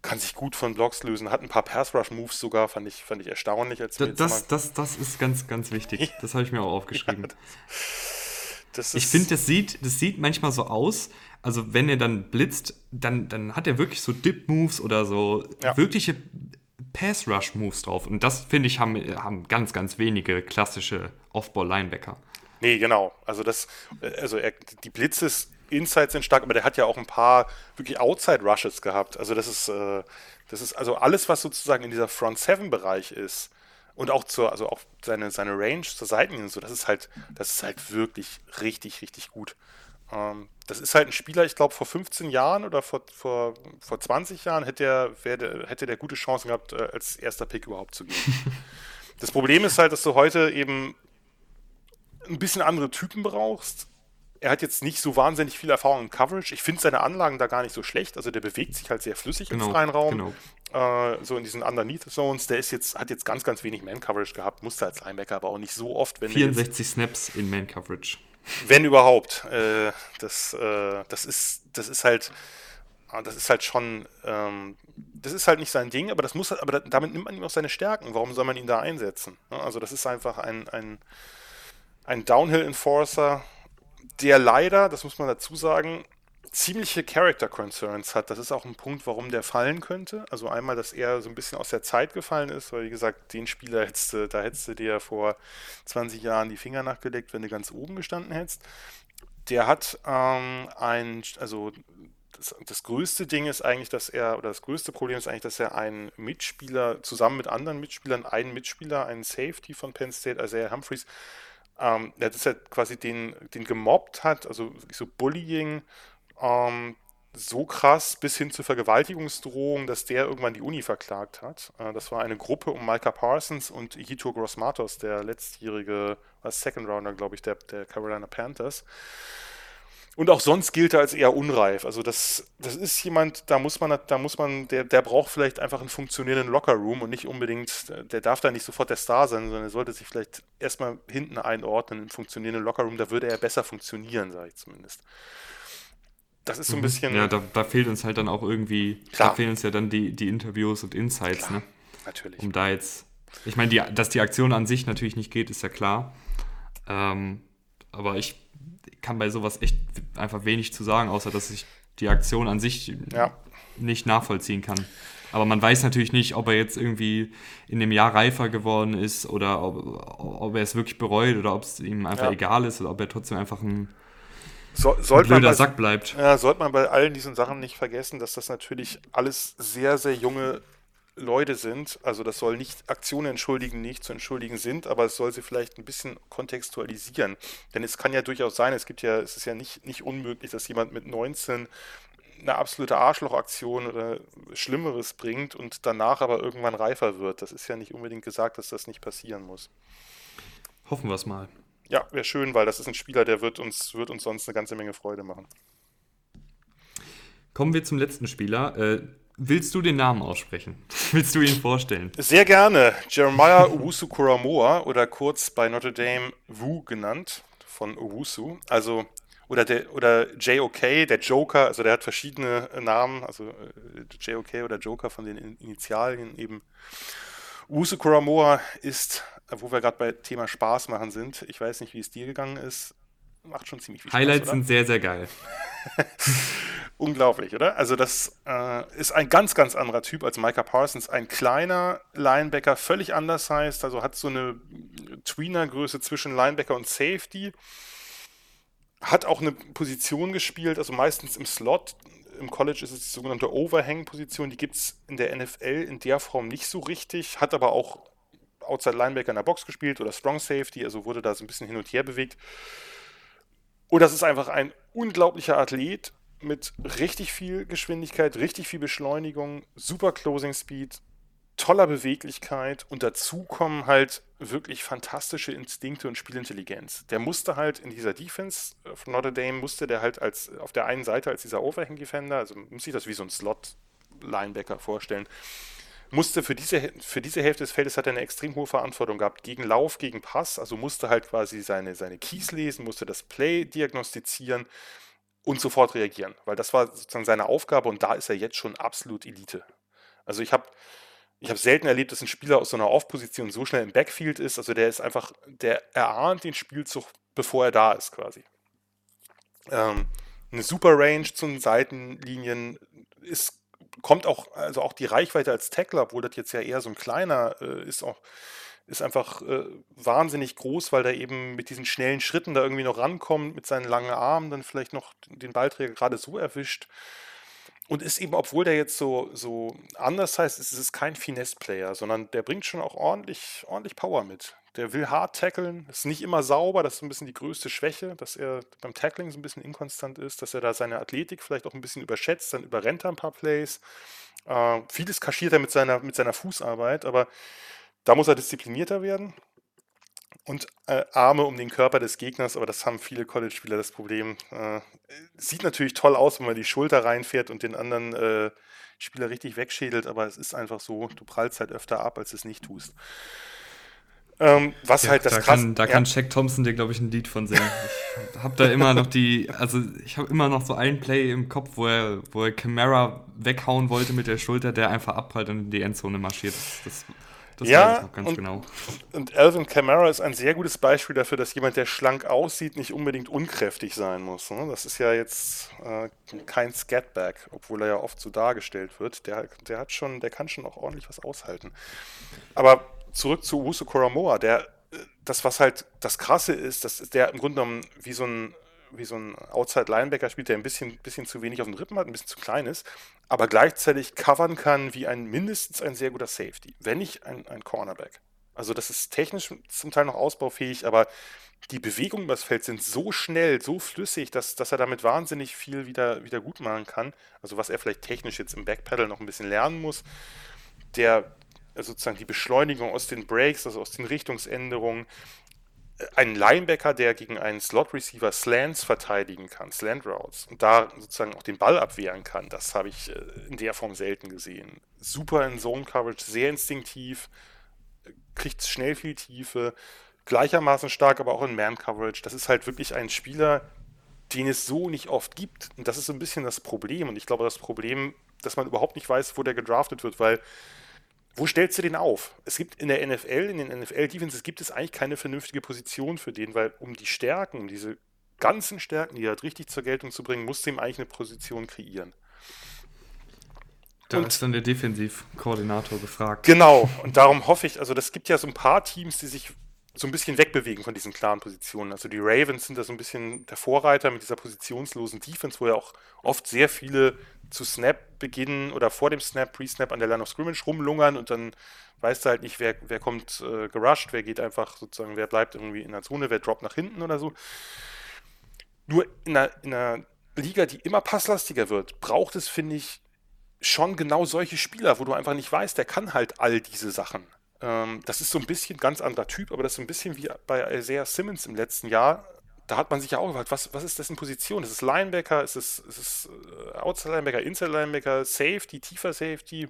[0.02, 3.28] Kann sich gut von Blocks lösen, hat ein paar Pass-Rush-Moves sogar, fand ich, fand ich
[3.28, 3.82] erstaunlich.
[3.82, 6.12] Als das, das, das, das ist ganz, ganz wichtig.
[6.22, 7.26] Das habe ich mir auch aufgeschrieben.
[7.28, 7.34] Ja,
[8.94, 11.10] ich finde, das sieht, das sieht manchmal so aus,
[11.42, 15.76] also wenn er dann blitzt, dann, dann hat er wirklich so Dip-Moves oder so ja.
[15.76, 16.16] wirkliche
[16.92, 18.06] Pass-Rush-Moves drauf.
[18.06, 22.16] Und das, finde ich, haben, haben ganz, ganz wenige klassische Off-Ball-Linebacker.
[22.60, 23.12] Nee, genau.
[23.24, 23.68] Also das,
[24.18, 24.52] also er,
[24.84, 29.18] die Blitzes Insights sind stark, aber der hat ja auch ein paar wirklich Outside-Rushes gehabt.
[29.18, 30.02] Also das ist, äh,
[30.48, 33.50] das ist also alles, was sozusagen in dieser Front-Seven-Bereich ist
[33.94, 37.08] und auch zur, also auch seine, seine Range zur Seitenlinie und so, das ist halt,
[37.34, 39.56] das ist halt wirklich richtig, richtig gut.
[40.12, 44.00] Ähm, das ist halt ein Spieler, ich glaube, vor 15 Jahren oder vor, vor, vor
[44.00, 47.94] 20 Jahren hätte er, der, hätte der gute Chancen gehabt, äh, als erster Pick überhaupt
[47.94, 48.16] zu gehen.
[49.18, 50.94] das Problem ist halt, dass du heute eben
[52.28, 53.88] ein bisschen andere Typen brauchst.
[54.38, 56.54] Er hat jetzt nicht so wahnsinnig viel Erfahrung in Coverage.
[56.54, 58.16] Ich finde seine Anlagen da gar nicht so schlecht.
[58.16, 60.32] Also der bewegt sich halt sehr flüssig genau, im freien Raum.
[60.72, 61.12] Genau.
[61.12, 62.46] Äh, so in diesen Underneath Zones.
[62.46, 65.58] Der ist jetzt, hat jetzt ganz, ganz wenig Man-Coverage gehabt, musste als Linebacker aber auch
[65.58, 66.22] nicht so oft.
[66.22, 68.16] Wenn 64 Snaps in Man-Coverage.
[68.66, 69.44] Wenn überhaupt.
[69.46, 72.32] Äh, das, äh, das, ist, das ist halt,
[73.08, 76.52] ah, das ist halt schon, ähm, das ist halt nicht sein Ding, aber das muss
[76.52, 78.14] aber damit nimmt man ihm auch seine Stärken.
[78.14, 79.36] Warum soll man ihn da einsetzen?
[79.50, 80.98] Also das ist einfach ein, ein,
[82.04, 83.44] ein Downhill-Enforcer,
[84.20, 86.04] der leider, das muss man dazu sagen,
[86.52, 88.30] ziemliche Character Concerns hat.
[88.30, 90.24] Das ist auch ein Punkt, warum der fallen könnte.
[90.30, 93.32] Also einmal, dass er so ein bisschen aus der Zeit gefallen ist, weil wie gesagt,
[93.32, 95.36] den Spieler hättest du, da hättest du dir vor
[95.84, 98.62] 20 Jahren die Finger nachgelegt, wenn du ganz oben gestanden hättest.
[99.48, 101.72] Der hat ähm, ein, also
[102.36, 105.60] das, das, größte Ding ist eigentlich, dass er, oder das größte Problem ist eigentlich, dass
[105.60, 110.56] er einen Mitspieler, zusammen mit anderen Mitspielern, einen Mitspieler, einen Safety von Penn State, also
[110.56, 111.06] er Humphreys,
[111.78, 115.82] ähm, der das halt quasi den, den gemobbt hat, also so Bullying
[116.40, 116.96] ähm,
[117.32, 121.72] so krass bis hin zur Vergewaltigungsdrohung, dass der irgendwann die Uni verklagt hat.
[121.78, 127.12] Äh, das war eine Gruppe um Micah Parsons und Hito Grossmatos, der letztjährige Second Rounder,
[127.12, 128.84] glaube ich, der, der Carolina Panthers.
[130.16, 131.84] Und auch sonst gilt er als eher unreif.
[131.84, 135.60] Also das, das ist jemand, da muss man, da muss man, der, der braucht vielleicht
[135.60, 139.44] einfach einen funktionierenden Lockerroom und nicht unbedingt, der darf da nicht sofort der Star sein,
[139.44, 143.62] sondern er sollte sich vielleicht erstmal hinten einordnen, einen funktionierenden Lockerroom, da würde er besser
[143.62, 145.00] funktionieren, sage ich zumindest.
[146.50, 146.82] Das ist so ein mhm.
[146.82, 147.14] bisschen.
[147.14, 149.30] Ja, da, da, fehlt uns halt dann auch irgendwie, Klar.
[149.30, 151.62] da fehlen uns ja dann die, die Interviews und Insights, Klar, ne?
[152.06, 152.40] Natürlich.
[152.40, 153.06] Um da jetzt,
[153.44, 156.12] ich meine, die, dass die Aktion an sich natürlich nicht geht, ist ja klar.
[156.88, 157.42] Ähm,
[157.92, 158.34] aber ich
[159.00, 159.78] kann bei sowas echt
[160.16, 161.66] einfach wenig zu sagen, außer dass ich
[162.00, 163.32] die Aktion an sich ja.
[163.76, 164.84] nicht nachvollziehen kann.
[165.32, 167.32] Aber man weiß natürlich nicht, ob er jetzt irgendwie
[167.68, 169.76] in dem Jahr reifer geworden ist oder ob,
[170.18, 172.32] ob er es wirklich bereut oder ob es ihm einfach ja.
[172.32, 173.88] egal ist oder ob er trotzdem einfach ein,
[174.74, 176.14] so, ein blöder bei, Sack bleibt.
[176.16, 180.14] Ja, sollte man bei allen diesen Sachen nicht vergessen, dass das natürlich alles sehr, sehr
[180.14, 180.62] junge
[181.16, 181.98] Leute sind.
[182.02, 185.78] Also das soll nicht Aktionen entschuldigen, nicht zu entschuldigen sind, aber es soll sie vielleicht
[185.78, 187.36] ein bisschen kontextualisieren.
[187.74, 190.50] Denn es kann ja durchaus sein, es gibt ja, es ist ja nicht, nicht unmöglich,
[190.50, 191.68] dass jemand mit 19
[192.40, 194.18] eine absolute Arschlochaktion oder
[194.54, 197.42] Schlimmeres bringt und danach aber irgendwann reifer wird.
[197.42, 199.68] Das ist ja nicht unbedingt gesagt, dass das nicht passieren muss.
[200.88, 201.48] Hoffen wir es mal.
[201.90, 204.54] Ja, wäre schön, weil das ist ein Spieler, der wird uns, wird uns sonst eine
[204.54, 205.46] ganze Menge Freude machen.
[207.52, 208.76] Kommen wir zum letzten Spieler.
[208.76, 209.02] Äh,
[209.42, 210.76] Willst du den Namen aussprechen?
[211.12, 212.12] Willst du ihn vorstellen?
[212.18, 212.94] Sehr gerne.
[213.08, 218.58] Jeremiah Owusu Kuramoa oder kurz bei Notre Dame Wu genannt von Owusu.
[218.68, 219.06] Also
[219.48, 224.76] oder der oder JOK, der Joker, also der hat verschiedene Namen, also äh, JOK oder
[224.76, 226.60] Joker von den Initialien eben.
[227.70, 232.00] Owusu Kuramoa ist, wo wir gerade bei Thema Spaß machen sind, ich weiß nicht, wie
[232.00, 232.96] es dir gegangen ist,
[233.44, 234.20] macht schon ziemlich viel Spaß.
[234.20, 234.50] Highlights oder?
[234.50, 235.28] sind sehr, sehr geil.
[236.96, 237.76] Unglaublich, oder?
[237.76, 241.08] Also das äh, ist ein ganz, ganz anderer Typ als Micah Parsons.
[241.08, 244.60] Ein kleiner Linebacker, völlig anders heißt, also hat so eine
[245.24, 247.52] Tweener-Größe zwischen Linebacker und Safety.
[249.00, 251.94] Hat auch eine Position gespielt, also meistens im Slot.
[252.40, 254.48] Im College ist es die sogenannte Overhang-Position.
[254.48, 257.38] Die gibt es in der NFL in der Form nicht so richtig.
[257.40, 257.98] Hat aber auch
[258.60, 261.66] Outside Linebacker in der Box gespielt oder Strong Safety, also wurde da so ein bisschen
[261.66, 262.38] hin und her bewegt.
[263.88, 270.12] Und das ist einfach ein unglaublicher Athlet mit richtig viel Geschwindigkeit, richtig viel Beschleunigung, super
[270.12, 271.00] Closing Speed,
[271.60, 277.06] toller Beweglichkeit und dazu kommen halt wirklich fantastische Instinkte und Spielintelligenz.
[277.08, 280.86] Der musste halt in dieser Defense von Notre Dame, musste der halt als auf der
[280.86, 283.76] einen Seite als dieser Overhang Defender, also muss sich das wie so ein Slot
[284.22, 285.28] Linebacker vorstellen,
[286.10, 289.42] musste für diese, für diese Hälfte des Feldes hat er eine extrem hohe Verantwortung gehabt,
[289.44, 293.66] gegen Lauf, gegen Pass, also musste halt quasi seine, seine Keys lesen, musste das Play
[293.66, 294.66] diagnostizieren
[295.44, 298.76] und sofort reagieren, weil das war sozusagen seine Aufgabe und da ist er jetzt schon
[298.76, 299.62] absolut Elite.
[300.24, 300.64] Also ich habe
[301.40, 304.38] ich habe selten erlebt, dass ein Spieler aus so einer Off-Position so schnell im Backfield
[304.38, 304.58] ist.
[304.58, 308.44] Also der ist einfach, der erahnt den Spielzug, bevor er da ist, quasi.
[309.70, 310.06] Ähm,
[310.52, 312.78] eine super Range zu den Seitenlinien
[313.22, 313.60] ist
[314.02, 316.94] kommt auch, also auch die Reichweite als Tackler, obwohl das jetzt ja eher so ein
[316.94, 318.20] kleiner äh, ist, auch
[318.86, 322.98] ist einfach äh, wahnsinnig groß, weil der eben mit diesen schnellen Schritten da irgendwie noch
[322.98, 326.88] rankommt, mit seinen langen Armen dann vielleicht noch den Ballträger gerade so erwischt.
[327.90, 332.30] Und ist eben, obwohl der jetzt so, so anders heißt, ist es kein Finesse-Player, sondern
[332.30, 334.54] der bringt schon auch ordentlich, ordentlich Power mit.
[334.76, 338.14] Der will hart tackeln, ist nicht immer sauber, das ist ein bisschen die größte Schwäche,
[338.14, 341.66] dass er beim Tackling so ein bisschen inkonstant ist, dass er da seine Athletik vielleicht
[341.66, 343.80] auch ein bisschen überschätzt, dann überrennt er ein paar Plays.
[344.44, 347.26] Äh, vieles kaschiert er mit seiner, mit seiner Fußarbeit, aber
[348.04, 349.34] da muss er disziplinierter werden.
[350.50, 354.36] Und äh, Arme um den Körper des Gegners, aber das haben viele College-Spieler das Problem.
[354.50, 354.80] Äh,
[355.36, 358.50] sieht natürlich toll aus, wenn man die Schulter reinfährt und den anderen äh,
[358.98, 362.44] Spieler richtig wegschädelt, aber es ist einfach so, du prallst halt öfter ab, als es
[362.44, 362.94] nicht tust.
[364.40, 365.92] Ähm, was ja, halt das da krass, kann, Da ja.
[365.92, 367.70] kann Shaq Thompson dir, glaube ich, ein Lied von singen.
[368.34, 371.48] Ich habe da immer noch die, also ich habe immer noch so ein Play im
[371.48, 375.58] Kopf, wo er, wo er Camara weghauen wollte mit der Schulter, der einfach abprallt und
[375.60, 376.54] in die Endzone marschiert.
[376.54, 377.04] Das, das
[377.68, 378.62] ja, weiß ich noch ganz und, genau.
[379.12, 382.92] Und Alvin Kamara ist ein sehr gutes Beispiel dafür, dass jemand, der schlank aussieht, nicht
[382.92, 384.50] unbedingt unkräftig sein muss.
[384.50, 384.66] Ne?
[384.68, 386.08] Das ist ja jetzt äh,
[386.46, 389.26] kein Scatback, obwohl er ja oft so dargestellt wird.
[389.26, 391.72] Der, der hat schon, der kann schon auch ordentlich was aushalten.
[392.54, 394.66] Aber zurück zu Uso Koromoa, der,
[395.24, 398.54] das, was halt das Krasse ist, dass der im Grunde genommen wie so ein,
[398.92, 402.06] wie so ein Outside-Linebacker spielt, der ein bisschen, bisschen zu wenig auf den Rippen hat,
[402.06, 402.86] ein bisschen zu klein ist,
[403.28, 407.64] aber gleichzeitig covern kann wie ein mindestens ein sehr guter Safety, wenn nicht ein, ein
[407.64, 408.20] Cornerback.
[408.54, 411.06] Also das ist technisch zum Teil noch ausbaufähig, aber
[411.70, 415.86] die Bewegungen übers Feld sind so schnell, so flüssig, dass, dass er damit wahnsinnig viel
[415.86, 417.12] wieder, wieder gut machen kann.
[417.42, 420.02] Also was er vielleicht technisch jetzt im Backpedal noch ein bisschen lernen muss.
[420.96, 421.36] Der,
[421.76, 425.06] sozusagen die Beschleunigung aus den Breaks, also aus den Richtungsänderungen,
[426.16, 431.42] ein Linebacker, der gegen einen Slot-Receiver Slants verteidigen kann, Slant Routes, und da sozusagen auch
[431.42, 434.80] den Ball abwehren kann, das habe ich äh, in der Form selten gesehen.
[434.98, 437.28] Super in Zone-Coverage, sehr instinktiv,
[438.34, 439.74] kriegt schnell viel Tiefe,
[440.24, 442.22] gleichermaßen stark, aber auch in Man-Coverage.
[442.22, 443.62] Das ist halt wirklich ein Spieler,
[444.34, 445.70] den es so nicht oft gibt.
[445.76, 447.08] Und das ist so ein bisschen das Problem.
[447.08, 450.40] Und ich glaube, das Problem, dass man überhaupt nicht weiß, wo der gedraftet wird, weil
[451.40, 452.34] wo stellst du den auf?
[452.44, 456.32] Es gibt in der NFL, in den NFL-Defenses gibt es eigentlich keine vernünftige Position für
[456.32, 457.96] den, weil um die Stärken, um diese
[458.38, 461.06] ganzen Stärken, die er hat, richtig zur Geltung zu bringen, musst du ihm eigentlich eine
[461.06, 462.12] Position kreieren.
[464.10, 466.44] Da und, ist dann der Defensivkoordinator gefragt.
[466.44, 469.52] Genau, und darum hoffe ich, also das gibt ja so ein paar Teams, die sich
[469.94, 471.92] so ein bisschen wegbewegen von diesen klaren Positionen.
[471.92, 475.68] Also die Ravens sind da so ein bisschen der Vorreiter mit dieser positionslosen Defense, wo
[475.68, 477.18] ja auch oft sehr viele
[477.50, 481.30] zu Snap beginnen oder vor dem Snap, Pre-Snap an der Line of Scrimmage rumlungern und
[481.30, 481.52] dann
[482.00, 485.54] weißt du halt nicht, wer, wer kommt äh, gerusht, wer geht einfach sozusagen, wer bleibt
[485.54, 487.32] irgendwie in der Zone, wer droppt nach hinten oder so.
[488.86, 490.04] Nur in einer, in einer
[490.36, 493.00] Liga, die immer passlastiger wird, braucht es, finde ich,
[493.60, 497.26] schon genau solche Spieler, wo du einfach nicht weißt, der kann halt all diese Sachen.
[497.60, 500.16] Ähm, das ist so ein bisschen ganz anderer Typ, aber das ist so ein bisschen
[500.16, 502.24] wie bei Isaiah Simmons im letzten Jahr.
[502.70, 504.62] Da hat man sich ja auch gefragt, was, was ist das in Position?
[504.62, 505.42] Ist es Linebacker?
[505.42, 506.28] Ist es, ist es
[506.72, 509.68] äh, Outside Linebacker, Inside Linebacker, Safety, tiefer Safety,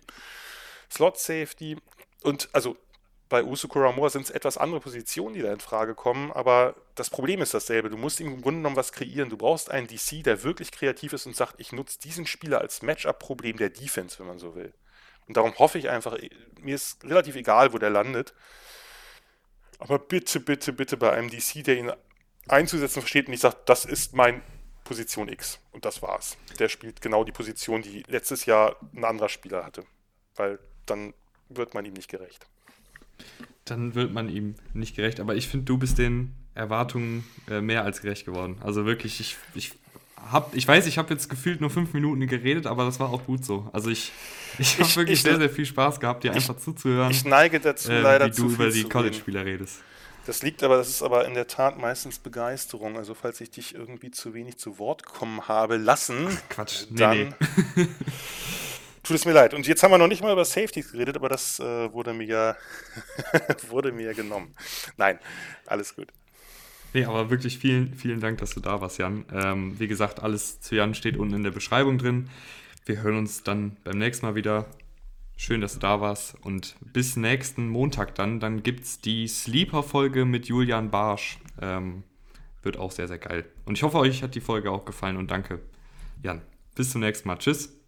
[0.92, 1.78] Slot Safety?
[2.22, 2.76] Und also
[3.30, 7.08] bei Usu Kuramura sind es etwas andere Positionen, die da in Frage kommen, aber das
[7.08, 7.88] Problem ist dasselbe.
[7.88, 9.30] Du musst im Grunde genommen was kreieren.
[9.30, 12.82] Du brauchst einen DC, der wirklich kreativ ist und sagt, ich nutze diesen Spieler als
[12.82, 14.74] Matchup-Problem der Defense, wenn man so will.
[15.26, 16.18] Und darum hoffe ich einfach,
[16.60, 18.34] mir ist relativ egal, wo der landet.
[19.78, 21.92] Aber bitte, bitte, bitte bei einem DC, der ihn
[22.48, 24.42] einzusetzen versteht und ich sage, das ist mein
[24.84, 25.60] Position X.
[25.72, 26.36] Und das war's.
[26.58, 29.84] Der spielt genau die Position, die letztes Jahr ein anderer Spieler hatte.
[30.34, 31.14] Weil dann
[31.48, 32.46] wird man ihm nicht gerecht.
[33.64, 35.20] Dann wird man ihm nicht gerecht.
[35.20, 38.58] Aber ich finde, du bist den Erwartungen äh, mehr als gerecht geworden.
[38.62, 39.78] Also wirklich, ich, ich
[40.16, 43.24] hab, ich weiß, ich habe jetzt gefühlt nur fünf Minuten geredet, aber das war auch
[43.24, 43.70] gut so.
[43.72, 44.12] Also ich,
[44.58, 47.10] ich habe wirklich ich, sehr, sehr viel Spaß gehabt, dir einfach zuzuhören.
[47.10, 49.82] Ich neige dazu, äh, leider wie du über die College-Spieler redest.
[50.30, 52.96] Das liegt aber, das ist aber in der Tat meistens Begeisterung.
[52.96, 56.96] Also falls ich dich irgendwie zu wenig zu Wort kommen habe lassen, Ach, Quatsch, nee,
[56.96, 57.34] dann
[57.74, 57.88] nee.
[59.02, 59.54] tut es mir leid.
[59.54, 62.26] Und jetzt haben wir noch nicht mal über Safeties geredet, aber das äh, wurde mir
[62.26, 62.56] ja
[63.70, 64.54] wurde mir genommen.
[64.96, 65.18] Nein,
[65.66, 66.12] alles gut.
[66.92, 69.24] Nee, aber wirklich vielen, vielen Dank, dass du da warst, Jan.
[69.32, 72.30] Ähm, wie gesagt, alles zu Jan steht unten in der Beschreibung drin.
[72.86, 74.66] Wir hören uns dann beim nächsten Mal wieder.
[75.42, 76.36] Schön, dass du da warst.
[76.44, 78.40] Und bis nächsten Montag dann.
[78.40, 81.38] Dann gibt es die Sleeper-Folge mit Julian Barsch.
[81.62, 82.02] Ähm,
[82.62, 83.46] wird auch sehr, sehr geil.
[83.64, 85.60] Und ich hoffe, euch hat die Folge auch gefallen und danke,
[86.22, 86.42] Jan.
[86.74, 87.38] Bis zum nächsten Mal.
[87.38, 87.79] Tschüss.